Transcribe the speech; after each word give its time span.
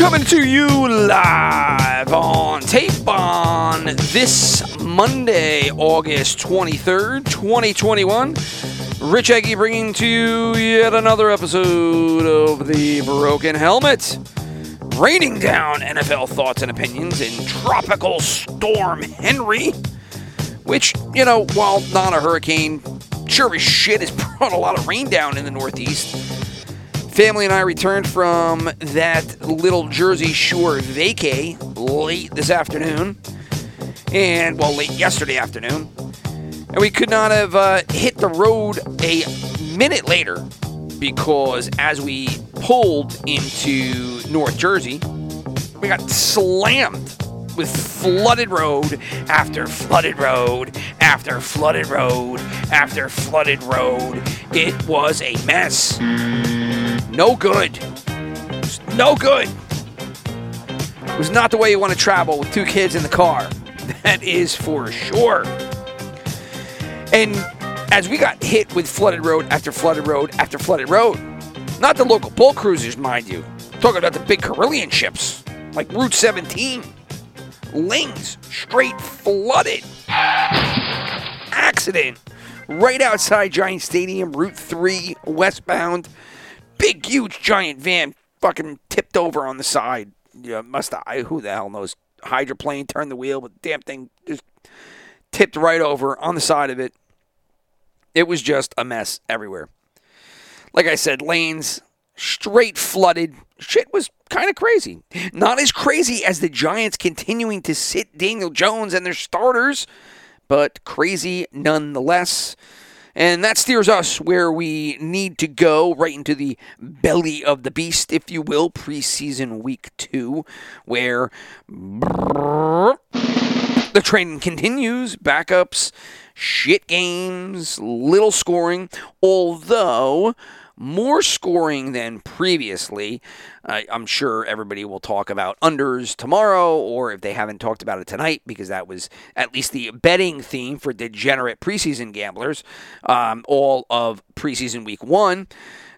Coming 0.00 0.24
to 0.24 0.48
you 0.48 0.66
live 0.88 2.10
on 2.14 2.62
tape 2.62 3.06
on 3.06 3.84
this 3.84 4.78
Monday, 4.78 5.70
August 5.70 6.38
23rd, 6.38 7.30
2021. 7.30 8.34
Rich 9.02 9.28
Eggy 9.28 9.56
bringing 9.56 9.92
to 9.92 10.06
you 10.06 10.54
yet 10.56 10.94
another 10.94 11.30
episode 11.30 12.24
of 12.24 12.66
the 12.66 13.02
Broken 13.02 13.54
Helmet. 13.54 14.16
Raining 14.96 15.38
down 15.38 15.80
NFL 15.80 16.30
thoughts 16.30 16.62
and 16.62 16.70
opinions 16.70 17.20
in 17.20 17.46
Tropical 17.46 18.20
Storm 18.20 19.02
Henry, 19.02 19.72
which, 20.64 20.94
you 21.12 21.26
know, 21.26 21.44
while 21.52 21.82
not 21.92 22.14
a 22.14 22.20
hurricane, 22.22 22.82
sure 23.28 23.54
as 23.54 23.60
shit 23.60 24.00
has 24.00 24.10
brought 24.38 24.52
a 24.52 24.56
lot 24.56 24.78
of 24.78 24.88
rain 24.88 25.10
down 25.10 25.36
in 25.36 25.44
the 25.44 25.50
Northeast. 25.50 26.39
Family 27.20 27.44
and 27.44 27.52
I 27.52 27.60
returned 27.60 28.08
from 28.08 28.70
that 28.78 29.42
little 29.42 29.88
Jersey 29.88 30.32
Shore 30.32 30.78
vacay 30.78 31.58
late 31.76 32.34
this 32.34 32.48
afternoon, 32.48 33.18
and 34.10 34.58
well, 34.58 34.74
late 34.74 34.90
yesterday 34.92 35.36
afternoon, 35.36 35.90
and 36.24 36.78
we 36.78 36.88
could 36.88 37.10
not 37.10 37.30
have 37.30 37.54
uh, 37.54 37.82
hit 37.90 38.16
the 38.16 38.28
road 38.28 38.78
a 39.02 39.24
minute 39.76 40.08
later 40.08 40.42
because 40.98 41.68
as 41.78 42.00
we 42.00 42.28
pulled 42.54 43.20
into 43.26 44.26
North 44.30 44.56
Jersey, 44.56 44.98
we 45.82 45.88
got 45.88 46.00
slammed 46.10 47.16
with 47.54 47.68
flooded 47.68 48.48
road 48.48 48.98
after 49.28 49.66
flooded 49.66 50.18
road 50.18 50.74
after 51.02 51.38
flooded 51.38 51.86
road 51.88 52.40
after 52.72 53.10
flooded 53.10 53.62
road. 53.64 54.22
It 54.54 54.88
was 54.88 55.20
a 55.20 55.34
mess. 55.44 55.98
No 57.12 57.34
good. 57.34 57.78
No 58.94 59.16
good. 59.16 59.48
It 61.02 61.18
was 61.18 61.30
not 61.30 61.50
the 61.50 61.56
way 61.56 61.70
you 61.70 61.78
want 61.78 61.92
to 61.92 61.98
travel 61.98 62.38
with 62.38 62.52
two 62.52 62.64
kids 62.64 62.94
in 62.94 63.02
the 63.02 63.08
car. 63.08 63.48
That 64.04 64.22
is 64.22 64.54
for 64.54 64.90
sure. 64.92 65.42
And 67.12 67.34
as 67.92 68.08
we 68.08 68.16
got 68.16 68.42
hit 68.42 68.72
with 68.74 68.88
flooded 68.88 69.26
road 69.26 69.46
after 69.50 69.72
flooded 69.72 70.06
road 70.06 70.30
after 70.38 70.58
flooded 70.58 70.88
road, 70.88 71.18
not 71.80 71.96
the 71.96 72.04
local 72.04 72.30
bull 72.30 72.54
cruisers, 72.54 72.96
mind 72.96 73.28
you, 73.28 73.44
talking 73.80 73.98
about 73.98 74.12
the 74.12 74.20
big 74.20 74.42
Carillion 74.42 74.90
ships, 74.90 75.42
like 75.74 75.92
Route 75.92 76.14
17, 76.14 76.84
lanes 77.74 78.38
straight 78.42 78.98
flooded. 79.00 79.82
Accident 81.52 82.18
right 82.68 83.02
outside 83.02 83.52
Giant 83.52 83.82
Stadium, 83.82 84.32
Route 84.32 84.56
3, 84.56 85.16
westbound. 85.26 86.08
Big, 86.80 87.04
huge, 87.04 87.40
giant 87.40 87.78
van 87.78 88.14
fucking 88.40 88.78
tipped 88.88 89.16
over 89.16 89.46
on 89.46 89.58
the 89.58 89.64
side. 89.64 90.12
Yeah, 90.34 90.62
must 90.62 90.94
I? 91.06 91.22
Who 91.26 91.40
the 91.40 91.50
hell 91.50 91.70
knows? 91.70 91.94
Hydroplane 92.22 92.86
turned 92.86 93.10
the 93.10 93.16
wheel, 93.16 93.40
but 93.40 93.52
the 93.52 93.68
damn 93.68 93.82
thing 93.82 94.10
just 94.26 94.42
tipped 95.30 95.56
right 95.56 95.80
over 95.80 96.18
on 96.18 96.34
the 96.34 96.40
side 96.40 96.70
of 96.70 96.80
it. 96.80 96.94
It 98.14 98.26
was 98.26 98.42
just 98.42 98.74
a 98.76 98.84
mess 98.84 99.20
everywhere. 99.28 99.68
Like 100.72 100.86
I 100.86 100.94
said, 100.94 101.22
lanes 101.22 101.80
straight 102.16 102.76
flooded. 102.76 103.34
Shit 103.58 103.92
was 103.92 104.10
kind 104.28 104.48
of 104.48 104.56
crazy. 104.56 105.02
Not 105.32 105.60
as 105.60 105.72
crazy 105.72 106.24
as 106.24 106.40
the 106.40 106.48
Giants 106.48 106.96
continuing 106.96 107.62
to 107.62 107.74
sit 107.74 108.16
Daniel 108.16 108.50
Jones 108.50 108.94
and 108.94 109.04
their 109.04 109.14
starters, 109.14 109.86
but 110.48 110.84
crazy 110.84 111.46
nonetheless. 111.52 112.56
And 113.14 113.42
that 113.44 113.58
steers 113.58 113.88
us 113.88 114.20
where 114.20 114.52
we 114.52 114.96
need 115.00 115.38
to 115.38 115.48
go, 115.48 115.94
right 115.94 116.14
into 116.14 116.34
the 116.34 116.58
belly 116.78 117.44
of 117.44 117.62
the 117.62 117.70
beast, 117.70 118.12
if 118.12 118.30
you 118.30 118.42
will, 118.42 118.70
preseason 118.70 119.62
week 119.62 119.90
two, 119.96 120.44
where 120.84 121.30
the 121.68 122.98
training 124.02 124.40
continues, 124.40 125.16
backups, 125.16 125.90
shit 126.34 126.86
games, 126.86 127.78
little 127.78 128.30
scoring, 128.30 128.90
although 129.22 130.34
more 130.80 131.20
scoring 131.20 131.92
than 131.92 132.20
previously. 132.20 133.20
I'm 133.64 134.06
sure 134.06 134.46
everybody 134.46 134.84
will 134.84 134.98
talk 134.98 135.28
about 135.28 135.60
unders 135.60 136.16
tomorrow, 136.16 136.76
or 136.76 137.12
if 137.12 137.20
they 137.20 137.34
haven't 137.34 137.60
talked 137.60 137.82
about 137.82 137.98
it 137.98 138.06
tonight, 138.06 138.40
because 138.46 138.68
that 138.68 138.88
was 138.88 139.10
at 139.36 139.52
least 139.52 139.72
the 139.72 139.90
betting 139.90 140.40
theme 140.40 140.78
for 140.78 140.94
degenerate 140.94 141.60
preseason 141.60 142.12
gamblers, 142.12 142.64
um, 143.04 143.44
all 143.46 143.84
of 143.90 144.22
preseason 144.34 144.84
week 144.84 145.04
one. 145.04 145.46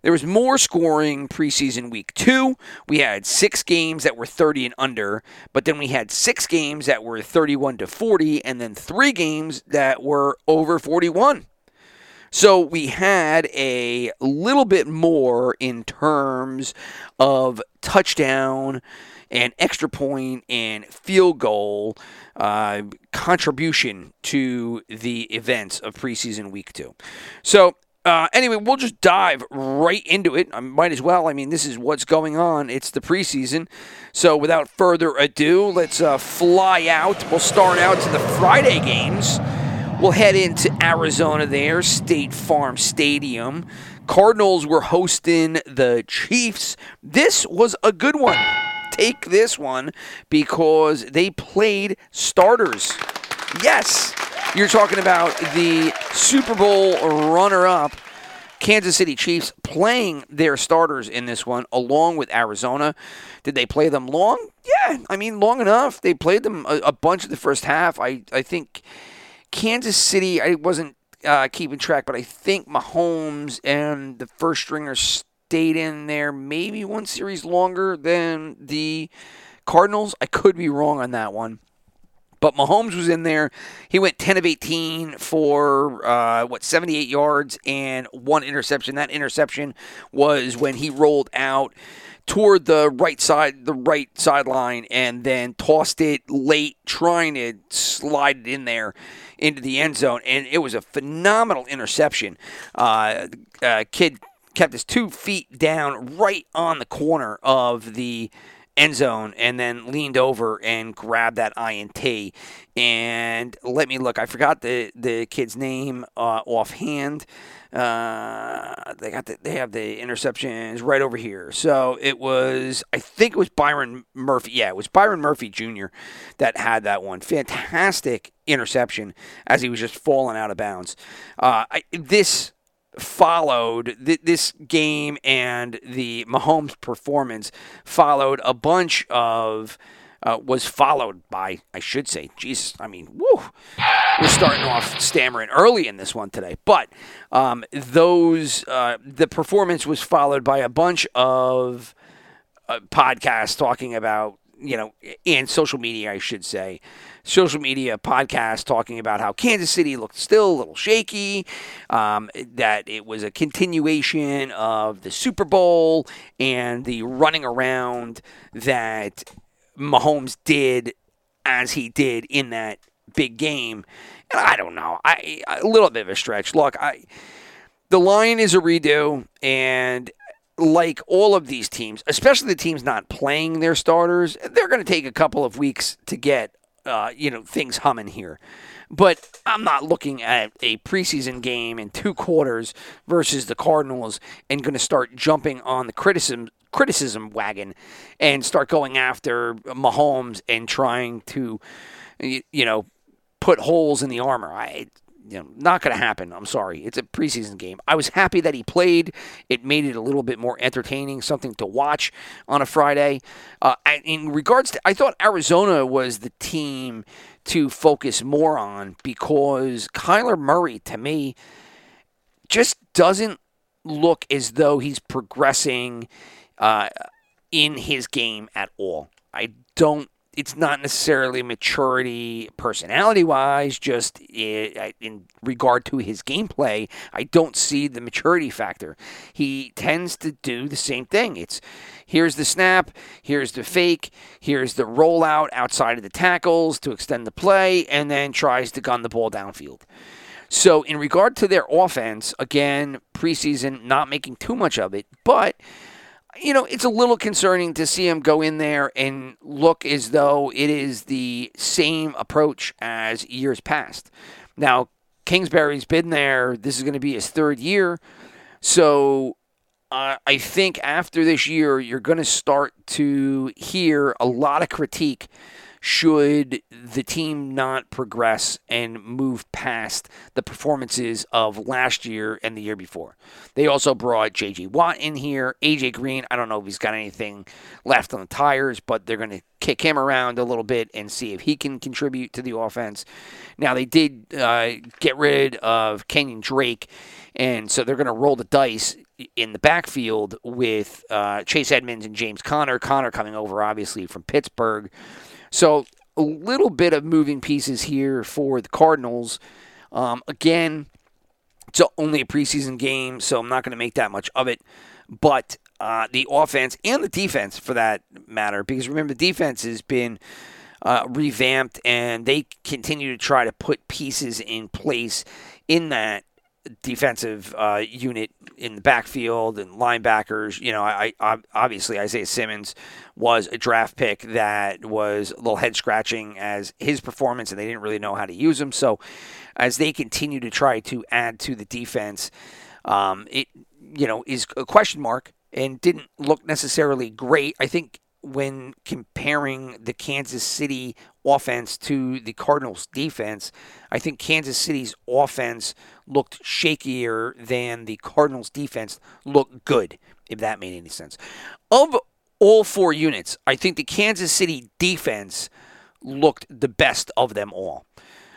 There 0.03 0.10
was 0.10 0.25
more 0.25 0.59
scoring 0.59 1.28
preseason 1.28 1.88
week 1.88 2.12
two. 2.14 2.56
We 2.88 2.99
had 2.99 3.25
six 3.25 3.62
games 3.62 4.03
that 4.03 4.16
were 4.16 4.26
30 4.26 4.66
and 4.66 4.75
under, 4.76 5.22
but 5.53 5.64
then 5.64 5.78
we 5.78 5.87
had 5.87 6.10
six 6.10 6.49
games 6.49 6.87
that 6.87 7.04
were 7.04 7.22
31 7.22 7.78
to 7.78 7.87
40, 7.87 8.44
and 8.44 8.60
then 8.60 8.75
three 8.75 9.12
games 9.12 9.62
that 9.69 10.03
were 10.03 10.37
over 10.49 10.81
41. 10.81 11.47
So 12.32 12.59
we 12.59 12.87
had 12.87 13.47
a 13.54 14.10
little 14.19 14.65
bit 14.65 14.88
more 14.88 15.54
in 15.60 15.84
terms 15.84 16.72
of 17.19 17.60
touchdown 17.82 18.81
and 19.31 19.53
extra 19.59 19.88
point 19.88 20.44
and 20.48 20.87
field 20.87 21.38
goal 21.38 21.94
uh, 22.37 22.82
contribution 23.12 24.15
to 24.22 24.82
the 24.88 25.25
events 25.25 25.78
of 25.81 25.94
preseason 25.94 26.50
week 26.50 26.72
two. 26.72 26.94
So 27.43 27.76
uh, 28.06 28.28
anyway, 28.32 28.56
we'll 28.56 28.76
just 28.76 29.00
dive 29.03 29.44
right 29.50 30.04
into 30.06 30.34
it. 30.34 30.49
I 30.54 30.60
might 30.60 30.91
as 30.91 31.03
well. 31.03 31.28
I 31.28 31.34
mean, 31.34 31.50
this 31.50 31.66
is 31.66 31.78
what's 31.78 32.06
going 32.06 32.37
on. 32.37 32.70
It's 32.70 32.91
the 32.91 33.00
preseason. 33.00 33.69
So, 34.12 34.37
without 34.37 34.69
further 34.69 35.16
ado, 35.16 35.66
let's 35.66 36.00
uh, 36.00 36.19
fly 36.19 36.88
out. 36.88 37.25
We'll 37.31 37.38
start 37.38 37.78
out 37.78 38.00
to 38.03 38.09
the 38.09 38.19
Friday 38.19 38.81
games. 38.81 39.38
We'll 40.02 40.10
head 40.10 40.34
into 40.34 40.76
Arizona 40.82 41.46
there, 41.46 41.80
State 41.80 42.34
Farm 42.34 42.76
Stadium. 42.76 43.64
Cardinals 44.08 44.66
were 44.66 44.80
hosting 44.80 45.60
the 45.64 46.02
Chiefs. 46.08 46.76
This 47.04 47.46
was 47.46 47.76
a 47.84 47.92
good 47.92 48.16
one. 48.18 48.36
Take 48.90 49.26
this 49.26 49.60
one 49.60 49.92
because 50.28 51.04
they 51.04 51.30
played 51.30 51.96
starters. 52.10 52.92
Yes, 53.62 54.12
you're 54.56 54.66
talking 54.66 54.98
about 54.98 55.38
the 55.54 55.92
Super 56.10 56.56
Bowl 56.56 56.94
runner 57.32 57.69
up, 57.69 57.92
Kansas 58.58 58.96
City 58.96 59.14
Chiefs, 59.14 59.52
playing 59.62 60.24
their 60.28 60.56
starters 60.56 61.08
in 61.08 61.26
this 61.26 61.46
one 61.46 61.64
along 61.70 62.16
with 62.16 62.28
Arizona. 62.34 62.96
Did 63.44 63.54
they 63.54 63.66
play 63.66 63.88
them 63.88 64.08
long? 64.08 64.48
Yeah, 64.64 64.98
I 65.08 65.16
mean, 65.16 65.38
long 65.38 65.60
enough. 65.60 66.00
They 66.00 66.12
played 66.12 66.42
them 66.42 66.66
a, 66.69 66.78
a 66.78 66.92
bunch 66.92 67.22
of 67.22 67.30
the 67.30 67.36
first 67.36 67.66
half. 67.66 68.00
I, 68.00 68.22
I 68.32 68.42
think 68.42 68.82
Kansas 69.52 69.96
City, 69.96 70.40
I 70.40 70.54
wasn't 70.54 70.96
uh, 71.24 71.46
keeping 71.52 71.78
track, 71.78 72.04
but 72.06 72.16
I 72.16 72.22
think 72.22 72.68
Mahomes 72.68 73.60
and 73.62 74.18
the 74.18 74.26
first 74.26 74.62
stringer 74.62 74.96
stayed 74.96 75.76
in 75.76 76.06
there 76.08 76.32
maybe 76.32 76.84
one 76.84 77.06
series 77.06 77.44
longer 77.44 77.96
than 77.96 78.56
the 78.58 79.08
Cardinals. 79.64 80.14
I 80.20 80.26
could 80.26 80.56
be 80.56 80.69
wrong 80.69 80.99
on 80.99 81.12
that 81.12 81.32
one. 81.32 81.60
But 82.40 82.56
Mahomes 82.56 82.96
was 82.96 83.08
in 83.08 83.22
there. 83.22 83.50
He 83.88 84.00
went 84.00 84.19
10 84.19 84.37
of 84.37 84.44
18 84.44 85.19
for, 85.19 86.05
uh, 86.05 86.44
what, 86.46 86.64
78 86.64 87.06
yards 87.06 87.56
and 87.64 88.08
one 88.10 88.43
interception. 88.43 88.96
That 88.96 89.10
interception 89.10 89.76
was 90.10 90.56
when 90.56 90.75
he 90.75 90.90
rolled 90.90 91.31
out 91.34 91.72
toward 92.26 92.64
the 92.64 92.90
right 92.90 93.20
side, 93.20 93.64
the 93.64 93.75
right 93.75 94.08
sideline, 94.19 94.87
and 94.90 95.22
then 95.22 95.55
tossed 95.55 96.00
it 96.00 96.22
late, 96.28 96.78
trying 96.84 97.34
to 97.34 97.55
slide 97.70 98.38
it 98.38 98.48
in 98.48 98.64
there 98.64 98.93
into 99.43 99.61
the 99.61 99.81
end 99.81 99.97
zone. 99.97 100.21
And 100.25 100.47
it 100.47 100.59
was 100.59 100.73
a 100.73 100.81
phenomenal 100.81 101.67
interception. 101.67 102.39
Uh, 102.75 103.27
uh, 103.61 103.85
kid 103.91 104.19
kept 104.55 104.73
his 104.73 104.85
two 104.85 105.11
feet 105.11 105.59
down 105.59 106.17
right 106.17 106.47
on 106.55 106.79
the 106.79 106.87
corner 106.87 107.39
of 107.43 107.94
the 107.94 108.31
end 108.77 108.94
zone 108.94 109.35
and 109.37 109.59
then 109.61 109.91
leaned 109.91 110.17
over 110.17 110.62
and 110.65 110.94
grabbed 110.94 111.37
that 111.37 111.53
INT. 111.56 112.33
And 112.77 113.56
let 113.62 113.89
me 113.89 113.99
look. 113.99 114.19
I 114.19 114.27
forgot 114.27 114.61
the 114.61 114.93
the 114.94 115.27
kid's 115.27 115.56
name 115.56 116.05
uh, 116.17 116.41
offhand. 116.47 117.27
Uh, 117.72 118.92
they 118.98 119.10
got 119.10 119.24
the, 119.26 119.38
they 119.42 119.52
have 119.52 119.72
the 119.72 119.98
interceptions 119.98 120.82
right 120.82 121.00
over 121.00 121.16
here. 121.16 121.50
So 121.52 121.98
it 122.00 122.19
was 122.19 122.84
I 122.92 122.98
think 122.98 123.34
it 123.34 123.38
was 123.38 123.48
Byron 123.48 124.04
Murphy. 124.14 124.52
Yeah, 124.52 124.69
it 124.69 124.76
was 124.76 124.88
Byron 124.88 125.20
Murphy 125.20 125.48
Jr. 125.48 125.86
that 126.38 126.58
had 126.58 126.84
that 126.84 127.02
one. 127.02 127.20
Fantastic 127.20 128.32
interception 128.46 129.14
as 129.46 129.62
he 129.62 129.70
was 129.70 129.80
just 129.80 129.94
falling 129.94 130.36
out 130.36 130.50
of 130.50 130.56
bounds. 130.56 130.96
Uh, 131.38 131.64
I, 131.70 131.82
this 131.92 132.52
followed 132.98 133.96
th- 134.04 134.20
this 134.22 134.52
game 134.66 135.16
and 135.24 135.80
the 135.82 136.26
Mahomes 136.28 136.78
performance 136.80 137.50
followed 137.84 138.40
a 138.44 138.52
bunch 138.52 139.06
of 139.08 139.78
uh, 140.22 140.38
was 140.42 140.66
followed 140.66 141.22
by 141.30 141.60
I 141.74 141.80
should 141.80 142.08
say 142.08 142.30
Jesus 142.36 142.74
I 142.80 142.86
mean 142.86 143.08
woo 143.12 143.42
we're 144.20 144.28
starting 144.28 144.64
off 144.64 145.00
stammering 145.00 145.48
early 145.50 145.88
in 145.88 145.96
this 145.96 146.14
one 146.14 146.30
today 146.30 146.56
but 146.64 146.88
um, 147.30 147.64
those 147.72 148.66
uh, 148.69 148.98
the 149.04 149.26
performance 149.26 149.86
was 149.86 150.00
followed 150.00 150.44
by 150.44 150.58
a 150.58 150.69
bunch 150.69 151.06
of 151.14 151.94
uh, 152.69 152.80
podcasts 152.90 153.56
talking 153.56 153.94
about 153.94 154.38
you 154.62 154.76
know 154.76 154.94
and 155.26 155.48
social 155.48 155.78
media 155.78 156.12
I 156.12 156.19
should 156.19 156.44
say. 156.44 156.80
Social 157.24 157.60
media 157.60 157.98
podcast 157.98 158.64
talking 158.64 158.98
about 158.98 159.20
how 159.20 159.32
Kansas 159.32 159.70
City 159.70 159.96
looked 159.96 160.16
still 160.16 160.50
a 160.50 160.56
little 160.56 160.74
shaky, 160.74 161.46
um, 161.88 162.30
that 162.54 162.88
it 162.88 163.06
was 163.06 163.22
a 163.22 163.30
continuation 163.30 164.50
of 164.50 165.02
the 165.02 165.10
Super 165.12 165.44
Bowl 165.44 166.04
and 166.40 166.84
the 166.84 167.04
running 167.04 167.44
around 167.44 168.22
that 168.52 169.22
Mahomes 169.78 170.36
did 170.44 170.94
as 171.44 171.72
he 171.72 171.88
did 171.88 172.24
in 172.30 172.50
that 172.50 172.78
big 173.14 173.36
game. 173.36 173.84
And 174.30 174.40
I 174.40 174.56
don't 174.56 174.74
know, 174.74 174.98
I 175.04 175.42
a 175.46 175.66
little 175.66 175.90
bit 175.90 176.02
of 176.02 176.08
a 176.08 176.16
stretch. 176.16 176.54
Look, 176.54 176.76
I 176.80 177.04
the 177.90 178.00
line 178.00 178.40
is 178.40 178.54
a 178.54 178.58
redo, 178.58 179.26
and 179.42 180.10
like 180.56 181.00
all 181.06 181.34
of 181.34 181.46
these 181.46 181.69
teams, 181.69 182.02
especially 182.06 182.48
the 182.48 182.54
teams 182.54 182.82
not 182.82 183.08
playing 183.08 183.60
their 183.60 183.74
starters, 183.74 184.36
they're 184.50 184.69
going 184.69 184.84
to 184.84 184.92
take 184.92 185.04
a 185.04 185.12
couple 185.12 185.44
of 185.44 185.58
weeks 185.58 185.96
to 186.06 186.16
get 186.16 186.54
uh, 186.84 187.11
you 187.17 187.31
know 187.31 187.43
things 187.43 187.79
humming 187.79 188.08
here. 188.08 188.38
But 188.90 189.40
I'm 189.46 189.64
not 189.64 189.84
looking 189.84 190.23
at 190.23 190.52
a 190.61 190.76
preseason 190.79 191.40
game 191.40 191.79
in 191.79 191.90
two 191.90 192.12
quarters 192.12 192.75
versus 193.06 193.46
the 193.46 193.55
Cardinals 193.55 194.20
and 194.50 194.62
going 194.62 194.75
to 194.75 194.79
start 194.79 195.17
jumping 195.17 195.61
on 195.62 195.87
the 195.87 195.93
criticism 195.93 196.49
criticism 196.73 197.31
wagon 197.31 197.75
and 198.19 198.44
start 198.44 198.69
going 198.69 198.96
after 198.96 199.55
Mahomes 199.55 200.40
and 200.49 200.69
trying 200.69 201.20
to 201.23 201.61
you 202.20 202.64
know 202.64 202.87
put 203.40 203.58
holes 203.61 204.02
in 204.02 204.11
the 204.11 204.20
armor. 204.20 204.52
I 204.52 204.87
you 205.28 205.38
know, 205.38 205.48
not 205.56 205.82
going 205.82 205.96
to 205.96 206.02
happen. 206.02 206.32
I'm 206.32 206.46
sorry. 206.46 206.84
It's 206.84 206.98
a 206.98 207.02
preseason 207.02 207.56
game. 207.56 207.78
I 207.86 207.94
was 207.94 208.08
happy 208.10 208.40
that 208.40 208.54
he 208.54 208.62
played. 208.62 209.14
It 209.48 209.64
made 209.64 209.84
it 209.84 209.96
a 209.96 210.00
little 210.00 210.22
bit 210.22 210.38
more 210.38 210.56
entertaining, 210.60 211.22
something 211.22 211.54
to 211.56 211.66
watch 211.66 212.12
on 212.48 212.62
a 212.62 212.66
Friday. 212.66 213.20
Uh, 213.60 213.76
in 214.04 214.30
regards 214.30 214.70
to, 214.72 214.80
I 214.84 214.94
thought 214.94 215.14
Arizona 215.22 215.86
was 215.86 216.20
the 216.20 216.32
team 216.38 217.04
to 217.44 217.69
focus 217.69 218.22
more 218.22 218.58
on 218.58 218.96
because 219.02 219.88
Kyler 219.88 220.38
Murray, 220.38 220.78
to 220.80 220.96
me, 220.96 221.34
just 222.48 222.76
doesn't 222.92 223.40
look 223.84 224.26
as 224.30 224.52
though 224.52 224.78
he's 224.78 224.98
progressing 224.98 226.08
uh, 226.58 226.88
in 227.50 227.76
his 227.76 228.06
game 228.06 228.48
at 228.54 228.70
all. 228.76 229.10
I 229.32 229.52
don't 229.74 230.08
it's 230.37 230.56
not 230.56 230.81
necessarily 230.81 231.43
maturity 231.43 232.49
personality 232.56 233.23
wise, 233.23 233.79
just 233.79 234.19
in 234.20 235.25
regard 235.43 235.84
to 235.87 235.99
his 235.99 236.23
gameplay. 236.23 236.88
I 237.12 237.25
don't 237.25 237.55
see 237.55 237.87
the 237.87 238.00
maturity 238.00 238.49
factor. 238.49 238.96
He 239.32 239.73
tends 239.76 240.17
to 240.19 240.32
do 240.32 240.69
the 240.69 240.76
same 240.76 241.05
thing. 241.05 241.37
It's 241.37 241.61
here's 242.06 242.37
the 242.37 242.44
snap, 242.44 242.90
here's 243.23 243.52
the 243.52 243.64
fake, 243.64 244.11
here's 244.40 244.75
the 244.75 244.84
rollout 244.84 245.49
outside 245.52 245.99
of 245.99 246.02
the 246.02 246.11
tackles 246.11 246.79
to 246.81 246.93
extend 246.93 247.26
the 247.26 247.32
play, 247.32 247.87
and 247.87 248.11
then 248.11 248.32
tries 248.32 248.73
to 248.73 248.81
gun 248.81 249.02
the 249.02 249.08
ball 249.08 249.31
downfield. 249.31 249.82
So, 250.49 250.82
in 250.82 250.99
regard 250.99 251.34
to 251.37 251.49
their 251.49 251.64
offense, 251.70 252.34
again, 252.38 253.00
preseason, 253.14 253.84
not 253.84 254.11
making 254.11 254.37
too 254.37 254.55
much 254.55 254.79
of 254.79 254.93
it, 254.93 255.06
but 255.25 255.56
you 256.40 256.55
know, 256.55 256.64
it's 256.64 256.84
a 256.84 256.88
little 256.88 257.17
concerning 257.17 257.75
to 257.75 257.87
see 257.87 258.08
him 258.08 258.20
go 258.20 258.40
in 258.40 258.58
there 258.58 258.90
and 258.96 259.37
look 259.43 259.84
as 259.84 260.11
though 260.11 260.50
it 260.55 260.70
is 260.70 261.05
the 261.05 261.50
same 261.56 262.14
approach 262.19 262.75
as 262.81 263.29
years 263.29 263.61
past. 263.61 264.11
Now, 264.56 264.88
Kingsbury's 265.25 265.84
been 265.84 266.11
there. 266.11 266.56
This 266.56 266.79
is 266.79 266.82
going 266.82 266.94
to 266.94 267.00
be 267.00 267.12
his 267.14 267.29
third 267.29 267.58
year. 267.58 267.99
So 268.61 269.37
uh, 269.90 270.17
I 270.26 270.38
think 270.38 270.81
after 270.82 271.25
this 271.25 271.46
year, 271.46 271.79
you're 271.79 272.00
going 272.00 272.19
to 272.19 272.25
start 272.25 272.73
to 272.88 273.52
hear 273.56 274.17
a 274.19 274.26
lot 274.26 274.62
of 274.62 274.69
critique 274.69 275.29
should 275.84 276.62
the 276.70 277.02
team 277.02 277.56
not 277.56 277.90
progress 277.90 278.56
and 278.69 279.02
move 279.02 279.50
past 279.50 280.08
the 280.34 280.43
performances 280.43 281.26
of 281.32 281.67
last 281.67 282.06
year 282.06 282.38
and 282.44 282.56
the 282.56 282.62
year 282.62 282.76
before. 282.76 283.17
They 283.55 283.67
also 283.67 283.93
brought 283.93 284.32
J.J. 284.32 284.69
Watt 284.69 284.99
in 284.99 285.17
here. 285.17 285.56
A.J. 285.61 285.90
Green, 285.90 286.25
I 286.31 286.37
don't 286.37 286.49
know 286.49 286.61
if 286.61 286.67
he's 286.67 286.79
got 286.79 286.94
anything 286.94 287.46
left 287.84 288.14
on 288.14 288.20
the 288.20 288.26
tires, 288.26 288.79
but 288.79 289.06
they're 289.06 289.17
going 289.17 289.31
to 289.31 289.43
kick 289.58 289.82
him 289.82 289.99
around 289.99 290.38
a 290.38 290.44
little 290.44 290.62
bit 290.62 290.88
and 290.94 291.11
see 291.11 291.32
if 291.32 291.40
he 291.40 291.56
can 291.56 291.81
contribute 291.81 292.32
to 292.34 292.43
the 292.43 292.56
offense. 292.56 293.05
Now, 293.58 293.75
they 293.75 293.84
did 293.84 294.32
uh, 294.32 294.75
get 295.00 295.17
rid 295.17 295.56
of 295.56 296.06
Kenyon 296.06 296.38
Drake, 296.38 296.88
and 297.34 297.69
so 297.69 297.82
they're 297.82 297.96
going 297.96 298.06
to 298.06 298.12
roll 298.12 298.37
the 298.37 298.44
dice 298.44 298.96
in 299.34 299.52
the 299.52 299.58
backfield 299.58 300.37
with 300.44 301.05
uh, 301.11 301.43
Chase 301.43 301.73
Edmonds 301.73 302.06
and 302.06 302.14
James 302.14 302.40
Connor. 302.40 302.79
Conner 302.79 303.11
coming 303.11 303.34
over, 303.34 303.64
obviously, 303.64 304.06
from 304.06 304.23
Pittsburgh. 304.23 304.88
So 305.52 305.84
a 306.16 306.22
little 306.22 306.70
bit 306.70 306.93
of 306.94 307.04
moving 307.04 307.40
pieces 307.40 307.82
here 307.82 308.25
for 308.25 308.60
the 308.60 308.70
Cardinals. 308.70 309.38
Um, 309.93 310.22
again, 310.26 310.87
it's 311.69 311.81
only 311.99 312.22
a 312.22 312.25
preseason 312.25 312.78
game, 312.78 313.20
so 313.20 313.38
I'm 313.38 313.49
not 313.49 313.62
going 313.62 313.70
to 313.70 313.76
make 313.76 313.94
that 313.94 314.10
much 314.10 314.31
of 314.34 314.49
it. 314.49 314.60
But 315.08 315.58
uh, 315.78 316.08
the 316.10 316.26
offense 316.31 316.76
and 316.84 317.04
the 317.04 317.08
defense, 317.08 317.58
for 317.58 317.75
that 317.75 318.02
matter, 318.26 318.64
because 318.64 318.88
remember, 318.88 319.12
the 319.14 319.26
defense 319.26 319.62
has 319.62 319.82
been 319.82 320.19
uh, 320.81 321.06
revamped 321.08 321.81
and 321.84 322.25
they 322.25 322.46
continue 322.64 323.12
to 323.12 323.19
try 323.19 323.44
to 323.44 323.52
put 323.52 323.87
pieces 323.88 324.40
in 324.40 324.69
place 324.69 325.25
in 325.69 325.90
that 325.90 326.25
defensive 326.82 327.55
uh, 327.56 327.82
unit 327.88 328.31
in 328.56 328.76
the 328.76 328.81
backfield 328.81 329.59
and 329.59 329.75
linebackers. 329.75 330.61
You 330.61 330.73
know, 330.73 330.82
I, 330.82 331.12
I, 331.19 331.38
obviously 331.55 331.99
Isaiah 331.99 332.26
Simmons 332.26 332.75
was 333.17 333.49
a 333.49 333.59
draft 333.59 333.97
pick 333.97 334.23
that 334.23 334.84
was 334.84 335.32
a 335.32 335.36
little 335.36 335.56
head 335.56 335.77
scratching 335.77 336.39
as 336.39 336.72
his 336.79 337.01
performance, 337.01 337.51
and 337.51 337.58
they 337.58 337.67
didn't 337.67 337.82
really 337.82 337.98
know 337.98 338.15
how 338.15 338.27
to 338.27 338.34
use 338.34 338.60
him. 338.60 338.72
So, 338.72 338.98
as 339.56 339.77
they 339.77 339.93
continue 339.93 340.41
to 340.41 340.51
try 340.51 340.81
to 340.81 341.05
add 341.10 341.39
to 341.41 341.55
the 341.55 341.65
defense, 341.65 342.31
um, 342.84 343.27
it 343.31 343.48
you 343.94 344.06
know 344.06 344.25
is 344.27 344.46
a 344.56 344.65
question 344.65 345.01
mark 345.01 345.32
and 345.53 345.81
didn't 345.81 346.08
look 346.19 346.46
necessarily 346.46 347.10
great. 347.10 347.56
I 347.60 347.67
think 347.67 348.01
when 348.22 348.74
comparing 348.84 349.76
the 349.82 349.93
Kansas 349.93 350.44
City 350.44 350.94
offense 351.24 351.76
to 351.79 352.20
the 352.20 352.32
Cardinals 352.32 352.86
defense, 352.93 353.52
I 353.91 353.98
think 353.98 354.19
Kansas 354.19 354.56
City's 354.56 354.94
offense 355.08 355.74
looked 356.06 356.43
shakier 356.43 357.34
than 357.36 357.84
the 357.84 357.96
Cardinals 357.96 358.50
defense 358.50 359.00
looked 359.24 359.64
good, 359.64 359.98
if 360.31 360.38
that 360.38 360.60
made 360.60 360.76
any 360.76 360.88
sense. 360.88 361.19
Of 361.70 361.96
all 362.38 362.64
four 362.64 362.93
units, 362.93 363.36
I 363.46 363.56
think 363.56 363.76
the 363.76 363.84
Kansas 363.84 364.32
City 364.32 364.70
defense 364.79 365.50
looked 366.02 366.46
the 366.48 366.69
best 366.69 367.10
of 367.17 367.34
them 367.34 367.52
all. 367.52 367.86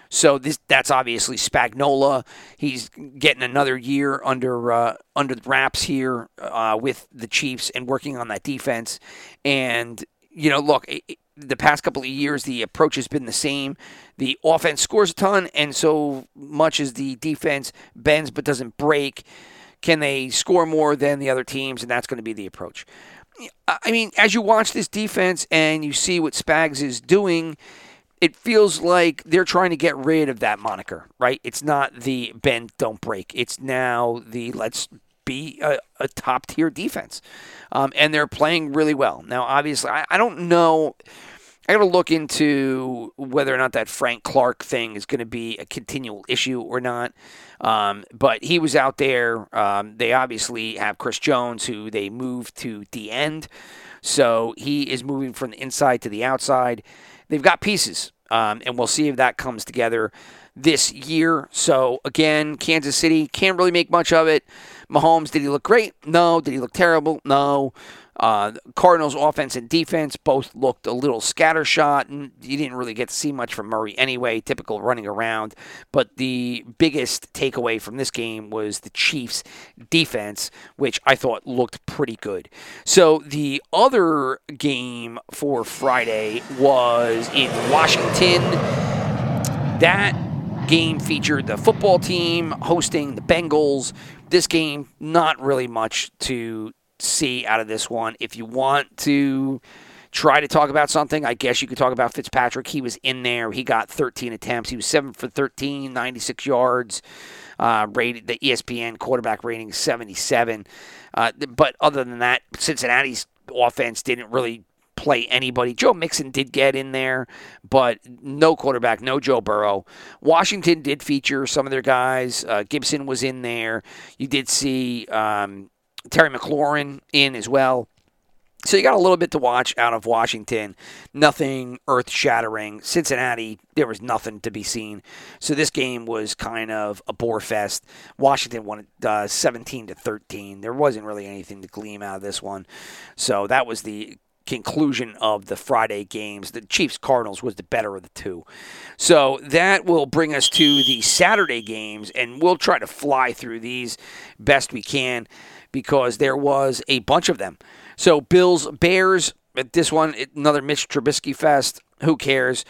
So 0.10 0.38
this 0.38 0.60
that's 0.68 0.92
obviously 0.92 1.38
Spagnuolo. 1.38 2.26
He's 2.58 2.90
getting 3.18 3.44
another 3.44 3.78
year 3.78 4.22
under 4.24 4.72
uh, 4.72 4.96
under 5.16 5.36
the 5.36 5.48
wraps 5.48 5.84
here 5.84 6.30
uh, 6.40 6.78
with 6.80 7.08
the 7.12 7.28
Chiefs 7.28 7.70
and 7.72 7.88
working 7.88 8.18
on 8.18 8.28
that 8.30 8.44
defense. 8.44 9.00
And 9.44 10.04
you 10.30 10.50
know, 10.50 10.60
look, 10.60 10.86
it, 10.88 11.18
the 11.38 11.58
past 11.58 11.84
couple 11.84 12.02
of 12.02 12.08
years 12.08 12.44
the 12.44 12.62
approach 12.62 12.96
has 12.96 13.08
been 13.08 13.26
the 13.26 13.32
same. 13.32 13.76
The 14.18 14.38
offense 14.44 14.82
scores 14.82 15.12
a 15.12 15.14
ton, 15.14 15.50
and 15.54 15.76
so 15.76 16.28
much 16.36 16.80
as 16.80 16.94
the 16.94 17.16
defense 17.18 17.72
bends 17.96 18.32
but 18.32 18.46
doesn't 18.46 18.78
break, 18.78 19.24
can 19.82 20.00
they 20.00 20.30
score 20.30 20.66
more 20.66 20.96
than 20.96 21.20
the 21.20 21.30
other 21.30 21.44
teams? 21.44 21.82
And 21.82 21.92
that's 21.92 22.08
going 22.08 22.18
to 22.18 22.24
be 22.24 22.34
the 22.34 22.46
approach. 22.46 22.86
I 23.68 23.92
mean, 23.92 24.12
as 24.18 24.34
you 24.34 24.42
watch 24.42 24.72
this 24.72 24.88
defense 24.88 25.46
and 25.52 25.84
you 25.84 25.92
see 25.92 26.22
what 26.22 26.34
Spags 26.34 26.82
is 26.82 27.02
doing 27.02 27.58
it 28.22 28.36
feels 28.36 28.82
like 28.82 29.24
they're 29.24 29.46
trying 29.46 29.72
to 29.72 29.78
get 29.78 29.96
rid 29.98 30.30
of 30.30 30.40
that 30.40 30.60
moniker, 30.60 31.08
right? 31.20 31.42
It's 31.44 31.64
not 31.64 31.94
the 31.94 32.34
bend 32.36 32.72
don't 32.78 33.02
break. 33.02 33.32
It's 33.36 33.60
now 33.60 34.22
the 34.26 34.52
let's 34.54 34.88
be 35.26 35.60
a, 35.62 35.80
a 36.00 36.08
top 36.08 36.46
tier 36.46 36.70
defense. 36.70 37.22
Um, 37.72 37.92
and 37.96 38.14
they're 38.14 38.28
playing 38.28 38.74
really 38.74 38.94
well. 38.94 39.24
Now, 39.28 39.44
obviously, 39.44 39.90
I, 39.90 40.06
I 40.10 40.18
don't 40.18 40.48
know. 40.48 40.96
I 41.68 41.74
got 41.74 41.80
to 41.80 41.86
look 41.86 42.12
into 42.12 43.12
whether 43.18 43.54
or 43.54 43.58
not 43.58 43.72
that 43.72 43.90
Frank 43.90 44.24
Clark 44.24 44.64
thing 44.64 44.96
is 44.96 45.08
going 45.08 45.20
to 45.20 45.26
be 45.26 45.58
a 45.58 45.66
continual 45.66 46.24
issue 46.28 46.62
or 46.62 46.80
not. 46.80 47.12
Um, 47.60 48.04
but 48.14 48.44
he 48.44 48.60
was 48.60 48.76
out 48.76 48.98
there. 48.98 49.54
Um, 49.56 49.98
they 49.98 50.14
obviously 50.14 50.76
have 50.76 51.00
Chris 51.00 51.18
Jones, 51.18 51.66
who 51.66 51.90
they 51.90 52.10
moved 52.10 52.56
to 52.58 52.86
the 52.92 53.10
end. 53.10 53.48
So 54.02 54.54
he 54.58 54.84
is 54.84 55.04
moving 55.04 55.34
from 55.34 55.52
the 55.52 55.62
inside 55.62 56.04
to 56.04 56.10
the 56.10 56.24
outside. 56.24 56.84
They've 57.30 57.42
got 57.42 57.62
pieces, 57.62 58.12
um, 58.32 58.62
and 58.66 58.78
we'll 58.78 58.88
see 58.88 59.08
if 59.08 59.16
that 59.18 59.38
comes 59.38 59.66
together 59.66 60.12
this 60.56 60.92
year. 60.94 61.48
So 61.52 62.00
again, 62.06 62.56
Kansas 62.56 62.96
City 62.96 63.28
can't 63.28 63.58
really 63.58 63.72
make 63.72 63.90
much 63.90 64.14
of 64.14 64.28
it. 64.28 64.46
Mahomes, 64.90 65.32
did 65.32 65.42
he 65.42 65.50
look 65.50 65.64
great? 65.64 65.94
No. 66.06 66.40
Did 66.40 66.52
he 66.52 66.60
look 66.60 66.74
terrible? 66.74 67.20
No. 67.26 67.74
Uh, 68.18 68.54
Cardinals 68.76 69.16
offense 69.16 69.56
and 69.56 69.68
defense 69.68 70.16
both 70.16 70.56
looked 70.56 70.88
a 70.88 70.94
little 70.94 71.20
scattershot, 71.20 72.10
and 72.10 72.32
you 72.42 72.58
didn't 72.58 72.76
really 72.76 72.94
get 72.94 73.10
to 73.10 73.16
see 73.16 73.32
much 73.32 73.54
from 73.54 73.68
Murray 73.68 73.98
anyway. 73.98 74.40
Typical 74.40 74.82
running 74.82 75.06
around, 75.06 75.54
but 75.92 76.16
the 76.18 76.66
biggest 76.78 77.34
takeaway 77.34 77.82
from 77.82 77.98
this 77.98 78.12
game 78.12 78.50
was 78.50 78.80
the 78.80 78.90
Chiefs' 78.92 79.44
defense, 79.90 80.50
which 80.78 81.00
I 81.06 81.16
thought 81.16 81.46
looked 81.46 81.86
pretty 81.86 82.18
good. 82.22 82.50
So 82.86 83.22
the 83.26 83.62
other 83.74 84.40
game 84.58 85.20
for 85.32 85.64
Friday 85.64 86.42
was 86.58 87.30
in 87.34 87.52
Washington. 87.70 88.42
That 89.80 90.14
game 90.68 91.00
featured 91.00 91.48
the 91.48 91.58
football 91.58 92.00
team 92.00 92.52
hosting 92.62 93.16
the 93.16 93.22
Bengals. 93.22 93.94
This 94.30 94.48
game, 94.48 94.90
not 95.00 95.40
really 95.40 95.68
much 95.68 96.12
to 96.20 96.74
see 97.00 97.46
out 97.46 97.60
of 97.60 97.68
this 97.68 97.90
one. 97.90 98.16
If 98.20 98.36
you 98.36 98.46
want 98.46 98.96
to 98.98 99.62
try 100.12 100.40
to 100.40 100.48
talk 100.48 100.70
about 100.70 100.90
something, 100.90 101.26
I 101.26 101.34
guess 101.34 101.62
you 101.62 101.68
could 101.68 101.78
talk 101.78 101.92
about 101.92 102.14
Fitzpatrick. 102.14 102.68
He 102.68 102.82
was 102.82 102.98
in 103.04 103.24
there. 103.24 103.52
He 103.52 103.64
got 103.64 103.90
13 103.90 104.32
attempts. 104.32 104.70
He 104.70 104.76
was 104.76 104.86
7 104.86 105.14
for 105.14 105.28
13, 105.28 105.94
96 105.94 106.46
yards. 106.46 107.02
Uh, 107.60 107.88
rated 107.94 108.28
the 108.28 108.38
ESPN 108.40 108.98
quarterback 108.98 109.44
rating 109.44 109.72
77. 109.72 110.68
Uh, 111.14 111.32
but 111.50 111.76
other 111.80 112.04
than 112.04 112.20
that, 112.20 112.42
Cincinnati's 112.58 113.28
offense 113.54 114.02
didn't 114.04 114.30
really 114.32 114.64
play 114.96 115.26
anybody. 115.28 115.74
Joe 115.74 115.94
Mixon 115.94 116.32
did 116.32 116.52
get 116.52 116.76
in 116.76 116.92
there, 116.92 117.28
but 117.70 118.00
no 118.22 118.56
quarterback, 118.56 119.02
no 119.02 119.20
Joe 119.20 119.42
Burrow. 119.42 119.86
Washington 120.22 120.82
did 120.82 121.04
feature 121.04 121.46
some 121.46 121.66
of 121.68 121.72
their 121.72 121.82
guys. 121.82 122.46
Uh, 122.46 122.64
Gibson 122.68 123.06
was 123.06 123.24
in 123.24 123.42
there. 123.42 123.84
You 124.18 124.28
did 124.28 124.50
see 124.50 125.06
um, 125.08 125.70
Terry 126.10 126.30
McLaurin 126.30 127.00
in 127.12 127.36
as 127.36 127.50
well. 127.50 127.88
So 128.66 128.78
you 128.78 128.84
got 128.84 128.96
a 128.96 129.00
little 129.00 129.16
bit 129.16 129.30
to 129.32 129.38
watch 129.38 129.78
out 129.78 129.94
of 129.94 130.08
Washington. 130.08 130.76
Nothing 131.14 131.78
earth 131.88 132.10
shattering. 132.10 132.82
Cincinnati, 132.82 133.60
there 133.76 133.86
was 133.86 134.02
nothing 134.02 134.40
to 134.40 134.50
be 134.50 134.64
seen. 134.64 135.04
So 135.40 135.54
this 135.54 135.70
game 135.70 136.08
was 136.08 136.34
kind 136.34 136.72
of 136.72 137.00
a 137.08 137.14
bore 137.14 137.40
fest. 137.42 137.86
Washington 138.18 138.66
won 138.66 138.88
uh, 139.06 139.28
17 139.28 139.88
to 139.88 139.96
13. 139.96 140.62
There 140.62 140.74
wasn't 140.74 141.06
really 141.06 141.28
anything 141.28 141.62
to 141.62 141.68
gleam 141.68 142.02
out 142.02 142.16
of 142.16 142.22
this 142.24 142.42
one. 142.42 142.66
So 143.16 143.46
that 143.46 143.68
was 143.68 143.84
the 143.84 144.18
conclusion 144.48 145.16
of 145.22 145.46
the 145.46 145.56
Friday 145.56 146.04
games. 146.04 146.52
The 146.52 146.62
Chiefs 146.62 146.98
Cardinals 146.98 147.44
was 147.44 147.56
the 147.56 147.64
better 147.64 147.96
of 147.96 148.02
the 148.02 148.10
two. 148.10 148.46
So 148.98 149.40
that 149.44 149.86
will 149.86 150.08
bring 150.08 150.34
us 150.34 150.50
to 150.50 150.84
the 150.84 151.02
Saturday 151.02 151.62
games, 151.62 152.10
and 152.12 152.42
we'll 152.42 152.58
try 152.58 152.80
to 152.80 152.88
fly 152.88 153.34
through 153.34 153.60
these 153.60 153.98
best 154.40 154.74
we 154.74 154.82
can 154.82 155.28
because 155.76 156.20
there 156.20 156.38
was 156.38 156.82
a 156.88 157.00
bunch 157.00 157.28
of 157.28 157.38
them. 157.38 157.58
So 157.98 158.22
Bills 158.22 158.72
Bears. 158.72 159.34
This 159.72 159.92
one, 159.92 160.16
another 160.36 160.62
Mitch 160.62 160.88
Trubisky 160.90 161.36
fest. 161.36 161.82
Who 162.02 162.18
cares? 162.18 162.66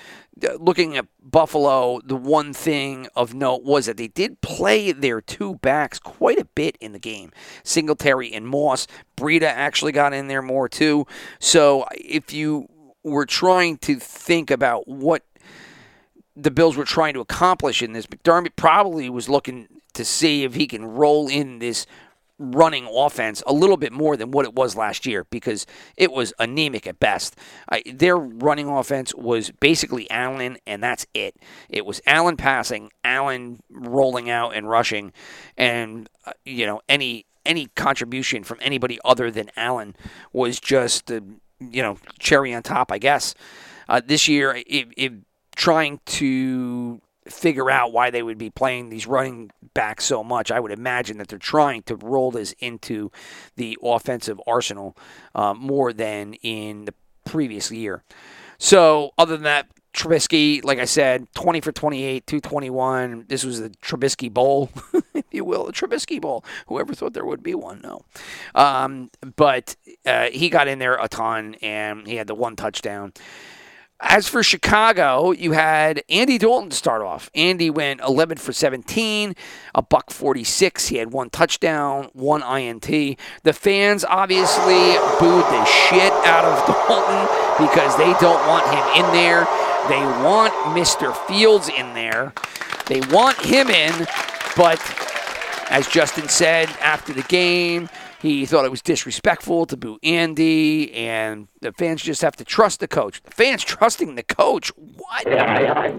Looking 0.60 0.98
at 0.98 1.08
Buffalo, 1.20 2.00
the 2.04 2.16
one 2.16 2.54
thing 2.54 3.08
of 3.16 3.34
note 3.34 3.64
was 3.64 3.88
that 3.88 3.98
they 3.98 4.08
did 4.08 4.42
play 4.42 4.92
their 4.92 5.20
two 5.20 5.56
backs 5.56 5.98
quite 5.98 6.38
a 6.38 6.46
bit 6.46 6.78
in 6.80 6.92
the 6.92 7.00
game. 7.00 7.32
Singletary 7.64 8.32
and 8.32 8.48
Moss. 8.48 8.86
Breida 9.18 9.48
actually 9.48 9.94
got 9.94 10.14
in 10.14 10.28
there 10.28 10.44
more 10.44 10.70
too. 10.70 11.08
So 11.40 11.86
if 11.96 12.32
you 12.34 12.68
were 13.04 13.26
trying 13.26 13.78
to 13.80 13.96
think 13.96 14.52
about 14.52 14.88
what 14.88 15.24
the 16.36 16.52
Bills 16.52 16.78
were 16.78 16.86
trying 16.86 17.16
to 17.16 17.20
accomplish 17.20 17.82
in 17.82 17.94
this, 17.94 18.06
McDermott 18.06 18.56
probably 18.56 19.10
was 19.10 19.28
looking 19.28 19.68
to 19.94 20.06
see 20.06 20.44
if 20.44 20.54
he 20.54 20.68
can 20.68 20.86
roll 20.86 21.28
in 21.28 21.58
this 21.58 21.88
running 22.38 22.88
offense 22.92 23.42
a 23.48 23.54
little 23.54 23.78
bit 23.78 23.94
more 23.94 24.18
than 24.18 24.32
what 24.32 24.46
it 24.46 24.54
was 24.54 24.76
last 24.76 25.06
year 25.06 25.26
because 25.30 25.66
it 25.96 26.12
was 26.12 26.34
anemic 26.40 26.86
at 26.86 27.00
best. 27.00 27.36
I, 27.70 27.84
their 27.86 28.18
running 28.18 28.68
offense 28.68 29.14
was 29.16 29.52
basically 29.60 30.10
Allen, 30.12 30.58
and 30.68 30.84
that's 30.84 31.06
it. 31.14 31.36
It 31.70 31.86
was 31.86 32.02
Allen 32.06 32.38
passing, 32.38 32.92
Allen 33.04 33.60
rolling 33.70 34.30
out 34.30 34.56
and 34.56 34.70
rushing, 34.70 35.14
and 35.58 36.10
uh, 36.26 36.34
you 36.44 36.66
know 36.66 36.82
any 36.90 37.26
any 37.46 37.68
contribution 37.76 38.44
from 38.44 38.58
anybody 38.62 39.00
other 39.06 39.32
than 39.32 39.50
Allen 39.56 39.96
was 40.34 40.60
just 40.60 41.12
uh, 41.12 41.22
you 41.60 41.82
know 41.82 41.98
cherry 42.20 42.54
on 42.54 42.64
top, 42.64 42.92
I 42.92 42.98
guess. 42.98 43.36
Uh, 43.88 44.02
this 44.04 44.28
year, 44.28 44.64
it, 44.68 44.88
it, 44.98 45.14
trying 45.56 46.00
to 46.06 47.00
figure 47.28 47.70
out 47.72 47.92
why 47.92 48.10
they 48.10 48.22
would 48.22 48.38
be 48.38 48.50
playing 48.50 48.90
these 48.90 49.08
running 49.08 49.52
backs 49.74 50.06
so 50.06 50.24
much. 50.24 50.52
I 50.52 50.60
would 50.60 50.72
imagine 50.72 51.18
that 51.18 51.28
they're 51.28 51.40
trying 51.40 51.84
to 51.84 51.96
roll 51.96 52.32
this 52.32 52.54
into 52.60 53.12
the 53.56 53.78
offensive 53.84 54.40
arsenal 54.46 54.96
uh, 55.34 55.54
more 55.54 55.92
than 55.92 56.34
in 56.36 56.86
the 56.86 56.94
previous 57.26 57.72
year. 57.72 58.04
So, 58.58 59.12
other 59.18 59.36
than 59.36 59.44
that, 59.44 59.68
Trubisky, 59.96 60.64
like 60.64 60.78
I 60.78 60.86
said, 60.86 61.28
20 61.36 61.62
for 61.62 61.72
28, 61.72 62.28
221. 62.28 63.26
This 63.30 63.46
was 63.46 63.62
the 63.62 63.70
Trubisky 63.70 64.32
Bowl, 64.32 64.70
if 65.14 65.24
you 65.32 65.46
will, 65.46 65.66
the 65.66 65.72
Trubisky 65.72 66.20
Bowl. 66.20 66.44
Whoever 66.68 66.94
thought 66.94 67.14
there 67.14 67.26
would 67.26 67.42
be 67.42 67.56
one? 67.56 67.82
No. 67.82 68.02
Um, 68.54 69.10
but 69.38 69.78
uh, 70.06 70.30
he 70.32 70.50
got 70.50 70.68
in 70.68 70.80
there 70.80 70.96
a 70.96 71.08
ton, 71.08 71.56
and 71.62 72.06
he 72.06 72.18
had 72.18 72.28
the 72.28 72.36
one 72.36 72.58
touchdown. 72.58 73.14
As 74.08 74.28
for 74.28 74.44
Chicago, 74.44 75.32
you 75.32 75.54
had 75.54 76.04
Andy 76.10 76.38
Dalton 76.38 76.70
to 76.70 76.76
start 76.76 77.02
off. 77.02 77.30
Andy 77.34 77.72
went 77.72 78.02
11 78.02 78.38
for 78.38 78.54
17, 78.54 79.36
a 79.74 79.82
buck 79.82 80.12
46. 80.12 80.88
He 80.88 80.98
had 80.98 81.12
one 81.12 81.32
touchdown, 81.32 82.10
one 82.14 82.44
INT. 82.44 82.86
The 83.44 83.54
fans 83.54 84.06
obviously 84.06 84.94
booed 85.20 85.46
the 85.46 85.66
shit 85.66 86.14
out 86.24 86.46
of 86.46 86.66
Dalton 86.88 87.66
because 87.66 87.98
they 87.98 88.14
don't 88.22 88.48
want 88.48 88.66
him 88.68 89.06
in 89.06 89.12
there. 89.12 89.46
They 89.90 90.06
want 90.24 90.54
Mr. 90.76 91.16
Fields 91.28 91.68
in 91.68 91.94
there. 91.96 92.32
They 92.86 93.02
want 93.12 93.38
him 93.42 93.70
in, 93.70 94.08
but 94.56 94.80
as 95.70 95.88
Justin 95.88 96.30
said 96.30 96.70
after 96.82 97.14
the 97.14 97.24
game, 97.24 97.90
he 98.26 98.46
thought 98.46 98.66
it 98.66 98.72
was 98.72 98.82
disrespectful 98.82 99.68
to 99.68 99.78
boo 99.78 100.00
Andy, 100.02 100.92
and 100.94 101.48
the 101.62 101.72
fans 101.74 102.02
just 102.02 102.24
have 102.24 102.36
to 102.38 102.44
trust 102.44 102.80
the 102.80 102.88
coach. 102.88 103.22
The 103.22 103.32
fans 103.32 103.64
trusting 103.66 104.16
the 104.16 104.24
coach? 104.24 104.72
What? 104.76 105.26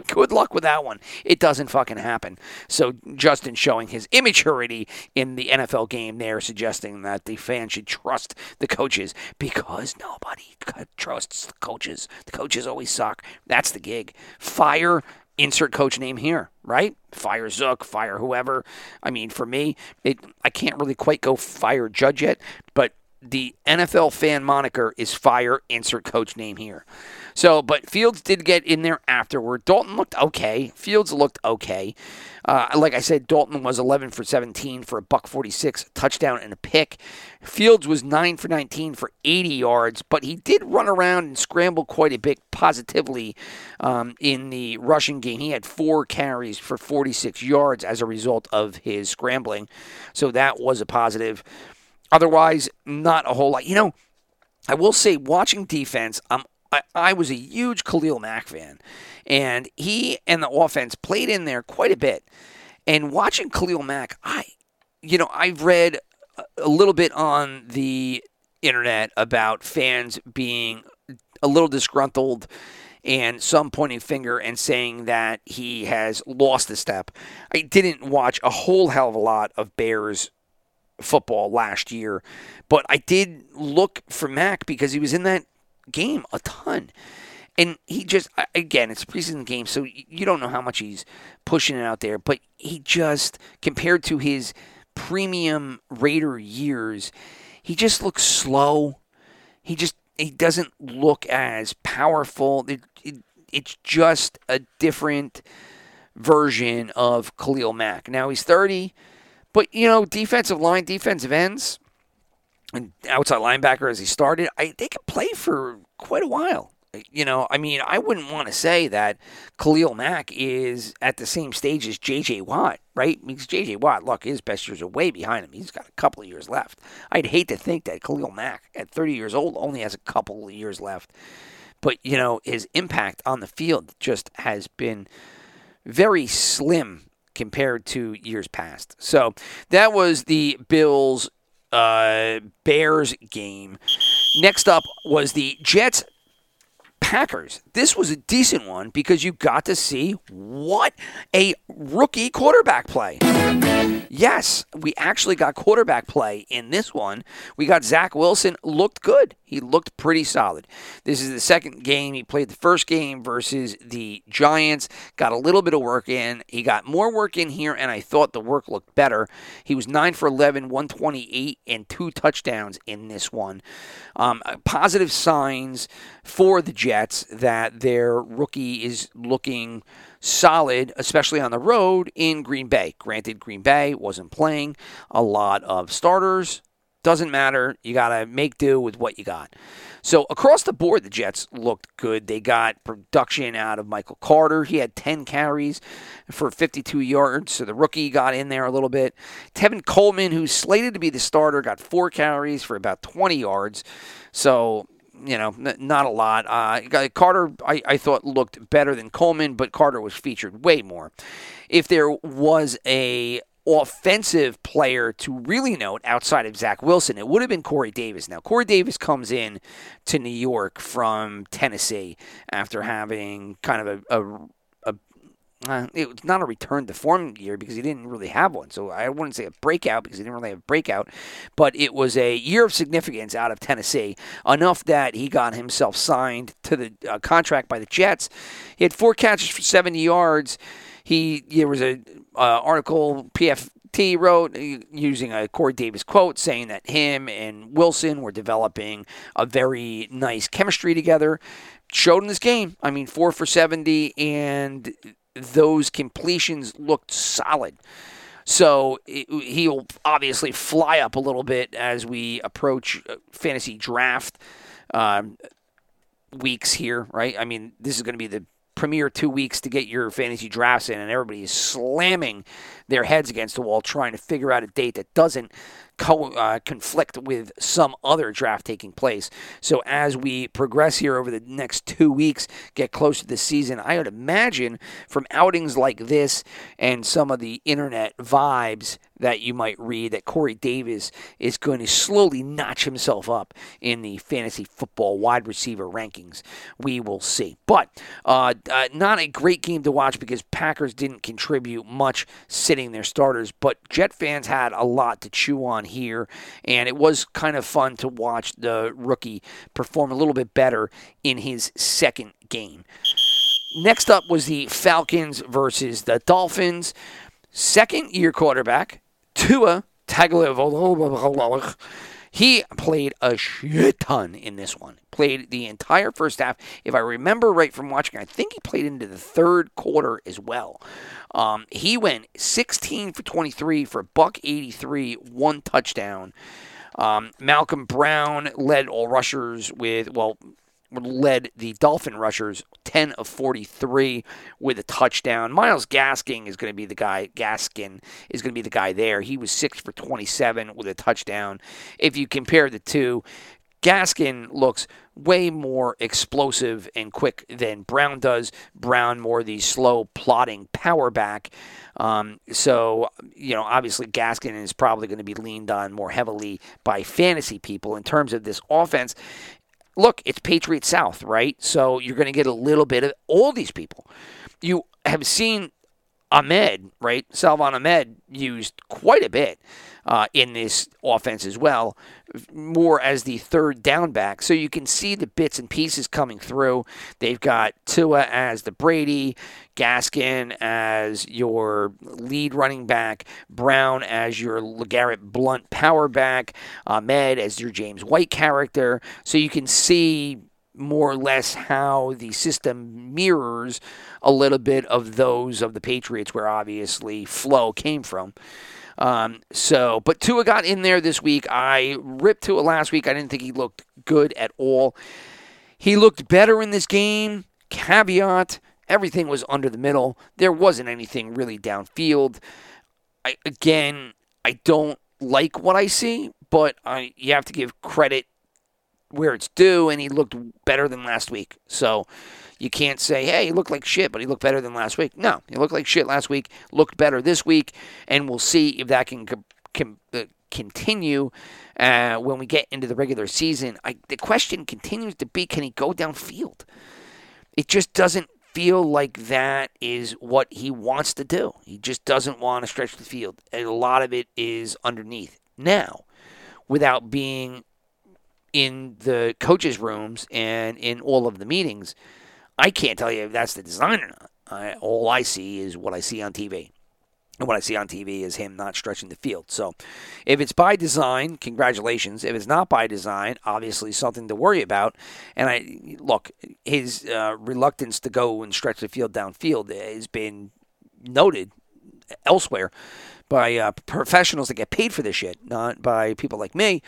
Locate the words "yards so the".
197.00-197.74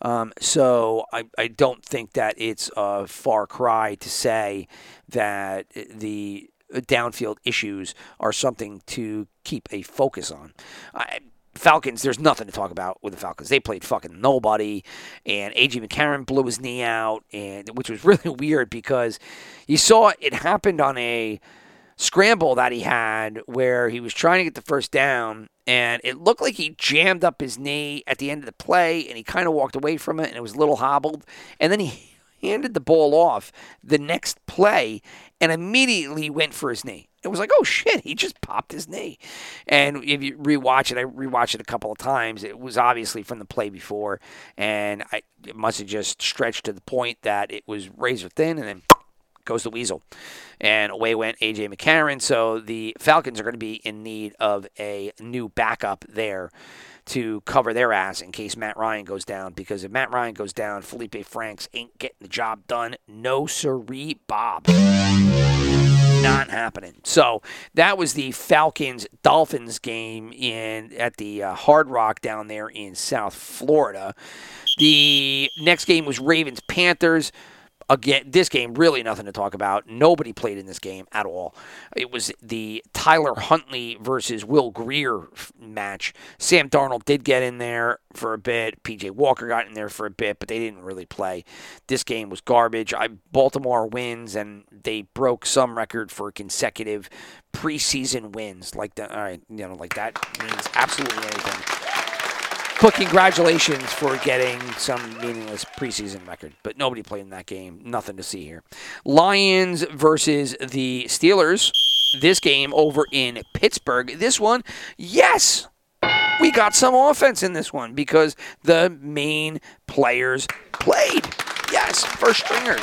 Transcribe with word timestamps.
Um, 0.00 0.32
so 0.40 1.04
I, 1.12 1.24
I 1.38 1.48
don't 1.48 1.84
think 1.84 2.12
that 2.12 2.34
it's 2.38 2.70
a 2.76 3.06
far 3.06 3.46
cry 3.46 3.94
to 3.96 4.08
say 4.08 4.68
that 5.08 5.66
the 5.70 6.48
downfield 6.72 7.36
issues 7.44 7.94
are 8.18 8.32
something 8.32 8.82
to 8.86 9.26
keep 9.44 9.68
a 9.70 9.82
focus 9.82 10.30
on. 10.30 10.54
I, 10.94 11.20
Falcons, 11.54 12.00
there's 12.00 12.18
nothing 12.18 12.46
to 12.46 12.52
talk 12.52 12.70
about 12.70 12.98
with 13.02 13.12
the 13.12 13.20
Falcons. 13.20 13.50
They 13.50 13.60
played 13.60 13.84
fucking 13.84 14.20
nobody, 14.20 14.82
and 15.26 15.54
AJ 15.54 15.86
McCarron 15.86 16.24
blew 16.24 16.44
his 16.44 16.60
knee 16.60 16.82
out, 16.82 17.24
and 17.32 17.68
which 17.76 17.90
was 17.90 18.04
really 18.06 18.30
weird 18.30 18.70
because 18.70 19.18
you 19.66 19.76
saw 19.76 20.12
it 20.18 20.32
happened 20.32 20.80
on 20.80 20.96
a 20.96 21.40
scramble 22.02 22.56
that 22.56 22.72
he 22.72 22.80
had 22.80 23.40
where 23.46 23.88
he 23.88 24.00
was 24.00 24.12
trying 24.12 24.40
to 24.40 24.44
get 24.44 24.56
the 24.56 24.62
first 24.62 24.90
down 24.90 25.48
and 25.68 26.00
it 26.02 26.18
looked 26.18 26.42
like 26.42 26.56
he 26.56 26.74
jammed 26.76 27.22
up 27.22 27.40
his 27.40 27.58
knee 27.58 28.02
at 28.08 28.18
the 28.18 28.28
end 28.28 28.40
of 28.40 28.46
the 28.46 28.52
play 28.52 29.06
and 29.06 29.16
he 29.16 29.22
kind 29.22 29.46
of 29.46 29.54
walked 29.54 29.76
away 29.76 29.96
from 29.96 30.18
it 30.18 30.26
and 30.26 30.36
it 30.36 30.42
was 30.42 30.54
a 30.54 30.58
little 30.58 30.76
hobbled 30.76 31.24
and 31.60 31.70
then 31.70 31.78
he 31.78 32.16
handed 32.42 32.74
the 32.74 32.80
ball 32.80 33.14
off 33.14 33.52
the 33.84 33.98
next 33.98 34.44
play 34.46 35.00
and 35.40 35.52
immediately 35.52 36.28
went 36.28 36.52
for 36.52 36.70
his 36.70 36.84
knee. 36.84 37.08
It 37.22 37.28
was 37.28 37.38
like, 37.38 37.50
oh 37.56 37.62
shit, 37.62 38.00
he 38.02 38.16
just 38.16 38.40
popped 38.40 38.72
his 38.72 38.88
knee. 38.88 39.16
And 39.68 40.02
if 40.02 40.24
you 40.24 40.36
rewatch 40.38 40.90
it, 40.90 40.98
I 40.98 41.04
rewatched 41.04 41.54
it 41.54 41.60
a 41.60 41.64
couple 41.64 41.92
of 41.92 41.98
times. 41.98 42.42
It 42.42 42.58
was 42.58 42.76
obviously 42.76 43.22
from 43.22 43.38
the 43.38 43.44
play 43.44 43.70
before, 43.70 44.20
and 44.56 45.04
I, 45.12 45.22
it 45.46 45.54
must 45.54 45.78
have 45.78 45.86
just 45.86 46.20
stretched 46.20 46.64
to 46.64 46.72
the 46.72 46.80
point 46.80 47.18
that 47.22 47.52
it 47.52 47.62
was 47.64 47.90
razor 47.90 48.28
thin, 48.28 48.58
and 48.58 48.66
then 48.66 48.82
goes 49.44 49.62
the 49.62 49.70
weasel. 49.70 50.02
And 50.60 50.92
away 50.92 51.14
went 51.14 51.36
A.J. 51.40 51.68
McCarron. 51.68 52.20
So 52.22 52.60
the 52.60 52.96
Falcons 52.98 53.40
are 53.40 53.42
going 53.42 53.54
to 53.54 53.58
be 53.58 53.74
in 53.74 54.02
need 54.02 54.34
of 54.38 54.66
a 54.78 55.12
new 55.20 55.48
backup 55.48 56.04
there 56.08 56.50
to 57.04 57.40
cover 57.42 57.74
their 57.74 57.92
ass 57.92 58.20
in 58.20 58.30
case 58.30 58.56
Matt 58.56 58.76
Ryan 58.76 59.04
goes 59.04 59.24
down. 59.24 59.52
Because 59.54 59.84
if 59.84 59.90
Matt 59.90 60.12
Ryan 60.12 60.34
goes 60.34 60.52
down, 60.52 60.82
Felipe 60.82 61.24
Franks 61.24 61.68
ain't 61.74 61.98
getting 61.98 62.18
the 62.20 62.28
job 62.28 62.66
done. 62.66 62.96
No 63.08 63.46
siree, 63.46 64.20
Bob. 64.26 64.68
Not 66.22 66.50
happening. 66.50 67.00
So 67.02 67.42
that 67.74 67.98
was 67.98 68.14
the 68.14 68.30
Falcons 68.30 69.08
Dolphins 69.24 69.80
game 69.80 70.32
in 70.32 70.92
at 70.92 71.16
the 71.16 71.42
uh, 71.42 71.54
Hard 71.54 71.90
Rock 71.90 72.20
down 72.20 72.46
there 72.46 72.68
in 72.68 72.94
South 72.94 73.34
Florida. 73.34 74.14
The 74.78 75.50
next 75.60 75.86
game 75.86 76.04
was 76.04 76.20
Ravens 76.20 76.60
Panthers 76.68 77.32
again, 77.88 78.24
this 78.26 78.48
game 78.48 78.74
really 78.74 79.02
nothing 79.02 79.26
to 79.26 79.32
talk 79.32 79.54
about. 79.54 79.88
Nobody 79.88 80.32
played 80.32 80.58
in 80.58 80.66
this 80.66 80.78
game 80.78 81.06
at 81.12 81.26
all. 81.26 81.54
It 81.96 82.10
was 82.10 82.32
the 82.42 82.84
Tyler 82.92 83.34
Huntley 83.34 83.96
versus 84.00 84.44
Will 84.44 84.70
Grier 84.70 85.28
match. 85.58 86.12
Sam 86.38 86.68
Darnold 86.68 87.04
did 87.04 87.24
get 87.24 87.42
in 87.42 87.58
there 87.58 87.98
for 88.12 88.34
a 88.34 88.38
bit. 88.38 88.82
PJ 88.82 89.10
Walker 89.12 89.48
got 89.48 89.66
in 89.66 89.74
there 89.74 89.88
for 89.88 90.06
a 90.06 90.10
bit, 90.10 90.38
but 90.38 90.48
they 90.48 90.58
didn't 90.58 90.82
really 90.82 91.06
play. 91.06 91.44
This 91.86 92.04
game 92.04 92.30
was 92.30 92.40
garbage. 92.40 92.92
I 92.94 93.08
Baltimore 93.30 93.86
wins 93.86 94.34
and 94.34 94.64
they 94.70 95.02
broke 95.14 95.46
some 95.46 95.76
record 95.76 96.10
for 96.10 96.30
consecutive 96.32 97.08
preseason 97.52 98.32
wins. 98.32 98.74
Like 98.74 98.94
that, 98.96 99.12
all 99.12 99.22
right, 99.22 99.40
you 99.48 99.68
know, 99.68 99.74
like 99.74 99.94
that 99.94 100.18
means 100.40 100.68
absolutely 100.74 101.18
anything. 101.18 102.01
But 102.82 102.94
congratulations 102.94 103.92
for 103.92 104.16
getting 104.18 104.60
some 104.72 105.16
meaningless 105.20 105.64
preseason 105.64 106.26
record. 106.26 106.54
But 106.64 106.76
nobody 106.76 107.04
played 107.04 107.20
in 107.20 107.30
that 107.30 107.46
game. 107.46 107.80
Nothing 107.84 108.16
to 108.16 108.24
see 108.24 108.44
here. 108.44 108.64
Lions 109.04 109.84
versus 109.84 110.56
the 110.60 111.04
Steelers. 111.04 111.70
This 112.20 112.40
game 112.40 112.74
over 112.74 113.06
in 113.12 113.40
Pittsburgh. 113.54 114.18
This 114.18 114.40
one, 114.40 114.64
yes, 114.98 115.68
we 116.40 116.50
got 116.50 116.74
some 116.74 116.92
offense 116.92 117.44
in 117.44 117.52
this 117.52 117.72
one 117.72 117.94
because 117.94 118.34
the 118.64 118.90
main 119.00 119.60
players 119.86 120.48
played. 120.72 121.24
Yes, 121.70 122.04
first 122.04 122.44
stringers. 122.44 122.82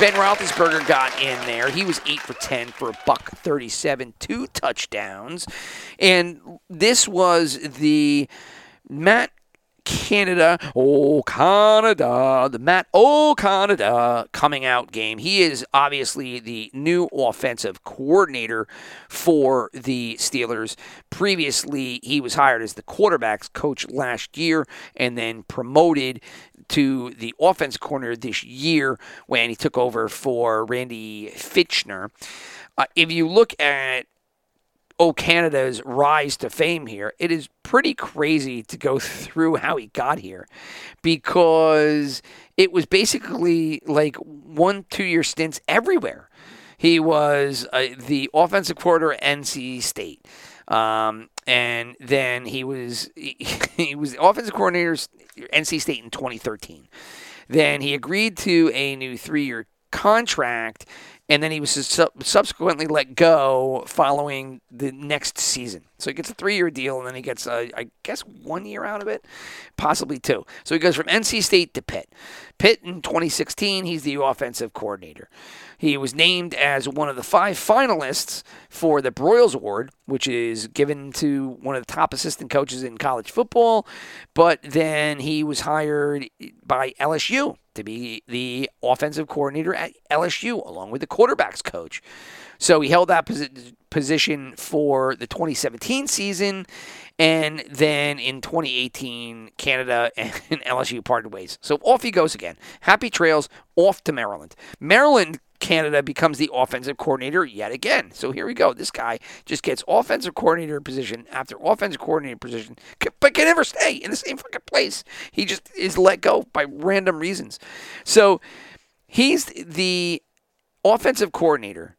Ben 0.00 0.14
Roethlisberger 0.14 0.88
got 0.88 1.12
in 1.22 1.38
there. 1.46 1.68
He 1.70 1.84
was 1.84 2.00
eight 2.06 2.20
for 2.20 2.32
ten 2.32 2.68
for 2.68 2.88
a 2.88 2.98
buck 3.06 3.30
thirty-seven, 3.30 4.14
two 4.18 4.46
touchdowns, 4.48 5.46
and 6.00 6.40
this 6.68 7.06
was 7.06 7.58
the 7.58 8.28
Matt 8.88 9.30
Canada, 9.84 10.58
oh 10.74 11.22
Canada, 11.22 12.48
the 12.50 12.58
Matt 12.58 12.86
oh 12.94 13.34
Canada 13.36 14.26
coming 14.32 14.64
out 14.64 14.92
game. 14.92 15.18
He 15.18 15.42
is 15.42 15.64
obviously 15.74 16.40
the 16.40 16.70
new 16.72 17.04
offensive 17.12 17.84
coordinator 17.84 18.66
for 19.08 19.70
the 19.74 20.16
Steelers. 20.18 20.76
Previously, 21.10 22.00
he 22.02 22.20
was 22.20 22.34
hired 22.34 22.62
as 22.62 22.74
the 22.74 22.82
quarterbacks 22.82 23.52
coach 23.52 23.86
last 23.90 24.38
year 24.38 24.66
and 24.96 25.18
then 25.18 25.42
promoted 25.44 26.22
to 26.68 27.10
the 27.10 27.34
offense 27.38 27.76
corner 27.76 28.16
this 28.16 28.42
year 28.42 28.98
when 29.26 29.50
he 29.50 29.56
took 29.56 29.76
over 29.76 30.08
for 30.08 30.64
Randy 30.64 31.30
Fichtner. 31.34 32.10
Uh, 32.78 32.86
if 32.96 33.12
you 33.12 33.28
look 33.28 33.58
at 33.60 34.06
Canada's 35.12 35.82
rise 35.84 36.36
to 36.38 36.50
fame 36.50 36.86
here, 36.86 37.12
it 37.18 37.30
is 37.30 37.48
pretty 37.62 37.94
crazy 37.94 38.62
to 38.62 38.76
go 38.76 38.98
through 38.98 39.56
how 39.56 39.76
he 39.76 39.88
got 39.88 40.18
here 40.18 40.46
because 41.02 42.22
it 42.56 42.72
was 42.72 42.86
basically 42.86 43.82
like 43.86 44.16
one, 44.16 44.84
two 44.90 45.04
year 45.04 45.22
stints 45.22 45.60
everywhere. 45.68 46.28
He 46.76 47.00
was 47.00 47.66
uh, 47.72 47.88
the 48.06 48.30
offensive 48.34 48.76
coordinator 48.76 49.14
at 49.14 49.38
NC 49.38 49.82
State. 49.82 50.26
Um, 50.68 51.28
and 51.46 51.94
then 52.00 52.46
he 52.46 52.64
was 52.64 53.10
he, 53.16 53.36
he 53.76 53.94
was 53.94 54.12
the 54.12 54.22
offensive 54.22 54.54
coordinator 54.54 54.92
at 54.92 55.08
NC 55.52 55.80
State 55.80 56.02
in 56.02 56.10
2013. 56.10 56.88
Then 57.48 57.80
he 57.80 57.94
agreed 57.94 58.36
to 58.38 58.70
a 58.72 58.96
new 58.96 59.18
three-year 59.18 59.66
contract, 59.90 60.86
and 61.28 61.42
then 61.42 61.50
he 61.50 61.60
was 61.60 61.70
su- 61.70 62.08
subsequently 62.20 62.86
let 62.86 63.14
go 63.14 63.84
following 63.86 64.60
the 64.70 64.92
next 64.92 65.38
season. 65.38 65.84
So 65.98 66.10
he 66.10 66.14
gets 66.14 66.28
a 66.28 66.34
three-year 66.34 66.70
deal, 66.70 66.98
and 66.98 67.06
then 67.06 67.14
he 67.14 67.22
gets, 67.22 67.46
uh, 67.46 67.68
I 67.74 67.88
guess, 68.02 68.20
one 68.20 68.66
year 68.66 68.84
out 68.84 69.00
of 69.00 69.08
it, 69.08 69.24
possibly 69.78 70.18
two. 70.18 70.44
So 70.64 70.74
he 70.74 70.78
goes 70.78 70.96
from 70.96 71.06
NC 71.06 71.42
State 71.42 71.72
to 71.74 71.82
Pitt. 71.82 72.10
Pitt 72.58 72.80
in 72.82 73.00
2016, 73.00 73.86
he's 73.86 74.02
the 74.02 74.20
offensive 74.22 74.74
coordinator. 74.74 75.30
He 75.78 75.96
was 75.96 76.14
named 76.14 76.54
as 76.54 76.88
one 76.88 77.08
of 77.08 77.16
the 77.16 77.22
five 77.22 77.56
finalists 77.56 78.42
for 78.68 79.00
the 79.00 79.10
Broyles 79.10 79.54
Award, 79.54 79.92
which 80.04 80.28
is 80.28 80.66
given 80.68 81.10
to 81.12 81.58
one 81.62 81.74
of 81.74 81.86
the 81.86 81.92
top 81.92 82.12
assistant 82.12 82.50
coaches 82.50 82.82
in 82.82 82.98
college 82.98 83.30
football. 83.30 83.86
But 84.34 84.60
then 84.62 85.20
he 85.20 85.42
was 85.42 85.60
hired 85.60 86.28
by 86.66 86.90
LSU 87.00 87.56
to 87.74 87.84
be 87.84 88.22
the 88.26 88.70
offensive 88.82 89.28
coordinator 89.28 89.74
at 89.74 89.92
LSU, 90.10 90.64
along 90.66 90.90
with 90.90 91.00
the 91.00 91.06
quarterbacks 91.06 91.62
coach. 91.62 92.02
So 92.58 92.80
he 92.80 92.88
held 92.88 93.08
that 93.08 93.26
posi- 93.26 93.74
position 93.90 94.54
for 94.56 95.14
the 95.16 95.26
2017 95.26 96.06
season. 96.06 96.66
And 97.18 97.64
then 97.70 98.18
in 98.18 98.40
2018, 98.40 99.50
Canada 99.56 100.10
and 100.16 100.62
LSU 100.62 101.04
parted 101.04 101.32
ways. 101.32 101.58
So 101.60 101.78
off 101.82 102.02
he 102.02 102.10
goes 102.10 102.34
again. 102.34 102.56
Happy 102.80 103.10
trails 103.10 103.48
off 103.76 104.02
to 104.04 104.12
Maryland. 104.12 104.54
Maryland 104.80 105.40
Canada 105.64 106.02
becomes 106.02 106.36
the 106.36 106.50
offensive 106.52 106.98
coordinator 106.98 107.42
yet 107.42 107.72
again. 107.72 108.10
So 108.12 108.32
here 108.32 108.46
we 108.46 108.52
go. 108.52 108.74
This 108.74 108.90
guy 108.90 109.18
just 109.46 109.62
gets 109.62 109.82
offensive 109.88 110.34
coordinator 110.34 110.78
position 110.78 111.24
after 111.32 111.56
offensive 111.64 112.02
coordinator 112.02 112.36
position, 112.36 112.76
but 113.18 113.32
can 113.32 113.46
never 113.46 113.64
stay 113.64 113.94
in 113.94 114.10
the 114.10 114.16
same 114.16 114.36
fucking 114.36 114.60
place. 114.66 115.04
He 115.32 115.46
just 115.46 115.74
is 115.74 115.96
let 115.96 116.20
go 116.20 116.44
by 116.52 116.64
random 116.64 117.18
reasons. 117.18 117.58
So 118.04 118.42
he's 119.06 119.46
the 119.46 120.22
offensive 120.84 121.32
coordinator. 121.32 121.96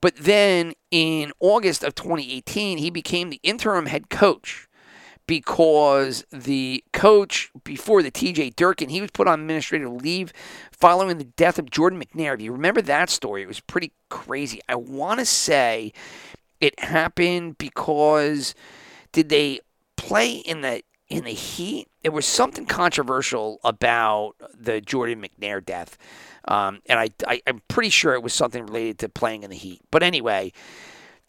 But 0.00 0.16
then 0.16 0.72
in 0.90 1.30
August 1.38 1.84
of 1.84 1.94
2018, 1.94 2.78
he 2.78 2.90
became 2.90 3.30
the 3.30 3.38
interim 3.44 3.86
head 3.86 4.10
coach 4.10 4.66
because 5.28 6.24
the 6.32 6.82
coach 6.92 7.50
before 7.62 8.02
the 8.02 8.10
DJ 8.10 8.54
Durkin, 8.54 8.88
he 8.88 9.00
was 9.00 9.10
put 9.12 9.28
on 9.28 9.40
administrative 9.40 9.92
leave 9.92 10.32
following 10.84 11.16
the 11.16 11.24
death 11.24 11.58
of 11.58 11.70
Jordan 11.70 11.98
McNair. 11.98 12.36
Do 12.36 12.44
you 12.44 12.52
remember 12.52 12.82
that 12.82 13.08
story? 13.08 13.40
It 13.40 13.48
was 13.48 13.58
pretty 13.58 13.92
crazy. 14.10 14.60
I 14.68 14.74
want 14.74 15.18
to 15.18 15.24
say 15.24 15.94
it 16.60 16.78
happened 16.78 17.56
because 17.56 18.54
did 19.10 19.30
they 19.30 19.60
play 19.96 20.34
in 20.34 20.60
the 20.60 20.82
in 21.08 21.24
the 21.24 21.30
heat? 21.30 21.88
There 22.02 22.12
was 22.12 22.26
something 22.26 22.66
controversial 22.66 23.60
about 23.64 24.34
the 24.52 24.82
Jordan 24.82 25.24
McNair 25.24 25.64
death. 25.64 25.96
Um, 26.48 26.82
and 26.84 27.00
I, 27.00 27.08
I, 27.26 27.40
I'm 27.46 27.62
pretty 27.66 27.88
sure 27.88 28.12
it 28.12 28.22
was 28.22 28.34
something 28.34 28.66
related 28.66 28.98
to 28.98 29.08
playing 29.08 29.42
in 29.42 29.48
the 29.48 29.56
heat. 29.56 29.80
But 29.90 30.02
anyway, 30.02 30.52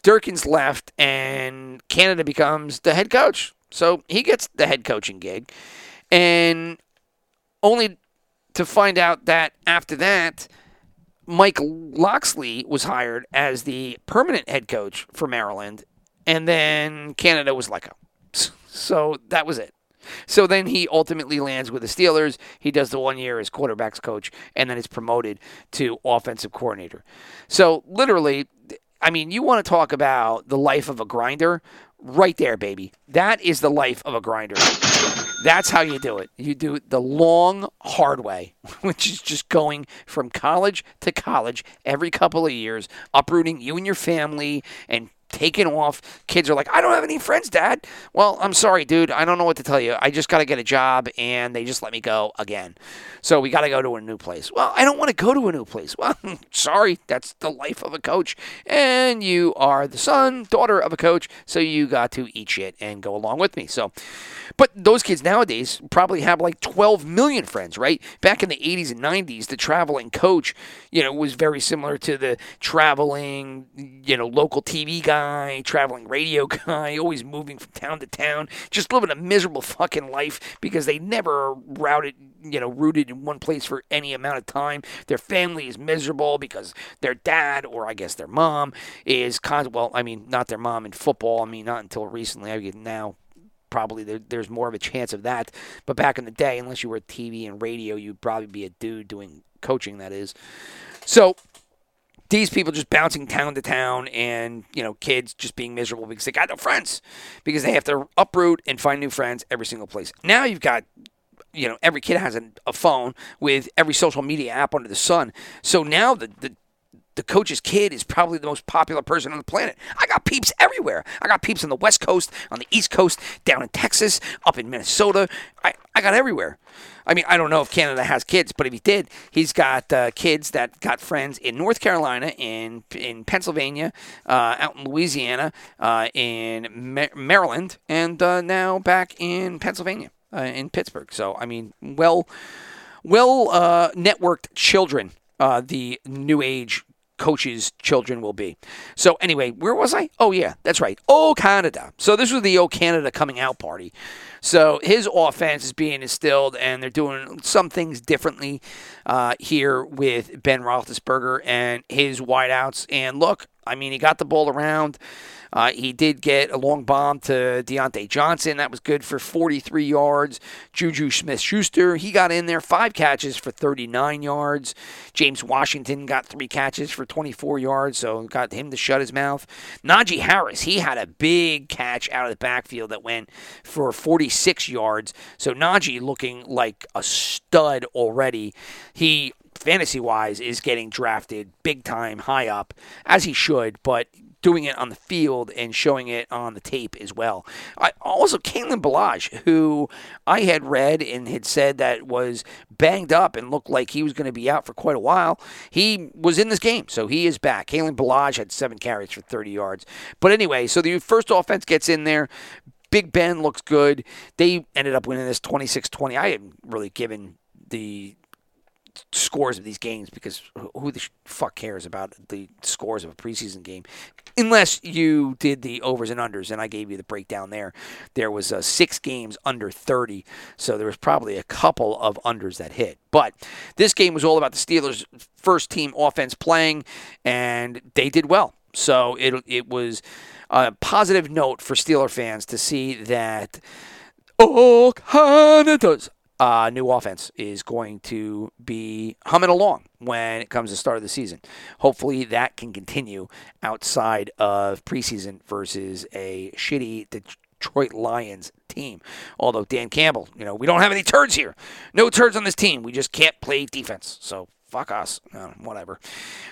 Durkin's 0.02 0.44
left, 0.44 0.92
and 0.98 1.80
Canada 1.88 2.24
becomes 2.24 2.80
the 2.80 2.92
head 2.92 3.08
coach. 3.08 3.54
So 3.70 4.02
he 4.06 4.22
gets 4.22 4.50
the 4.54 4.66
head 4.66 4.84
coaching 4.84 5.18
gig. 5.18 5.50
And 6.10 6.76
only 7.62 7.96
to 8.56 8.64
find 8.64 8.96
out 8.96 9.26
that 9.26 9.52
after 9.66 9.94
that, 9.96 10.48
Mike 11.26 11.58
Locksley 11.60 12.64
was 12.66 12.84
hired 12.84 13.26
as 13.30 13.64
the 13.64 13.98
permanent 14.06 14.48
head 14.48 14.66
coach 14.66 15.06
for 15.12 15.28
Maryland. 15.28 15.84
And 16.26 16.48
then 16.48 17.12
Canada 17.14 17.54
was 17.54 17.68
let 17.70 17.82
go. 17.82 17.92
So 18.68 19.16
that 19.28 19.46
was 19.46 19.58
it. 19.58 19.72
So 20.26 20.46
then 20.46 20.66
he 20.66 20.86
ultimately 20.88 21.40
lands 21.40 21.70
with 21.70 21.80
the 21.80 21.88
Steelers. 21.88 22.36
He 22.58 22.70
does 22.70 22.90
the 22.90 22.98
one 22.98 23.16
year 23.16 23.38
as 23.38 23.48
quarterbacks 23.48 24.02
coach, 24.02 24.30
and 24.54 24.68
then 24.68 24.76
is 24.76 24.86
promoted 24.86 25.40
to 25.72 25.96
offensive 26.04 26.52
coordinator. 26.52 27.02
So 27.48 27.84
literally, 27.86 28.48
I 29.00 29.08
mean, 29.08 29.30
you 29.30 29.42
want 29.42 29.64
to 29.64 29.68
talk 29.68 29.92
about 29.92 30.48
the 30.48 30.58
life 30.58 30.90
of 30.90 31.00
a 31.00 31.06
grinder? 31.06 31.62
Right 31.98 32.36
there, 32.36 32.56
baby. 32.56 32.92
That 33.08 33.40
is 33.40 33.60
the 33.60 33.70
life 33.70 34.02
of 34.04 34.14
a 34.14 34.20
grinder. 34.20 34.56
That's 35.44 35.70
how 35.70 35.80
you 35.80 35.98
do 35.98 36.18
it. 36.18 36.30
You 36.36 36.54
do 36.54 36.74
it 36.74 36.90
the 36.90 37.00
long, 37.00 37.68
hard 37.82 38.20
way, 38.24 38.54
which 38.80 39.06
is 39.08 39.20
just 39.22 39.48
going 39.48 39.86
from 40.04 40.30
college 40.30 40.84
to 41.00 41.12
college 41.12 41.64
every 41.84 42.10
couple 42.10 42.46
of 42.46 42.52
years, 42.52 42.88
uprooting 43.14 43.60
you 43.60 43.76
and 43.76 43.86
your 43.86 43.94
family 43.94 44.62
and 44.88 45.10
taken 45.30 45.66
off. 45.66 46.00
Kids 46.26 46.48
are 46.50 46.54
like, 46.54 46.68
I 46.72 46.80
don't 46.80 46.92
have 46.92 47.04
any 47.04 47.18
friends, 47.18 47.48
Dad. 47.48 47.86
Well, 48.12 48.38
I'm 48.40 48.52
sorry, 48.52 48.84
dude. 48.84 49.10
I 49.10 49.24
don't 49.24 49.38
know 49.38 49.44
what 49.44 49.56
to 49.58 49.62
tell 49.62 49.80
you. 49.80 49.96
I 50.00 50.10
just 50.10 50.28
got 50.28 50.38
to 50.38 50.44
get 50.44 50.58
a 50.58 50.64
job, 50.64 51.08
and 51.18 51.54
they 51.54 51.64
just 51.64 51.82
let 51.82 51.92
me 51.92 52.00
go 52.00 52.32
again. 52.38 52.76
So 53.22 53.40
we 53.40 53.50
got 53.50 53.62
to 53.62 53.68
go 53.68 53.82
to 53.82 53.96
a 53.96 54.00
new 54.00 54.16
place. 54.16 54.52
Well, 54.52 54.72
I 54.76 54.84
don't 54.84 54.98
want 54.98 55.08
to 55.08 55.14
go 55.16 55.34
to 55.34 55.48
a 55.48 55.52
new 55.52 55.64
place. 55.64 55.94
Well, 56.06 56.38
sorry. 56.52 56.98
That's 57.08 57.32
the 57.34 57.50
life 57.50 57.82
of 57.82 57.92
a 57.92 57.98
coach. 57.98 58.36
And 58.64 59.24
you 59.24 59.54
are 59.56 59.88
the 59.88 59.98
son, 59.98 60.46
daughter 60.50 60.78
of 60.78 60.92
a 60.92 60.96
coach, 60.96 61.28
so 61.46 61.58
you 61.58 61.86
got 61.86 62.12
to 62.12 62.28
eat 62.32 62.50
shit 62.50 62.76
and 62.80 63.02
go 63.02 63.16
along 63.16 63.38
with 63.38 63.56
me. 63.56 63.66
So, 63.66 63.92
but 64.56 64.70
those 64.74 65.02
kids 65.02 65.22
nowadays 65.24 65.80
probably 65.90 66.20
have 66.20 66.40
like 66.40 66.60
12 66.60 67.04
million 67.04 67.44
friends, 67.44 67.76
right? 67.76 68.00
Back 68.20 68.42
in 68.42 68.48
the 68.48 68.56
80s 68.56 68.92
and 68.92 69.00
90s, 69.00 69.46
the 69.46 69.56
traveling 69.56 70.10
coach, 70.10 70.54
you 70.90 71.02
know, 71.02 71.12
was 71.12 71.34
very 71.34 71.60
similar 71.60 71.98
to 71.98 72.16
the 72.16 72.36
traveling, 72.60 73.66
you 74.04 74.16
know, 74.16 74.26
local 74.26 74.62
TV 74.62 75.02
guy, 75.02 75.15
traveling 75.62 76.08
radio 76.08 76.46
guy, 76.66 76.96
always 76.98 77.24
moving 77.24 77.58
from 77.58 77.72
town 77.72 77.98
to 78.00 78.06
town, 78.06 78.48
just 78.70 78.92
living 78.92 79.10
a 79.10 79.14
miserable 79.14 79.62
fucking 79.62 80.10
life 80.10 80.58
because 80.60 80.86
they 80.86 80.98
never 80.98 81.54
routed, 81.54 82.14
you 82.42 82.60
know, 82.60 82.68
rooted 82.68 83.10
in 83.10 83.24
one 83.24 83.38
place 83.38 83.64
for 83.64 83.84
any 83.90 84.12
amount 84.12 84.38
of 84.38 84.46
time. 84.46 84.82
Their 85.06 85.18
family 85.18 85.68
is 85.68 85.78
miserable 85.78 86.38
because 86.38 86.74
their 87.00 87.14
dad, 87.14 87.66
or 87.66 87.88
I 87.88 87.94
guess 87.94 88.14
their 88.14 88.26
mom, 88.26 88.72
is 89.04 89.38
con. 89.38 89.70
Well, 89.72 89.90
I 89.94 90.02
mean, 90.02 90.26
not 90.28 90.48
their 90.48 90.58
mom 90.58 90.86
in 90.86 90.92
football. 90.92 91.42
I 91.42 91.46
mean, 91.46 91.66
not 91.66 91.82
until 91.82 92.06
recently. 92.06 92.52
I 92.52 92.58
mean, 92.58 92.82
now 92.82 93.16
probably 93.70 94.04
there, 94.04 94.18
there's 94.18 94.48
more 94.48 94.68
of 94.68 94.74
a 94.74 94.78
chance 94.78 95.12
of 95.12 95.22
that. 95.24 95.50
But 95.86 95.96
back 95.96 96.18
in 96.18 96.24
the 96.24 96.30
day, 96.30 96.58
unless 96.58 96.82
you 96.82 96.88
were 96.88 97.00
TV 97.00 97.46
and 97.46 97.60
radio, 97.60 97.96
you'd 97.96 98.20
probably 98.20 98.46
be 98.46 98.64
a 98.64 98.70
dude 98.70 99.08
doing 99.08 99.42
coaching. 99.60 99.98
That 99.98 100.12
is. 100.12 100.34
So 101.04 101.36
these 102.28 102.50
people 102.50 102.72
just 102.72 102.90
bouncing 102.90 103.26
town 103.26 103.54
to 103.54 103.62
town 103.62 104.08
and 104.08 104.64
you 104.74 104.82
know 104.82 104.94
kids 104.94 105.34
just 105.34 105.56
being 105.56 105.74
miserable 105.74 106.06
because 106.06 106.24
they 106.24 106.32
got 106.32 106.48
no 106.48 106.56
friends 106.56 107.02
because 107.44 107.62
they 107.62 107.72
have 107.72 107.84
to 107.84 108.08
uproot 108.16 108.62
and 108.66 108.80
find 108.80 109.00
new 109.00 109.10
friends 109.10 109.44
every 109.50 109.66
single 109.66 109.86
place. 109.86 110.12
Now 110.22 110.44
you've 110.44 110.60
got 110.60 110.84
you 111.52 111.68
know 111.68 111.78
every 111.82 112.00
kid 112.00 112.16
has 112.18 112.36
a, 112.36 112.42
a 112.66 112.72
phone 112.72 113.14
with 113.40 113.68
every 113.76 113.94
social 113.94 114.22
media 114.22 114.52
app 114.52 114.74
under 114.74 114.88
the 114.88 114.94
sun. 114.94 115.32
So 115.62 115.82
now 115.82 116.14
the, 116.14 116.30
the 116.40 116.56
the 117.16 117.22
coach's 117.22 117.60
kid 117.60 117.92
is 117.92 118.04
probably 118.04 118.38
the 118.38 118.46
most 118.46 118.66
popular 118.66 119.02
person 119.02 119.32
on 119.32 119.38
the 119.38 119.44
planet. 119.44 119.76
I 119.98 120.06
got 120.06 120.24
peeps 120.24 120.52
everywhere. 120.58 121.04
I 121.20 121.26
got 121.26 121.42
peeps 121.42 121.64
on 121.64 121.70
the 121.70 121.76
West 121.76 122.00
Coast, 122.00 122.32
on 122.50 122.58
the 122.58 122.66
East 122.70 122.90
Coast, 122.90 123.20
down 123.44 123.62
in 123.62 123.68
Texas, 123.70 124.20
up 124.44 124.58
in 124.58 124.70
Minnesota. 124.70 125.28
I, 125.64 125.74
I 125.94 126.00
got 126.00 126.14
everywhere. 126.14 126.58
I 127.06 127.14
mean, 127.14 127.24
I 127.28 127.36
don't 127.36 127.50
know 127.50 127.60
if 127.60 127.70
Canada 127.70 128.02
has 128.02 128.24
kids, 128.24 128.52
but 128.52 128.66
if 128.66 128.72
he 128.72 128.80
did, 128.80 129.08
he's 129.30 129.52
got 129.52 129.92
uh, 129.92 130.10
kids 130.10 130.50
that 130.50 130.80
got 130.80 131.00
friends 131.00 131.38
in 131.38 131.56
North 131.56 131.80
Carolina, 131.80 132.32
in 132.36 132.82
in 132.94 133.24
Pennsylvania, 133.24 133.92
uh, 134.26 134.56
out 134.58 134.76
in 134.76 134.84
Louisiana, 134.84 135.52
uh, 135.78 136.08
in 136.14 136.68
Ma- 136.74 137.14
Maryland, 137.14 137.78
and 137.88 138.20
uh, 138.22 138.40
now 138.40 138.78
back 138.78 139.14
in 139.18 139.58
Pennsylvania, 139.58 140.10
uh, 140.32 140.40
in 140.40 140.68
Pittsburgh. 140.68 141.12
So, 141.12 141.36
I 141.36 141.46
mean, 141.46 141.72
well, 141.80 142.28
well 143.04 143.50
uh, 143.50 143.90
networked 143.92 144.48
children. 144.54 145.12
The 145.38 146.00
new 146.04 146.42
age 146.42 146.85
coaches' 147.18 147.72
children 147.82 148.20
will 148.20 148.32
be. 148.32 148.56
So 148.94 149.16
anyway, 149.20 149.50
where 149.50 149.74
was 149.74 149.94
I? 149.94 150.10
Oh 150.18 150.32
yeah, 150.32 150.54
that's 150.62 150.80
right. 150.80 150.98
Oh 151.08 151.34
Canada. 151.36 151.92
So 151.98 152.16
this 152.16 152.32
was 152.32 152.42
the 152.42 152.58
Oh 152.58 152.68
Canada 152.68 153.10
coming 153.10 153.38
out 153.38 153.58
party. 153.58 153.92
So 154.40 154.78
his 154.82 155.08
offense 155.12 155.64
is 155.64 155.72
being 155.72 156.02
instilled, 156.02 156.56
and 156.56 156.82
they're 156.82 156.90
doing 156.90 157.40
some 157.42 157.68
things 157.68 158.00
differently 158.00 158.60
uh, 159.04 159.34
here 159.40 159.84
with 159.84 160.42
Ben 160.42 160.62
Roethlisberger 160.62 161.40
and 161.44 161.82
his 161.88 162.20
wideouts. 162.20 162.86
And 162.90 163.18
look, 163.18 163.46
I 163.66 163.74
mean, 163.74 163.92
he 163.92 163.98
got 163.98 164.18
the 164.18 164.24
ball 164.24 164.48
around. 164.48 164.98
Uh, 165.52 165.72
he 165.72 165.92
did 165.92 166.20
get 166.20 166.50
a 166.50 166.56
long 166.56 166.84
bomb 166.84 167.20
to 167.20 167.62
Diontae 167.64 168.08
Johnson. 168.08 168.56
That 168.58 168.70
was 168.70 168.80
good 168.80 169.04
for 169.04 169.18
43 169.18 169.84
yards. 169.84 170.40
Juju 170.72 171.10
Smith 171.10 171.40
Schuster, 171.40 171.96
he 171.96 172.10
got 172.12 172.32
in 172.32 172.46
there, 172.46 172.60
five 172.60 172.92
catches 172.92 173.36
for 173.36 173.50
39 173.50 174.22
yards. 174.22 174.74
James 175.14 175.42
Washington 175.42 176.04
got 176.04 176.26
three 176.26 176.48
catches 176.48 176.90
for 176.90 177.06
24 177.06 177.58
yards, 177.58 177.98
so 177.98 178.22
got 178.24 178.52
him 178.52 178.70
to 178.70 178.76
shut 178.76 179.00
his 179.00 179.12
mouth. 179.12 179.46
Najee 179.84 180.20
Harris, 180.20 180.62
he 180.62 180.78
had 180.78 180.98
a 180.98 181.06
big 181.06 181.68
catch 181.68 182.10
out 182.10 182.26
of 182.26 182.30
the 182.30 182.36
backfield 182.36 182.90
that 182.90 183.02
went 183.02 183.30
for 183.62 183.92
46 183.92 184.68
yards. 184.68 185.14
So 185.38 185.54
Najee 185.54 186.00
looking 186.00 186.44
like 186.44 186.86
a 186.94 187.02
stud 187.02 187.84
already. 187.94 188.52
He 188.92 189.32
fantasy 189.56 190.00
wise 190.00 190.40
is 190.40 190.60
getting 190.60 190.90
drafted 190.90 191.50
big 191.62 191.84
time 191.84 192.20
high 192.20 192.48
up 192.48 192.74
as 193.04 193.24
he 193.24 193.32
should 193.32 193.78
but 193.82 194.08
doing 194.46 194.62
it 194.62 194.78
on 194.78 194.90
the 194.90 194.94
field 194.94 195.50
and 195.56 195.74
showing 195.74 196.06
it 196.06 196.30
on 196.30 196.54
the 196.54 196.60
tape 196.60 196.94
as 197.00 197.12
well. 197.12 197.44
I, 197.78 197.90
also, 198.00 198.38
Kalen 198.38 198.80
Ballage, 198.80 199.34
who 199.38 199.88
I 200.24 200.42
had 200.42 200.64
read 200.64 201.02
and 201.02 201.28
had 201.28 201.44
said 201.44 201.78
that 201.78 202.04
was 202.04 202.44
banged 202.70 203.12
up 203.12 203.34
and 203.34 203.50
looked 203.50 203.68
like 203.68 203.90
he 203.90 204.04
was 204.04 204.12
going 204.12 204.26
to 204.26 204.32
be 204.32 204.48
out 204.48 204.64
for 204.64 204.72
quite 204.72 204.94
a 204.94 205.00
while, 205.00 205.40
he 205.70 206.10
was 206.14 206.38
in 206.38 206.48
this 206.48 206.60
game, 206.60 206.86
so 206.86 207.08
he 207.08 207.26
is 207.26 207.38
back. 207.38 207.66
Kalen 207.66 207.96
Ballage 207.96 208.36
had 208.36 208.52
seven 208.52 208.78
carries 208.78 209.10
for 209.10 209.20
30 209.20 209.50
yards. 209.50 209.84
But 210.20 210.30
anyway, 210.30 210.68
so 210.68 210.80
the 210.80 211.00
first 211.00 211.32
offense 211.32 211.64
gets 211.64 211.88
in 211.88 212.04
there. 212.04 212.28
Big 212.90 213.10
Ben 213.10 213.42
looks 213.42 213.62
good. 213.62 214.04
They 214.36 214.64
ended 214.76 214.94
up 214.94 215.08
winning 215.08 215.26
this 215.26 215.40
26 215.40 215.88
20. 215.88 216.16
I 216.16 216.28
hadn't 216.30 216.54
really 216.64 216.90
given 216.90 217.34
the 217.68 218.14
scores 219.12 219.58
of 219.58 219.64
these 219.64 219.78
games 219.78 220.10
because 220.10 220.42
who 220.74 220.90
the 220.90 221.06
fuck 221.24 221.54
cares 221.54 221.86
about 221.86 222.14
the 222.28 222.48
scores 222.62 223.04
of 223.04 223.10
a 223.10 223.14
preseason 223.14 223.62
game? 223.62 223.84
Unless 224.36 224.80
you 224.82 225.36
did 225.38 225.62
the 225.62 225.80
overs 225.82 226.10
and 226.10 226.20
unders 226.20 226.50
and 226.50 226.60
I 226.60 226.66
gave 226.66 226.90
you 226.90 226.96
the 226.96 227.02
breakdown 227.02 227.50
there. 227.50 227.72
There 228.14 228.30
was 228.30 228.52
uh, 228.52 228.62
six 228.62 228.98
games 228.98 229.36
under 229.44 229.70
30 229.70 230.24
so 230.56 230.76
there 230.76 230.86
was 230.86 230.96
probably 230.96 231.36
a 231.36 231.42
couple 231.42 231.98
of 232.00 232.18
unders 232.24 232.58
that 232.58 232.72
hit. 232.72 232.98
But 233.10 233.34
this 233.76 233.94
game 233.94 234.14
was 234.14 234.24
all 234.24 234.38
about 234.38 234.52
the 234.52 234.58
Steelers 234.58 235.04
first 235.36 235.70
team 235.70 235.94
offense 235.96 236.34
playing 236.34 236.84
and 237.24 237.80
they 237.94 238.10
did 238.10 238.26
well. 238.26 238.54
So 238.74 239.16
it 239.18 239.42
it 239.46 239.68
was 239.68 240.02
a 240.50 240.72
positive 240.72 241.30
note 241.30 241.62
for 241.62 241.74
Steeler 241.74 242.10
fans 242.10 242.44
to 242.46 242.58
see 242.58 242.94
that 242.94 243.60
Oh, 244.38 244.92
Canada's 244.94 246.10
uh, 246.38 246.70
new 246.72 246.90
offense 246.90 247.30
is 247.36 247.62
going 247.62 248.00
to 248.00 248.52
be 248.62 249.16
humming 249.26 249.50
along 249.50 249.84
when 249.98 250.40
it 250.40 250.50
comes 250.50 250.70
to 250.70 250.76
start 250.76 250.96
of 250.96 251.02
the 251.02 251.08
season. 251.08 251.40
Hopefully 251.78 252.24
that 252.24 252.56
can 252.56 252.72
continue 252.72 253.28
outside 253.62 254.30
of 254.38 254.84
preseason 254.84 255.42
versus 255.46 256.06
a 256.12 256.50
shitty 256.56 257.08
Detroit 257.10 257.94
Lions 257.94 258.52
team. 258.68 259.00
Although 259.40 259.64
Dan 259.64 259.88
Campbell, 259.88 260.28
you 260.36 260.44
know, 260.44 260.54
we 260.54 260.66
don't 260.66 260.80
have 260.80 260.92
any 260.92 261.02
turds 261.02 261.34
here. 261.34 261.54
No 261.94 262.10
turds 262.10 262.36
on 262.36 262.44
this 262.44 262.54
team. 262.54 262.82
We 262.82 262.92
just 262.92 263.12
can't 263.12 263.38
play 263.40 263.64
defense. 263.66 264.18
So 264.20 264.48
fuck 264.68 264.90
us. 264.90 265.20
Uh, 265.32 265.48
whatever. 265.58 265.98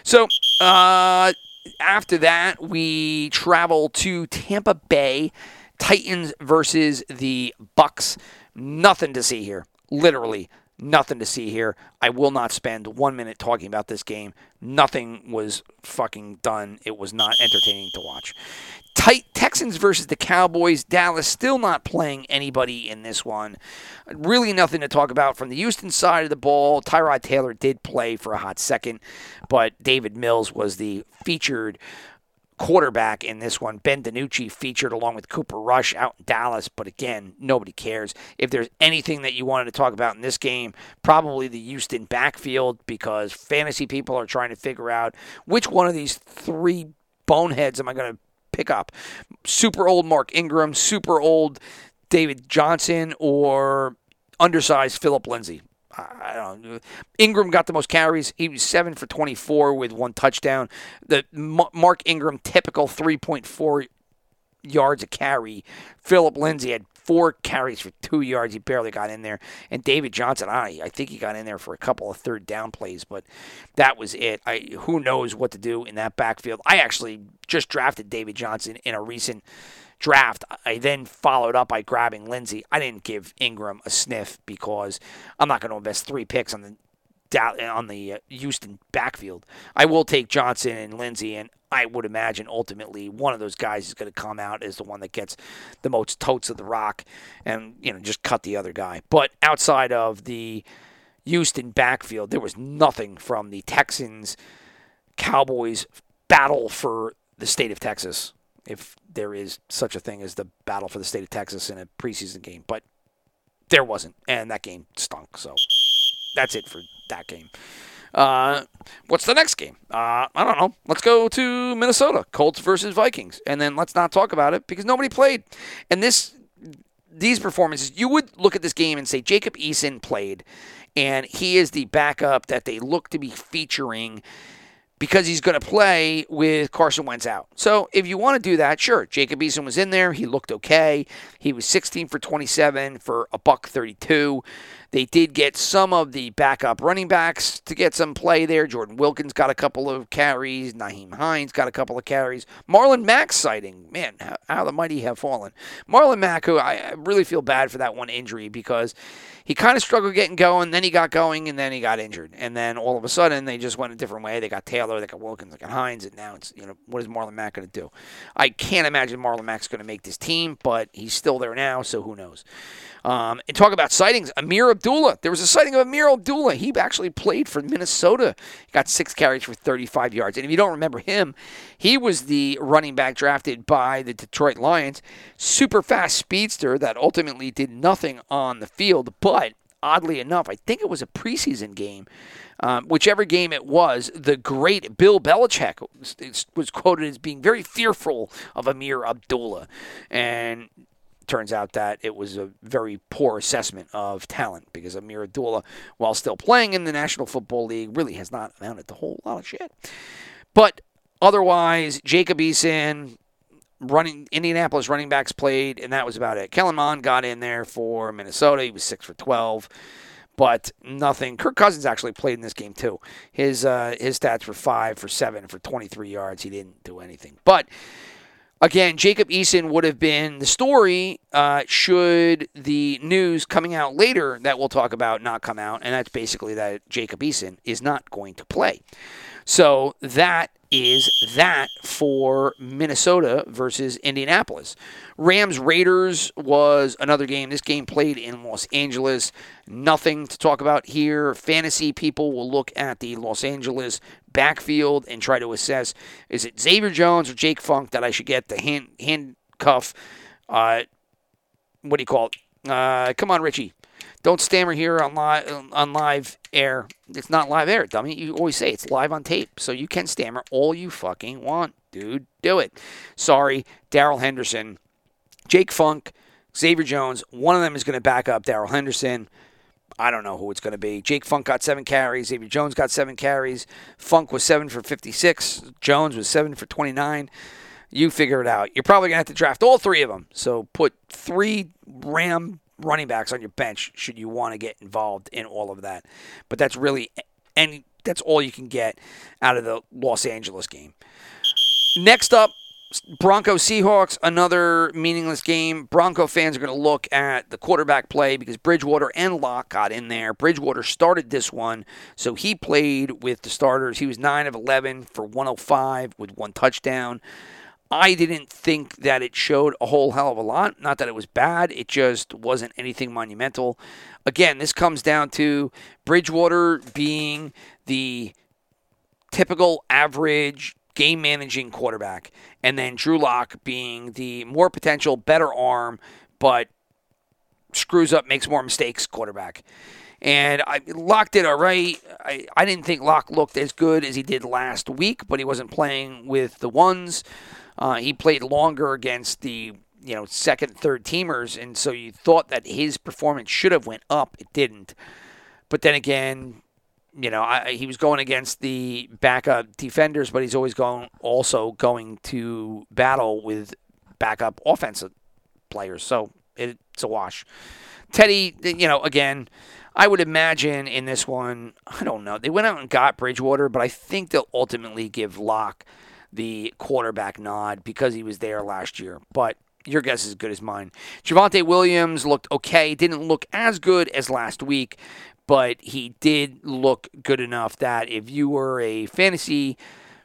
So 0.02 0.28
uh, 0.60 1.32
after 1.80 2.18
that, 2.18 2.62
we 2.62 3.28
travel 3.30 3.90
to 3.90 4.26
Tampa 4.28 4.74
Bay. 4.74 5.32
Titans 5.78 6.32
versus 6.40 7.02
the 7.08 7.52
Bucks. 7.74 8.16
Nothing 8.54 9.12
to 9.12 9.24
see 9.24 9.42
here 9.42 9.66
literally 10.00 10.48
nothing 10.78 11.18
to 11.20 11.26
see 11.26 11.50
here. 11.50 11.76
I 12.02 12.10
will 12.10 12.30
not 12.30 12.52
spend 12.52 12.86
one 12.86 13.16
minute 13.16 13.38
talking 13.38 13.66
about 13.66 13.88
this 13.88 14.02
game. 14.02 14.34
Nothing 14.60 15.30
was 15.30 15.62
fucking 15.82 16.36
done. 16.42 16.78
It 16.84 16.96
was 16.96 17.12
not 17.12 17.34
entertaining 17.40 17.90
to 17.94 18.00
watch. 18.00 18.34
Tight 18.94 19.24
Texans 19.34 19.76
versus 19.76 20.06
the 20.06 20.16
Cowboys. 20.16 20.84
Dallas 20.84 21.26
still 21.26 21.58
not 21.58 21.84
playing 21.84 22.26
anybody 22.26 22.88
in 22.88 23.02
this 23.02 23.24
one. 23.24 23.56
Really 24.06 24.52
nothing 24.52 24.80
to 24.80 24.88
talk 24.88 25.10
about 25.10 25.36
from 25.36 25.48
the 25.48 25.56
Houston 25.56 25.90
side 25.90 26.24
of 26.24 26.30
the 26.30 26.36
ball. 26.36 26.80
Tyrod 26.80 27.22
Taylor 27.22 27.52
did 27.52 27.82
play 27.82 28.16
for 28.16 28.32
a 28.32 28.38
hot 28.38 28.58
second, 28.58 29.00
but 29.48 29.74
David 29.82 30.16
Mills 30.16 30.52
was 30.52 30.76
the 30.76 31.04
featured 31.24 31.78
quarterback 32.58 33.24
in 33.24 33.38
this 33.38 33.60
one. 33.60 33.78
Ben 33.78 34.02
DiNucci 34.02 34.50
featured 34.50 34.92
along 34.92 35.14
with 35.14 35.28
Cooper 35.28 35.60
Rush 35.60 35.94
out 35.94 36.14
in 36.18 36.24
Dallas, 36.24 36.68
but 36.68 36.86
again, 36.86 37.34
nobody 37.38 37.72
cares. 37.72 38.14
If 38.38 38.50
there's 38.50 38.68
anything 38.80 39.22
that 39.22 39.34
you 39.34 39.44
wanted 39.44 39.64
to 39.66 39.72
talk 39.72 39.92
about 39.92 40.14
in 40.14 40.20
this 40.20 40.38
game, 40.38 40.72
probably 41.02 41.48
the 41.48 41.60
Houston 41.60 42.04
backfield 42.04 42.78
because 42.86 43.32
fantasy 43.32 43.86
people 43.86 44.16
are 44.16 44.26
trying 44.26 44.50
to 44.50 44.56
figure 44.56 44.90
out 44.90 45.14
which 45.46 45.68
one 45.68 45.86
of 45.86 45.94
these 45.94 46.16
three 46.16 46.86
boneheads 47.26 47.80
am 47.80 47.88
I 47.88 47.94
going 47.94 48.12
to 48.12 48.18
pick 48.52 48.70
up. 48.70 48.92
Super 49.44 49.88
old 49.88 50.06
Mark 50.06 50.34
Ingram, 50.34 50.74
super 50.74 51.20
old 51.20 51.58
David 52.08 52.48
Johnson, 52.48 53.14
or 53.18 53.96
undersized 54.38 55.00
Phillip 55.00 55.26
Lindsay. 55.26 55.62
I 55.98 56.32
don't 56.34 56.62
know. 56.62 56.78
Ingram 57.18 57.50
got 57.50 57.66
the 57.66 57.72
most 57.72 57.88
carries. 57.88 58.32
He 58.36 58.48
was 58.48 58.62
seven 58.62 58.94
for 58.94 59.06
24 59.06 59.74
with 59.74 59.92
one 59.92 60.12
touchdown. 60.12 60.68
The 61.06 61.24
Mark 61.32 62.02
Ingram 62.04 62.38
typical 62.38 62.88
3.4 62.88 63.86
yards 64.62 65.02
a 65.02 65.06
carry. 65.06 65.64
Phillip 65.98 66.36
Lindsay 66.36 66.70
had 66.70 66.86
four 66.94 67.32
carries 67.32 67.80
for 67.80 67.90
two 68.00 68.22
yards. 68.22 68.54
He 68.54 68.58
barely 68.58 68.90
got 68.90 69.10
in 69.10 69.22
there. 69.22 69.38
And 69.70 69.84
David 69.84 70.12
Johnson, 70.12 70.48
I, 70.48 70.80
I 70.82 70.88
think 70.88 71.10
he 71.10 71.18
got 71.18 71.36
in 71.36 71.44
there 71.44 71.58
for 71.58 71.74
a 71.74 71.78
couple 71.78 72.10
of 72.10 72.16
third 72.16 72.46
down 72.46 72.70
plays, 72.70 73.04
but 73.04 73.24
that 73.76 73.98
was 73.98 74.14
it. 74.14 74.40
I 74.46 74.70
who 74.80 75.00
knows 75.00 75.34
what 75.34 75.50
to 75.52 75.58
do 75.58 75.84
in 75.84 75.94
that 75.96 76.16
backfield. 76.16 76.60
I 76.64 76.78
actually 76.78 77.20
just 77.46 77.68
drafted 77.68 78.08
David 78.08 78.36
Johnson 78.36 78.76
in 78.84 78.94
a 78.94 79.02
recent 79.02 79.44
draft. 80.04 80.44
I 80.66 80.76
then 80.76 81.06
followed 81.06 81.56
up 81.56 81.68
by 81.68 81.80
grabbing 81.80 82.26
Lindsay. 82.26 82.62
I 82.70 82.78
didn't 82.78 83.04
give 83.04 83.32
Ingram 83.40 83.80
a 83.86 83.90
sniff 83.90 84.38
because 84.44 85.00
I'm 85.38 85.48
not 85.48 85.62
going 85.62 85.70
to 85.70 85.78
invest 85.78 86.04
three 86.04 86.26
picks 86.26 86.52
on 86.52 86.60
the 86.60 86.76
on 87.60 87.88
the 87.88 88.12
uh, 88.12 88.18
Houston 88.28 88.78
backfield. 88.92 89.44
I 89.74 89.86
will 89.86 90.04
take 90.04 90.28
Johnson 90.28 90.76
and 90.76 90.98
Lindsay, 90.98 91.34
and 91.34 91.48
I 91.72 91.86
would 91.86 92.04
imagine 92.04 92.46
ultimately 92.48 93.08
one 93.08 93.32
of 93.32 93.40
those 93.40 93.56
guys 93.56 93.88
is 93.88 93.94
going 93.94 94.12
to 94.12 94.20
come 94.20 94.38
out 94.38 94.62
as 94.62 94.76
the 94.76 94.84
one 94.84 95.00
that 95.00 95.10
gets 95.10 95.36
the 95.82 95.90
most 95.90 96.20
totes 96.20 96.50
of 96.50 96.58
the 96.58 96.64
rock, 96.64 97.02
and 97.46 97.74
you 97.80 97.92
know 97.92 97.98
just 97.98 98.22
cut 98.22 98.42
the 98.42 98.56
other 98.56 98.74
guy. 98.74 99.00
But 99.08 99.30
outside 99.42 99.90
of 99.90 100.24
the 100.24 100.62
Houston 101.24 101.70
backfield, 101.70 102.30
there 102.30 102.40
was 102.40 102.58
nothing 102.58 103.16
from 103.16 103.48
the 103.48 103.62
Texans 103.62 104.36
Cowboys 105.16 105.86
battle 106.28 106.68
for 106.68 107.14
the 107.38 107.46
state 107.46 107.72
of 107.72 107.80
Texas 107.80 108.34
if 108.68 108.96
there 109.12 109.34
is 109.34 109.58
such 109.68 109.94
a 109.94 110.00
thing 110.00 110.22
as 110.22 110.34
the 110.34 110.46
battle 110.64 110.88
for 110.88 110.98
the 110.98 111.04
state 111.04 111.22
of 111.22 111.30
Texas 111.30 111.70
in 111.70 111.78
a 111.78 111.86
preseason 111.98 112.42
game. 112.42 112.64
But 112.66 112.82
there 113.68 113.84
wasn't, 113.84 114.16
and 114.28 114.50
that 114.50 114.62
game 114.62 114.86
stunk. 114.96 115.36
So 115.36 115.54
that's 116.34 116.54
it 116.54 116.68
for 116.68 116.80
that 117.08 117.26
game. 117.26 117.50
Uh, 118.14 118.62
what's 119.08 119.26
the 119.26 119.34
next 119.34 119.56
game? 119.56 119.76
Uh, 119.90 120.28
I 120.34 120.44
don't 120.44 120.58
know. 120.58 120.74
Let's 120.86 121.02
go 121.02 121.28
to 121.28 121.74
Minnesota, 121.74 122.24
Colts 122.30 122.60
versus 122.60 122.94
Vikings, 122.94 123.40
and 123.46 123.60
then 123.60 123.74
let's 123.74 123.94
not 123.94 124.12
talk 124.12 124.32
about 124.32 124.54
it 124.54 124.66
because 124.66 124.84
nobody 124.84 125.08
played. 125.08 125.42
And 125.90 126.02
this, 126.02 126.36
these 127.10 127.40
performances, 127.40 127.98
you 127.98 128.08
would 128.08 128.38
look 128.38 128.54
at 128.54 128.62
this 128.62 128.72
game 128.72 128.98
and 128.98 129.08
say 129.08 129.20
Jacob 129.20 129.56
Eason 129.56 130.00
played, 130.00 130.44
and 130.94 131.26
he 131.26 131.56
is 131.56 131.72
the 131.72 131.86
backup 131.86 132.46
that 132.46 132.66
they 132.66 132.78
look 132.78 133.08
to 133.08 133.18
be 133.18 133.30
featuring 133.30 134.22
because 134.98 135.26
he's 135.26 135.40
going 135.40 135.58
to 135.58 135.66
play 135.66 136.24
with 136.28 136.70
Carson 136.70 137.04
Wentz 137.04 137.26
out. 137.26 137.48
So 137.56 137.88
if 137.92 138.06
you 138.06 138.16
want 138.16 138.42
to 138.42 138.50
do 138.50 138.56
that, 138.56 138.80
sure. 138.80 139.06
Jacob 139.06 139.40
Eason 139.40 139.64
was 139.64 139.76
in 139.76 139.90
there. 139.90 140.12
He 140.12 140.26
looked 140.26 140.52
okay. 140.52 141.06
He 141.38 141.52
was 141.52 141.64
16 141.66 142.08
for 142.08 142.18
27 142.18 142.98
for 142.98 143.28
a 143.32 143.38
buck 143.38 143.68
32. 143.68 144.42
They 144.94 145.06
did 145.06 145.32
get 145.32 145.56
some 145.56 145.92
of 145.92 146.12
the 146.12 146.30
backup 146.30 146.80
running 146.80 147.08
backs 147.08 147.58
to 147.64 147.74
get 147.74 147.94
some 147.94 148.14
play 148.14 148.46
there. 148.46 148.68
Jordan 148.68 148.96
Wilkins 148.96 149.32
got 149.32 149.50
a 149.50 149.54
couple 149.54 149.90
of 149.90 150.08
carries. 150.08 150.72
Nyheim 150.72 151.14
Hines 151.16 151.50
got 151.50 151.66
a 151.66 151.72
couple 151.72 151.98
of 151.98 152.04
carries. 152.04 152.46
Marlon 152.68 153.04
Mack 153.04 153.32
sighting. 153.32 153.88
Man, 153.90 154.14
how, 154.20 154.36
how 154.48 154.64
the 154.64 154.70
mighty 154.70 155.00
have 155.00 155.18
fallen. 155.18 155.50
Marlon 155.90 156.20
Mack, 156.20 156.44
who 156.44 156.58
I 156.58 156.92
really 156.96 157.24
feel 157.24 157.42
bad 157.42 157.72
for 157.72 157.78
that 157.78 157.96
one 157.96 158.08
injury 158.08 158.48
because 158.48 158.94
he 159.44 159.54
kind 159.54 159.76
of 159.76 159.82
struggled 159.82 160.14
getting 160.14 160.36
going. 160.36 160.70
Then 160.70 160.82
he 160.82 160.90
got 160.90 161.10
going, 161.10 161.48
and 161.48 161.58
then 161.58 161.70
he 161.70 161.80
got 161.80 161.98
injured. 161.98 162.30
And 162.34 162.56
then 162.56 162.78
all 162.78 162.96
of 162.96 163.04
a 163.04 163.08
sudden, 163.08 163.44
they 163.44 163.58
just 163.58 163.76
went 163.76 163.92
a 163.92 163.96
different 163.96 164.24
way. 164.24 164.40
They 164.40 164.48
got 164.48 164.64
Taylor, 164.64 165.00
they 165.00 165.06
got 165.06 165.20
Wilkins, 165.20 165.52
they 165.52 165.58
got 165.58 165.70
Hines, 165.70 166.04
and 166.06 166.16
now 166.16 166.34
it's, 166.34 166.52
you 166.56 166.64
know, 166.66 166.76
what 166.86 167.02
is 167.02 167.08
Marlon 167.08 167.34
Mack 167.34 167.54
going 167.54 167.68
to 167.68 167.80
do? 167.80 167.90
I 168.36 168.48
can't 168.48 168.86
imagine 168.86 169.20
Marlon 169.20 169.44
Mack's 169.44 169.68
going 169.68 169.80
to 169.80 169.84
make 169.84 170.02
this 170.02 170.16
team, 170.16 170.56
but 170.62 170.88
he's 170.92 171.12
still 171.12 171.38
there 171.38 171.54
now, 171.54 171.82
so 171.82 172.00
who 172.00 172.16
knows? 172.16 172.44
Um, 173.04 173.42
and 173.46 173.54
talk 173.54 173.74
about 173.74 173.92
sightings. 173.92 174.32
Ameer 174.38 174.70
Abdullah. 174.84 175.16
There 175.22 175.30
was 175.30 175.40
a 175.40 175.46
sighting 175.46 175.74
of 175.74 175.86
Ameer 175.86 176.12
Abdullah. 176.12 176.56
He 176.56 176.70
actually 176.76 177.08
played 177.08 177.48
for 177.48 177.62
Minnesota. 177.62 178.34
He 178.66 178.72
got 178.72 178.86
six 178.86 179.14
carries 179.14 179.42
for 179.42 179.54
35 179.54 180.12
yards. 180.12 180.36
And 180.36 180.44
if 180.44 180.50
you 180.50 180.58
don't 180.58 180.72
remember 180.72 180.98
him, 180.98 181.34
he 181.78 181.96
was 181.96 182.22
the 182.22 182.58
running 182.60 182.94
back 182.94 183.14
drafted 183.14 183.64
by 183.64 184.02
the 184.02 184.12
Detroit 184.12 184.58
Lions. 184.58 185.00
Super 185.38 185.80
fast 185.80 186.18
speedster 186.18 186.78
that 186.78 186.98
ultimately 186.98 187.50
did 187.50 187.70
nothing 187.70 188.20
on 188.28 188.60
the 188.60 188.66
field, 188.66 189.14
but 189.20 189.54
oddly 189.82 190.20
enough, 190.20 190.50
I 190.50 190.56
think 190.56 190.82
it 190.82 190.90
was 190.90 191.00
a 191.00 191.06
preseason 191.06 191.74
game. 191.74 192.06
Um, 192.60 192.84
whichever 192.84 193.24
game 193.24 193.54
it 193.54 193.64
was, 193.64 194.10
the 194.14 194.36
great 194.36 194.98
Bill 194.98 195.18
Belichick 195.18 195.80
was, 195.98 196.46
was 196.54 196.70
quoted 196.70 197.08
as 197.08 197.16
being 197.16 197.40
very 197.40 197.62
fearful 197.62 198.30
of 198.54 198.68
Ameer 198.68 199.06
Abdullah. 199.06 199.66
And 200.10 200.68
turns 201.26 201.52
out 201.52 201.72
that 201.72 201.98
it 202.02 202.14
was 202.14 202.36
a 202.36 202.50
very 202.62 203.00
poor 203.10 203.38
assessment 203.38 203.88
of 203.92 204.26
talent 204.28 204.68
because 204.72 204.96
Ameer 204.96 205.24
Abdullah, 205.24 205.62
while 205.96 206.14
still 206.14 206.36
playing 206.36 206.72
in 206.72 206.84
the 206.84 206.92
National 206.92 207.26
Football 207.26 207.66
League, 207.66 207.96
really 207.96 208.14
has 208.14 208.30
not 208.30 208.52
amounted 208.60 208.88
to 208.88 208.94
a 208.94 208.96
whole 208.96 209.20
lot 209.24 209.38
of 209.38 209.46
shit. 209.46 209.72
But 210.54 210.80
otherwise, 211.20 212.00
Jacob 212.04 212.38
Eason, 212.38 213.16
running 213.80 214.28
Indianapolis 214.30 214.88
running 214.88 215.08
backs 215.08 215.32
played, 215.32 215.80
and 215.80 215.92
that 215.92 216.06
was 216.06 216.16
about 216.16 216.38
it. 216.38 216.50
Kellen 216.50 216.76
Mond 216.76 217.02
got 217.02 217.24
in 217.24 217.40
there 217.40 217.64
for 217.64 218.12
Minnesota. 218.12 218.62
He 218.62 218.70
was 218.70 218.84
six 218.84 219.04
for 219.04 219.14
twelve, 219.14 219.68
but 220.36 220.70
nothing. 220.82 221.36
Kirk 221.36 221.56
Cousins 221.56 221.86
actually 221.86 222.12
played 222.12 222.34
in 222.34 222.40
this 222.40 222.54
game 222.54 222.72
too. 222.72 223.00
His 223.32 223.64
uh, 223.64 223.96
his 224.00 224.18
stats 224.18 224.46
were 224.46 224.54
five 224.54 224.98
for 224.98 225.08
seven 225.08 225.48
for 225.48 225.58
twenty 225.58 225.88
three 225.88 226.10
yards. 226.10 226.42
He 226.42 226.50
didn't 226.50 226.82
do 226.84 227.00
anything, 227.00 227.38
but. 227.44 227.68
Again, 228.64 228.96
Jacob 228.96 229.28
Eason 229.28 229.68
would 229.68 229.84
have 229.84 229.98
been 229.98 230.38
the 230.38 230.46
story 230.46 231.20
uh, 231.34 231.64
should 231.66 232.48
the 232.54 232.98
news 233.02 233.44
coming 233.44 233.74
out 233.74 233.94
later 233.94 234.38
that 234.40 234.58
we'll 234.58 234.70
talk 234.70 234.94
about 234.94 235.20
not 235.20 235.42
come 235.42 235.58
out, 235.58 235.82
and 235.82 235.92
that's 235.92 236.08
basically 236.08 236.54
that 236.54 236.80
Jacob 236.88 237.20
Eason 237.20 237.58
is 237.64 237.82
not 237.82 238.08
going 238.08 238.32
to 238.36 238.44
play. 238.46 238.80
So 239.44 239.96
that 240.00 240.50
is 240.74 241.32
that 241.34 241.68
for 241.82 242.54
Minnesota 242.58 243.44
versus 243.46 243.96
Indianapolis. 243.98 244.74
Rams 245.16 245.58
Raiders 245.58 246.32
was 246.36 246.96
another 246.98 247.26
game. 247.26 247.50
This 247.50 247.60
game 247.60 247.86
played 247.86 248.18
in 248.18 248.42
Los 248.42 248.66
Angeles. 248.72 249.32
Nothing 249.66 250.26
to 250.26 250.38
talk 250.38 250.60
about 250.60 250.86
here. 250.86 251.34
Fantasy 251.34 251.92
people 251.92 252.32
will 252.32 252.50
look 252.50 252.72
at 252.76 253.00
the 253.00 253.16
Los 253.16 253.44
Angeles 253.44 254.00
backfield 254.32 255.04
and 255.08 255.22
try 255.22 255.38
to 255.38 255.52
assess 255.52 255.94
is 256.28 256.44
it 256.44 256.58
Xavier 256.58 256.90
Jones 256.90 257.30
or 257.30 257.34
Jake 257.34 257.60
Funk 257.60 257.90
that 257.90 258.02
I 258.02 258.10
should 258.10 258.26
get 258.26 258.48
the 258.48 258.60
hand 258.60 258.88
handcuff? 258.98 259.94
Uh, 260.48 260.82
what 261.82 261.98
do 261.98 262.02
you 262.02 262.06
call 262.06 262.26
it? 262.26 262.36
Uh, 262.68 263.12
come 263.14 263.30
on, 263.30 263.42
Richie. 263.42 263.72
Don't 264.24 264.40
stammer 264.40 264.72
here 264.72 264.98
on 265.00 265.14
live 265.14 265.68
on 265.70 265.92
live 265.92 266.38
air. 266.50 266.88
It's 267.10 267.28
not 267.28 267.50
live 267.50 267.68
air, 267.68 267.86
dummy. 267.86 268.18
You 268.18 268.34
always 268.34 268.56
say 268.56 268.70
it's 268.70 268.88
live 268.88 269.12
on 269.12 269.22
tape, 269.22 269.60
so 269.60 269.70
you 269.70 269.86
can 269.86 270.06
stammer 270.06 270.42
all 270.50 270.74
you 270.74 270.88
fucking 270.88 271.42
want, 271.42 271.74
dude. 271.92 272.24
Do 272.40 272.58
it. 272.58 272.80
Sorry, 273.16 273.66
Daryl 273.90 274.20
Henderson, 274.20 274.78
Jake 275.46 275.70
Funk, 275.70 276.12
Xavier 276.56 276.86
Jones. 276.86 277.22
One 277.30 277.54
of 277.54 277.60
them 277.60 277.76
is 277.76 277.84
going 277.84 277.98
to 277.98 278.00
back 278.00 278.26
up 278.26 278.46
Daryl 278.46 278.70
Henderson. 278.70 279.28
I 279.98 280.10
don't 280.10 280.24
know 280.24 280.38
who 280.38 280.50
it's 280.50 280.60
going 280.60 280.72
to 280.72 280.78
be. 280.78 281.02
Jake 281.02 281.26
Funk 281.26 281.44
got 281.44 281.62
seven 281.62 281.84
carries. 281.84 282.28
Xavier 282.28 282.48
Jones 282.48 282.72
got 282.72 282.90
seven 282.90 283.16
carries. 283.16 283.66
Funk 283.98 284.32
was 284.32 284.42
seven 284.42 284.70
for 284.70 284.82
56. 284.82 285.64
Jones 285.82 286.16
was 286.16 286.26
seven 286.26 286.54
for 286.54 286.64
29. 286.64 287.28
You 287.90 288.10
figure 288.10 288.40
it 288.40 288.46
out. 288.46 288.70
You're 288.74 288.84
probably 288.84 289.10
going 289.10 289.16
to 289.16 289.18
have 289.18 289.26
to 289.26 289.34
draft 289.34 289.62
all 289.62 289.76
three 289.76 290.00
of 290.00 290.08
them. 290.08 290.28
So 290.32 290.66
put 290.72 290.94
three 291.10 291.68
Ram 291.86 292.60
running 292.78 293.06
backs 293.06 293.32
on 293.32 293.40
your 293.40 293.50
bench 293.50 293.92
should 293.94 294.18
you 294.18 294.28
want 294.28 294.52
to 294.52 294.58
get 294.58 294.76
involved 294.80 295.28
in 295.32 295.46
all 295.46 295.70
of 295.70 295.82
that. 295.82 296.04
But 296.48 296.58
that's 296.58 296.76
really 296.76 297.10
and 297.56 297.84
that's 298.04 298.20
all 298.20 298.42
you 298.42 298.52
can 298.52 298.68
get 298.68 298.98
out 299.40 299.56
of 299.56 299.64
the 299.64 299.80
Los 299.92 300.26
Angeles 300.26 300.66
game. 300.66 300.94
Next 301.96 302.34
up, 302.34 302.50
Bronco 303.18 303.56
Seahawks, 303.56 304.18
another 304.22 304.90
meaningless 304.94 305.40
game. 305.40 305.84
Bronco 305.84 306.26
fans 306.26 306.56
are 306.56 306.60
going 306.60 306.74
to 306.74 306.80
look 306.80 307.08
at 307.10 307.50
the 307.50 307.58
quarterback 307.58 308.08
play 308.08 308.36
because 308.36 308.56
Bridgewater 308.56 309.10
and 309.14 309.40
Lock 309.40 309.68
got 309.68 309.90
in 309.90 310.08
there. 310.08 310.32
Bridgewater 310.32 310.82
started 310.82 311.30
this 311.30 311.52
one, 311.52 311.84
so 312.14 312.34
he 312.34 312.54
played 312.54 313.22
with 313.22 313.42
the 313.42 313.50
starters. 313.50 313.98
He 313.98 314.06
was 314.06 314.18
9 314.18 314.46
of 314.46 314.54
11 314.54 315.04
for 315.04 315.24
105 315.24 316.14
with 316.18 316.36
one 316.36 316.52
touchdown. 316.52 317.20
I 317.94 318.14
didn't 318.14 318.50
think 318.50 318.96
that 318.96 319.22
it 319.22 319.36
showed 319.36 319.76
a 319.80 319.86
whole 319.86 320.12
hell 320.12 320.32
of 320.32 320.36
a 320.36 320.42
lot. 320.42 320.82
Not 320.82 320.98
that 320.98 321.06
it 321.06 321.14
was 321.14 321.26
bad, 321.26 321.70
it 321.70 321.86
just 321.86 322.34
wasn't 322.34 322.72
anything 322.76 323.12
monumental. 323.12 323.78
Again, 324.26 324.58
this 324.58 324.72
comes 324.72 325.00
down 325.00 325.30
to 325.30 325.70
Bridgewater 326.04 326.80
being 326.92 327.52
the 327.86 328.32
typical 329.30 329.84
average 329.88 330.74
game 330.96 331.22
managing 331.22 331.70
quarterback, 331.70 332.32
and 332.64 332.76
then 332.76 332.96
Drew 332.96 333.16
Lock 333.16 333.62
being 333.62 334.12
the 334.12 334.44
more 334.44 334.70
potential, 334.70 335.16
better 335.16 335.54
arm, 335.54 336.00
but 336.40 336.66
screws 337.72 338.12
up, 338.12 338.26
makes 338.26 338.48
more 338.48 338.64
mistakes 338.64 339.06
quarterback. 339.06 339.62
And 340.24 340.62
I, 340.66 340.80
Lock 340.86 341.32
did 341.32 341.44
all 341.44 341.58
right. 341.58 342.00
I, 342.24 342.46
I 342.56 342.64
didn't 342.64 342.86
think 342.86 343.02
Lock 343.02 343.30
looked 343.30 343.58
as 343.58 343.72
good 343.72 344.06
as 344.06 344.16
he 344.16 344.22
did 344.22 344.42
last 344.42 344.88
week, 344.88 345.28
but 345.28 345.38
he 345.38 345.44
wasn't 345.44 345.70
playing 345.70 346.26
with 346.26 346.60
the 346.60 346.68
ones. 346.70 347.22
Uh, 347.78 347.96
he 347.96 348.14
played 348.14 348.42
longer 348.42 348.94
against 348.94 349.42
the 349.42 349.74
you 350.02 350.14
know 350.14 350.24
second, 350.24 350.78
third 350.78 351.04
teamers, 351.04 351.60
and 351.60 351.76
so 351.76 351.90
you 351.90 352.10
thought 352.10 352.48
that 352.48 352.66
his 352.66 352.96
performance 352.96 353.50
should 353.50 353.70
have 353.70 353.86
went 353.86 354.02
up. 354.08 354.34
It 354.38 354.46
didn't. 354.54 354.94
But 355.68 355.82
then 355.82 355.94
again, 355.94 356.62
you 357.14 357.28
know, 357.28 357.42
I, 357.42 357.72
he 357.72 357.86
was 357.86 357.98
going 357.98 358.18
against 358.18 358.62
the 358.62 359.10
backup 359.20 359.76
defenders, 359.76 360.30
but 360.30 360.40
he's 360.40 360.54
always 360.54 360.72
going 360.72 361.10
also 361.20 361.72
going 361.72 362.18
to 362.24 362.86
battle 362.90 363.44
with 363.44 363.74
backup 364.18 364.58
offensive 364.64 365.12
players. 365.68 366.02
So 366.02 366.30
it, 366.56 366.78
it's 366.94 367.02
a 367.02 367.08
wash. 367.08 367.44
Teddy, 368.10 368.56
you 368.62 368.88
know, 368.88 369.02
again, 369.02 369.48
I 369.96 370.08
would 370.08 370.20
imagine 370.20 370.88
in 370.88 371.04
this 371.04 371.28
one, 371.28 371.74
I 371.86 372.02
don't 372.02 372.24
know. 372.24 372.38
They 372.38 372.50
went 372.50 372.66
out 372.66 372.80
and 372.80 372.90
got 372.90 373.16
Bridgewater, 373.16 373.68
but 373.68 373.80
I 373.80 373.88
think 373.88 374.30
they'll 374.30 374.48
ultimately 374.52 375.08
give 375.08 375.38
Lock 375.38 375.84
the 376.32 376.74
quarterback 376.78 377.38
nod 377.38 377.84
because 377.84 378.14
he 378.14 378.24
was 378.24 378.40
there 378.40 378.62
last 378.62 378.98
year. 378.98 379.20
But 379.32 379.56
your 379.86 380.02
guess 380.02 380.22
is 380.22 380.30
as 380.30 380.34
good 380.34 380.50
as 380.50 380.60
mine. 380.60 380.90
Javonte 381.22 381.62
Williams 381.62 382.26
looked 382.26 382.48
okay. 382.50 382.94
Didn't 382.94 383.22
look 383.22 383.46
as 383.52 383.78
good 383.78 384.08
as 384.08 384.30
last 384.30 384.62
week, 384.62 384.98
but 385.46 385.80
he 385.80 386.14
did 386.20 386.64
look 386.64 387.08
good 387.22 387.40
enough 387.40 387.76
that 387.76 388.08
if 388.08 388.28
you 388.28 388.48
were 388.48 388.80
a 388.80 389.06
fantasy 389.06 389.76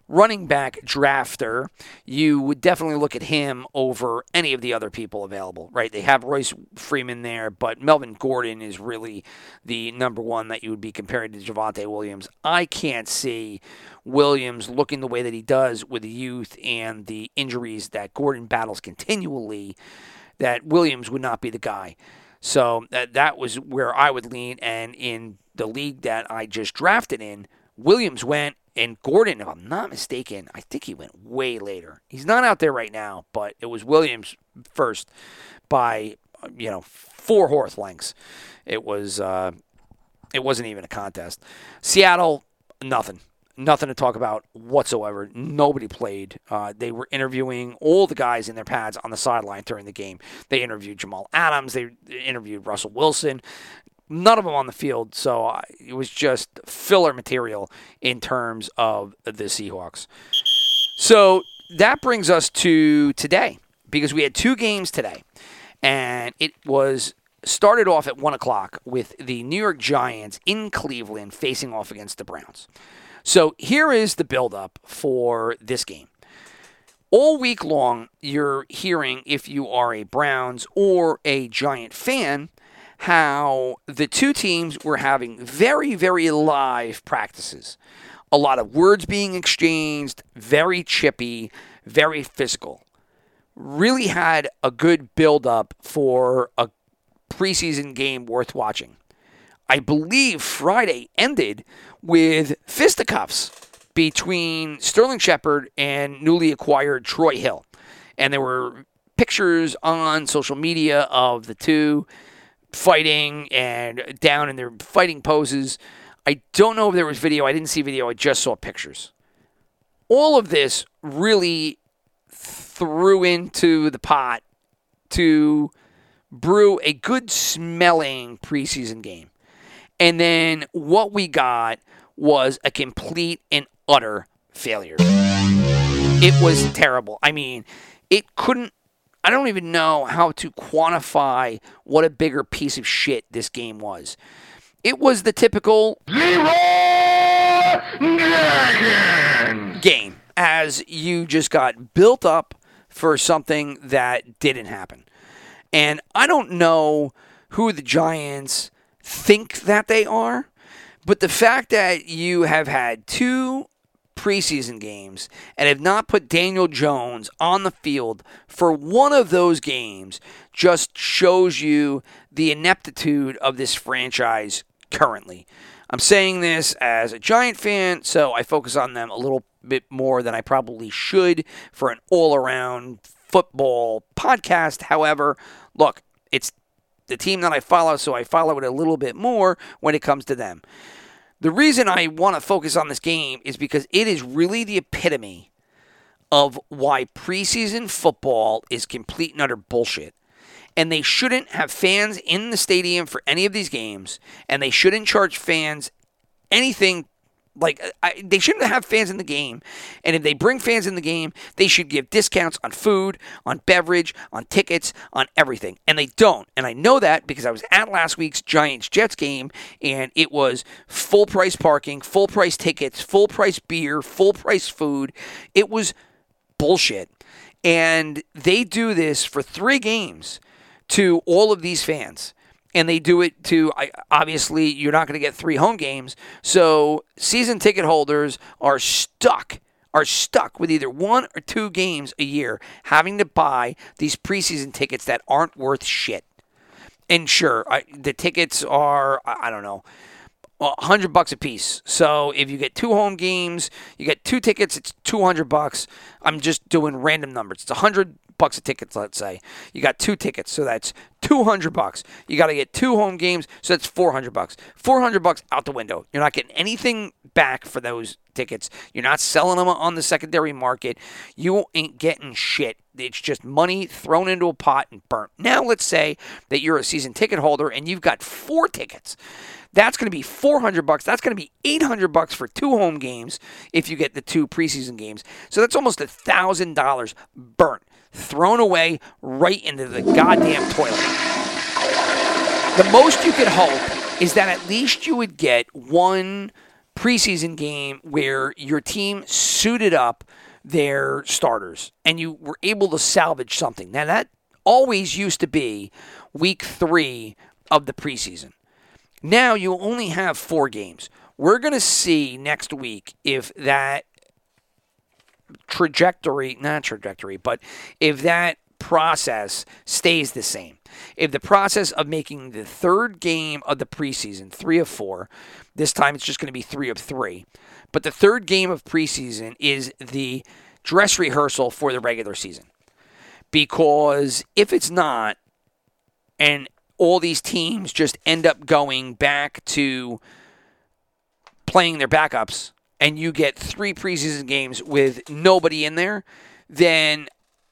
running 0.10 0.48
back 0.48 0.80
drafter, 0.84 1.68
you 2.04 2.42
would 2.42 2.60
definitely 2.60 2.96
look 2.96 3.16
at 3.16 3.24
him 3.24 3.66
over 3.76 4.26
any 4.34 4.54
of 4.54 4.60
the 4.60 4.74
other 4.74 4.90
people 4.90 5.24
available, 5.24 5.70
right? 5.72 5.92
They 5.92 6.02
have 6.02 6.24
Royce 6.24 6.54
Freeman 6.76 7.22
there, 7.22 7.52
but 7.52 7.82
Melvin 7.82 8.16
Gordon 8.16 8.62
is 8.62 8.80
really 8.80 9.24
the 9.64 9.92
number 9.92 10.22
one 10.22 10.48
that 10.48 10.64
you 10.64 10.72
would 10.72 10.82
be 10.82 10.92
comparing 10.92 11.32
to 11.34 11.40
Javonte 11.40 11.86
Williams. 11.86 12.28
I 12.44 12.66
can't 12.66 13.08
see 13.08 13.62
Williams 14.04 14.68
looking 14.68 15.00
the 15.00 15.08
way 15.08 15.22
that 15.22 15.34
he 15.34 15.44
does 15.44 15.86
with 15.86 16.02
the 16.02 16.10
youth 16.10 16.58
and 16.64 17.06
the 17.06 17.32
injuries 17.36 17.90
that 17.90 18.16
Gordon 18.16 18.48
battles 18.48 18.82
continually, 18.82 19.78
that 20.40 20.66
Williams 20.66 21.12
would 21.12 21.22
not 21.22 21.40
be 21.40 21.52
the 21.52 21.60
guy. 21.60 21.96
So 22.42 22.86
that, 22.90 23.14
that 23.14 23.38
was 23.38 23.60
where 23.60 23.96
I 23.96 24.10
would 24.10 24.32
lean. 24.32 24.58
And 24.62 24.96
in 24.96 25.38
the 25.54 25.68
league 25.68 26.02
that 26.02 26.32
I 26.32 26.48
just 26.48 26.74
drafted 26.74 27.22
in, 27.22 27.48
Williams 27.78 28.24
went 28.24 28.56
and 28.76 29.02
Gordon, 29.02 29.42
if 29.42 29.48
I'm 29.48 29.68
not 29.68 29.90
mistaken, 29.90 30.48
I 30.54 30.62
think 30.62 30.86
he 30.86 30.94
went 30.94 31.24
way 31.24 31.60
later. 31.60 32.02
He's 32.08 32.26
not 32.26 32.44
out 32.44 32.60
there 32.60 32.72
right 32.74 32.92
now, 32.92 33.26
but 33.34 33.56
it 33.60 33.68
was 33.68 33.84
Williams 33.84 34.36
first 34.74 35.10
by 35.68 36.16
you 36.58 36.70
know 36.70 36.82
four 36.82 37.48
horse 37.48 37.78
lengths. 37.78 38.14
It 38.66 38.84
was 38.84 39.20
uh, 39.20 39.52
it 40.34 40.44
wasn't 40.44 40.68
even 40.68 40.84
a 40.84 40.88
contest. 40.88 41.44
Seattle, 41.82 42.44
nothing. 42.84 43.20
Nothing 43.58 43.90
to 43.90 43.94
talk 43.94 44.16
about 44.16 44.46
whatsoever. 44.54 45.30
Nobody 45.34 45.90
played. 45.90 46.40
Uh, 46.50 46.74
they 46.78 46.94
were 46.94 47.10
interviewing 47.12 47.74
all 47.82 48.08
the 48.08 48.16
guys 48.16 48.48
in 48.48 48.56
their 48.56 48.64
pads 48.64 48.96
on 49.04 49.12
the 49.12 49.18
sideline 49.18 49.64
during 49.66 49.84
the 49.84 49.92
game. 49.92 50.18
They 50.48 50.62
interviewed 50.64 50.98
Jamal 50.98 51.28
Adams. 51.34 51.74
They 51.74 51.90
interviewed 52.10 52.66
Russell 52.66 52.92
Wilson 52.92 53.42
none 54.10 54.38
of 54.40 54.46
them 54.46 54.54
on 54.54 54.66
the 54.66 54.74
field. 54.74 55.16
So 55.16 55.60
it 55.80 55.94
was 55.94 56.10
just 56.10 56.50
filler 56.66 57.14
material 57.14 57.72
in 58.02 58.20
terms 58.20 58.70
of 58.78 59.16
the 59.24 59.46
Seahawks. 59.46 60.08
So 60.98 61.44
that 61.78 62.02
brings 62.02 62.30
us 62.30 62.50
to 62.50 63.14
today 63.14 63.60
because 63.90 64.14
we 64.14 64.24
had 64.24 64.36
two 64.36 64.56
games 64.56 64.92
today, 64.92 65.24
and 65.82 66.34
it 66.40 66.54
was 66.66 67.14
started 67.44 67.88
off 67.88 68.08
at 68.08 68.18
one 68.18 68.34
o'clock 68.34 68.80
with 68.84 69.16
the 69.18 69.44
New 69.44 69.62
York 69.62 69.78
Giants 69.78 70.40
in 70.46 70.70
Cleveland 70.70 71.34
facing 71.34 71.74
off 71.74 71.92
against 71.92 72.18
the 72.18 72.26
Browns. 72.26 72.68
So 73.24 73.56
here 73.58 73.92
is 73.92 74.16
the 74.16 74.24
buildup 74.24 74.80
for 74.84 75.56
this 75.62 75.86
game. 75.86 76.08
All 77.12 77.40
week 77.40 77.64
long, 77.64 78.10
you're 78.22 78.66
hearing 78.70 79.24
if 79.26 79.48
you 79.48 79.68
are 79.68 79.94
a 79.94 80.04
Browns 80.04 80.68
or 80.76 81.20
a 81.26 81.48
Giant 81.48 81.94
fan 81.94 82.50
how 83.00 83.78
the 83.86 84.08
two 84.08 84.34
teams 84.34 84.78
were 84.84 84.98
having 84.98 85.40
very, 85.40 85.96
very 85.96 86.30
live 86.32 87.04
practices. 87.06 87.78
A 88.30 88.38
lot 88.38 88.60
of 88.60 88.76
words 88.76 89.06
being 89.06 89.36
exchanged, 89.36 90.22
very 90.36 90.84
chippy, 90.84 91.50
very 91.86 92.24
physical. 92.24 92.84
Really 93.56 94.08
had 94.08 94.50
a 94.62 94.70
good 94.70 95.16
build 95.16 95.48
up 95.48 95.74
for 95.82 96.50
a 96.58 96.70
preseason 97.30 97.94
game 97.94 98.26
worth 98.26 98.54
watching. 98.54 98.98
I 99.70 99.80
believe 99.80 100.42
Friday 100.42 101.10
ended 101.18 101.64
with 102.02 102.56
fisticuffs 102.68 103.50
between 103.94 104.82
Sterling 104.82 105.20
Shepard 105.20 105.70
and 105.78 106.22
newly 106.22 106.52
acquired 106.52 107.06
Troy 107.06 107.38
Hill. 107.38 107.64
And 108.18 108.34
there 108.34 108.42
were 108.42 108.86
pictures 109.16 109.78
on 109.84 110.28
social 110.28 110.58
media 110.58 111.04
of 111.04 111.48
the 111.48 111.56
two 111.56 112.06
fighting 112.72 113.48
and 113.52 114.18
down 114.20 114.50
in 114.50 114.56
their 114.56 114.72
fighting 114.80 115.22
poses. 115.22 115.78
I 116.26 116.42
don't 116.54 116.76
know 116.76 116.90
if 116.90 116.96
there 116.96 117.06
was 117.06 117.20
video. 117.20 117.46
I 117.46 117.54
didn't 117.54 117.70
see 117.70 117.82
video. 117.82 118.10
I 118.10 118.14
just 118.14 118.44
saw 118.44 118.56
pictures. 118.56 119.12
All 120.08 120.38
of 120.38 120.50
this 120.50 120.86
really 121.02 121.80
threw 122.30 123.24
into 123.24 123.90
the 123.90 124.00
pot 124.00 124.44
to 125.10 125.72
brew 126.32 126.80
a 126.84 126.94
good 126.94 127.32
smelling 127.32 128.38
preseason 128.38 129.02
game. 129.02 129.30
And 130.00 130.20
then 130.20 130.66
what 130.72 131.12
we 131.12 131.28
got 131.28 131.80
was 132.16 132.60
a 132.64 132.72
complete 132.72 133.42
and 133.52 133.66
utter 133.88 134.28
failure. 134.52 134.96
It 135.00 136.42
was 136.44 136.72
terrible. 136.74 137.18
I 137.24 137.32
mean, 137.32 137.66
it 138.10 138.36
couldn't 138.36 138.74
I 139.24 139.30
don't 139.30 139.48
even 139.48 139.72
know 139.72 140.06
how 140.06 140.32
to 140.32 140.52
quantify 140.52 141.60
what 141.84 142.06
a 142.06 142.10
bigger 142.10 142.44
piece 142.44 142.78
of 142.78 142.88
shit 142.88 143.26
this 143.32 143.50
game 143.50 143.80
was. 143.80 144.16
It 144.84 144.98
was 144.98 145.24
the 145.24 145.34
typical 145.34 146.02
game 149.82 150.22
as 150.38 150.84
you 150.88 151.26
just 151.26 151.52
got 151.52 151.94
built 151.94 152.24
up 152.24 152.56
for 152.88 153.18
something 153.18 153.78
that 153.84 154.40
didn't 154.40 154.68
happen. 154.68 155.04
And 155.74 156.00
I 156.16 156.26
don't 156.28 156.52
know 156.52 157.12
who 157.50 157.72
the 157.74 157.82
Giants 157.82 158.72
think 159.04 159.62
that 159.62 159.88
they 159.88 160.06
are, 160.06 160.48
but 161.06 161.20
the 161.20 161.30
fact 161.30 161.70
that 161.70 162.06
you 162.08 162.44
have 162.44 162.68
had 162.68 163.06
two 163.06 163.68
preseason 164.20 164.82
games 164.82 165.30
and 165.58 165.70
have 165.70 165.80
not 165.80 166.10
put 166.10 166.28
Daniel 166.28 166.68
Jones 166.68 167.30
on 167.40 167.64
the 167.64 167.72
field 167.72 168.22
for 168.48 168.74
one 168.74 169.14
of 169.14 169.30
those 169.30 169.62
games 169.62 170.20
just 170.52 170.98
shows 170.98 171.62
you 171.62 172.04
the 172.30 172.52
ineptitude 172.52 173.38
of 173.38 173.56
this 173.56 173.74
franchise 173.74 174.66
currently. 174.92 175.48
I'm 175.90 176.00
saying 176.00 176.42
this 176.42 176.74
as 176.82 177.14
a 177.14 177.20
Giant 177.20 177.58
fan, 177.58 178.04
so 178.04 178.34
I 178.34 178.44
focus 178.44 178.76
on 178.76 178.94
them 178.94 179.10
a 179.10 179.16
little 179.16 179.46
bit 179.66 179.86
more 179.90 180.22
than 180.22 180.36
I 180.36 180.42
probably 180.42 180.90
should 180.90 181.46
for 181.72 181.90
an 181.90 182.00
all 182.12 182.36
around 182.36 183.00
football 183.04 184.04
podcast. 184.18 184.84
However, 184.84 185.38
look, 185.74 186.02
it's 186.30 186.52
the 187.08 187.16
team 187.16 187.40
that 187.42 187.54
I 187.54 187.62
follow, 187.62 187.96
so 187.96 188.14
I 188.16 188.26
follow 188.26 188.58
it 188.58 188.66
a 188.66 188.70
little 188.70 188.98
bit 188.98 189.16
more 189.16 189.58
when 189.80 189.96
it 189.96 190.02
comes 190.02 190.26
to 190.26 190.36
them. 190.36 190.62
The 191.42 191.52
reason 191.52 191.88
I 191.88 192.08
want 192.08 192.36
to 192.36 192.42
focus 192.42 192.76
on 192.76 192.90
this 192.90 193.00
game 193.00 193.40
is 193.46 193.56
because 193.56 193.88
it 193.92 194.08
is 194.08 194.22
really 194.22 194.66
the 194.66 194.78
epitome 194.78 195.52
of 196.32 196.60
why 196.68 197.06
preseason 197.06 197.90
football 197.90 198.64
is 198.70 198.86
complete 198.86 199.32
and 199.34 199.42
utter 199.42 199.56
bullshit. 199.56 200.14
And 200.76 200.92
they 200.92 201.02
shouldn't 201.02 201.50
have 201.50 201.72
fans 201.72 202.18
in 202.18 202.50
the 202.52 202.58
stadium 202.58 203.06
for 203.06 203.24
any 203.26 203.46
of 203.46 203.54
these 203.54 203.70
games, 203.70 204.20
and 204.48 204.62
they 204.62 204.70
shouldn't 204.70 205.08
charge 205.08 205.38
fans 205.38 205.92
anything 206.52 207.06
like 207.60 207.82
I, 208.02 208.22
they 208.24 208.40
shouldn't 208.40 208.66
have 208.66 208.86
fans 208.86 209.10
in 209.10 209.18
the 209.18 209.24
game, 209.24 209.62
and 210.04 210.16
if 210.16 210.24
they 210.24 210.34
bring 210.34 210.60
fans 210.60 210.88
in 210.88 210.96
the 210.96 211.02
game, 211.02 211.34
they 211.56 211.68
should 211.68 211.90
give 211.90 212.10
discounts 212.10 212.58
on 212.64 212.72
food, 212.72 213.18
on 213.46 213.62
beverage, 213.66 214.14
on 214.32 214.46
tickets, 214.46 214.94
on 215.14 215.28
everything, 215.36 215.78
and 215.88 215.98
they 215.98 216.08
don't. 216.08 216.48
And 216.56 216.66
I 216.66 216.74
know 216.74 217.00
that 217.00 217.28
because 217.28 217.46
I 217.46 217.52
was 217.52 217.64
at 217.72 217.92
last 217.92 218.18
week's 218.18 218.42
Giants 218.42 218.90
Jets 218.90 219.16
game, 219.16 219.52
and 219.82 220.12
it 220.16 220.32
was 220.32 220.64
full 220.88 221.26
price 221.26 221.56
parking, 221.56 222.02
full 222.02 222.28
price 222.28 222.58
tickets, 222.58 223.02
full 223.02 223.28
price 223.28 223.60
beer, 223.60 224.02
full 224.02 224.34
price 224.34 224.68
food. 224.68 225.12
It 225.54 225.70
was 225.70 225.94
bullshit, 226.58 227.10
and 227.64 228.24
they 228.34 228.64
do 228.64 228.94
this 228.94 229.26
for 229.26 229.42
three 229.42 229.80
games 229.80 230.40
to 230.90 231.22
all 231.26 231.52
of 231.52 231.62
these 231.62 231.84
fans 231.84 232.34
and 232.74 232.88
they 232.88 233.00
do 233.00 233.22
it 233.22 233.44
to 233.44 233.72
obviously 234.12 234.68
you're 234.68 234.92
not 234.92 235.08
going 235.08 235.14
to 235.14 235.20
get 235.20 235.34
three 235.34 235.56
home 235.56 235.78
games 235.78 236.16
so 236.42 237.04
season 237.18 237.60
ticket 237.60 237.86
holders 237.86 238.38
are 238.62 238.80
stuck 238.80 239.60
are 239.94 240.06
stuck 240.06 240.60
with 240.60 240.70
either 240.70 240.90
one 240.90 241.28
or 241.36 241.42
two 241.42 241.70
games 241.70 242.14
a 242.20 242.24
year 242.24 242.62
having 242.84 243.18
to 243.18 243.26
buy 243.26 243.76
these 243.98 244.16
preseason 244.16 244.74
tickets 244.74 245.06
that 245.06 245.22
aren't 245.28 245.58
worth 245.58 245.84
shit 245.84 246.24
and 247.10 247.30
sure 247.30 247.66
I, 247.70 247.84
the 247.92 248.14
tickets 248.14 248.64
are 248.64 249.22
i 249.26 249.50
don't 249.50 249.64
know 249.64 249.84
100 250.60 251.14
bucks 251.14 251.32
a 251.32 251.38
piece. 251.38 251.82
So 251.86 252.32
if 252.32 252.52
you 252.52 252.58
get 252.58 252.76
two 252.76 252.92
home 252.94 253.16
games, 253.16 253.70
you 253.98 254.06
get 254.06 254.26
two 254.26 254.42
tickets, 254.42 254.76
it's 254.76 254.94
200 255.06 255.46
bucks. 255.46 255.88
I'm 256.22 256.42
just 256.42 256.68
doing 256.68 256.98
random 256.98 257.32
numbers. 257.32 257.62
It's 257.62 257.72
100 257.72 258.18
bucks 258.40 258.58
a 258.58 258.62
ticket, 258.62 258.96
let's 258.96 259.20
say. 259.20 259.40
You 259.74 259.84
got 259.84 260.00
two 260.00 260.16
tickets, 260.16 260.52
so 260.52 260.66
that's 260.66 260.94
200 261.22 261.72
bucks. 261.72 262.04
You 262.28 262.38
got 262.38 262.48
to 262.48 262.56
get 262.56 262.74
two 262.74 262.96
home 262.96 263.18
games, 263.18 263.48
so 263.62 263.74
that's 263.74 263.86
400 263.86 264.32
bucks. 264.32 264.58
400 264.76 265.22
bucks 265.22 265.44
out 265.52 265.66
the 265.66 265.72
window. 265.72 266.08
You're 266.12 266.24
not 266.24 266.34
getting 266.34 266.56
anything 266.56 267.12
back 267.36 267.66
for 267.66 267.80
those 267.80 268.18
tickets. 268.34 268.70
You're 268.94 269.04
not 269.04 269.20
selling 269.20 269.58
them 269.58 269.68
on 269.68 269.96
the 269.96 270.02
secondary 270.02 270.54
market. 270.54 270.98
You 271.36 271.66
ain't 271.76 272.00
getting 272.00 272.34
shit. 272.34 272.78
It's 272.98 273.22
just 273.22 273.44
money 273.44 273.86
thrown 273.86 274.28
into 274.28 274.48
a 274.48 274.54
pot 274.54 274.88
and 274.92 275.08
burnt. 275.10 275.32
Now 275.38 275.64
let's 275.64 275.86
say 275.86 276.18
that 276.50 276.62
you're 276.62 276.78
a 276.78 276.84
season 276.84 277.14
ticket 277.14 277.40
holder 277.40 277.70
and 277.70 277.88
you've 277.88 278.02
got 278.02 278.24
four 278.24 278.68
tickets. 278.68 279.16
That's 279.72 279.98
going 279.98 280.08
to 280.08 280.12
be 280.12 280.24
400 280.24 280.82
bucks. 280.84 281.04
That's 281.04 281.22
going 281.22 281.36
to 281.36 281.42
be 281.42 281.52
800 281.64 282.08
bucks 282.10 282.34
for 282.34 282.48
two 282.48 282.78
home 282.78 282.98
games 282.98 283.40
if 283.72 283.90
you 283.90 283.96
get 283.96 284.16
the 284.16 284.22
two 284.22 284.48
preseason 284.48 284.98
games. 284.98 285.24
So 285.50 285.62
that's 285.62 285.76
almost 285.76 286.02
a 286.02 286.06
$1,000 286.06 287.14
burnt 287.36 287.84
thrown 288.12 288.60
away 288.60 289.00
right 289.22 289.64
into 289.64 289.88
the 289.88 290.02
goddamn 290.02 290.70
toilet. 290.72 291.00
The 292.78 292.90
most 292.92 293.26
you 293.26 293.32
could 293.32 293.48
hope 293.48 294.22
is 294.22 294.34
that 294.34 294.48
at 294.48 294.68
least 294.68 295.08
you 295.08 295.16
would 295.16 295.38
get 295.38 295.74
one 295.76 296.52
preseason 296.96 297.56
game 297.56 298.00
where 298.04 298.54
your 298.58 298.82
team 298.82 299.24
suited 299.26 299.94
up 299.94 300.24
their 300.64 301.24
starters 301.26 301.92
and 302.04 302.20
you 302.20 302.34
were 302.34 302.58
able 302.64 302.90
to 302.90 303.00
salvage 303.00 303.58
something. 303.58 303.92
Now, 303.92 304.06
that 304.06 304.28
always 304.64 305.18
used 305.18 305.40
to 305.40 305.48
be 305.48 305.92
week 306.34 306.64
three 306.64 307.36
of 307.72 307.86
the 307.86 307.94
preseason. 307.94 308.52
Now 309.22 309.54
you 309.54 309.78
only 309.78 310.10
have 310.10 310.38
four 310.38 310.70
games. 310.70 311.10
We're 311.38 311.60
going 311.60 311.74
to 311.74 311.80
see 311.80 312.38
next 312.38 312.74
week 312.74 313.16
if 313.24 313.54
that 313.56 314.06
trajectory, 315.68 316.58
not 316.60 316.84
trajectory, 316.84 317.38
but 317.38 317.60
if 318.00 318.22
that 318.22 318.58
process 318.80 319.66
stays 319.86 320.32
the 320.32 320.42
same. 320.42 320.78
If 321.16 321.32
the 321.32 321.40
process 321.40 321.92
of 321.92 322.08
making 322.08 322.52
the 322.52 322.66
third 322.66 323.20
game 323.20 323.62
of 323.66 323.78
the 323.78 323.86
preseason, 323.86 324.52
three 324.52 324.80
of 324.80 324.88
four, 324.88 325.30
this 325.76 325.94
time 325.94 326.16
it's 326.16 326.26
just 326.26 326.40
going 326.40 326.48
to 326.48 326.54
be 326.54 326.62
three 326.62 326.90
of 326.90 326.98
three, 326.98 327.46
but 327.92 328.04
the 328.04 328.12
third 328.12 328.48
game 328.48 328.72
of 328.72 328.86
preseason 328.86 329.56
is 329.60 329.94
the 330.00 330.44
dress 330.84 331.20
rehearsal 331.20 331.70
for 331.70 331.92
the 331.92 332.00
regular 332.00 332.34
season. 332.34 332.66
Because 333.52 334.44
if 334.56 334.74
it's 334.74 334.90
not, 334.90 335.38
and 336.40 336.68
all 336.98 337.20
these 337.20 337.42
teams 337.42 337.92
just 337.94 338.18
end 338.26 338.46
up 338.46 338.66
going 338.66 339.14
back 339.14 339.64
to 339.66 340.20
playing 341.66 341.98
their 341.98 342.08
backups 342.08 342.72
and 343.00 343.18
you 343.18 343.32
get 343.32 343.58
three 343.58 343.94
preseason 343.94 344.46
games 344.46 344.84
with 344.84 345.30
nobody 345.30 345.86
in 345.86 345.96
there, 345.96 346.24
then 346.70 347.28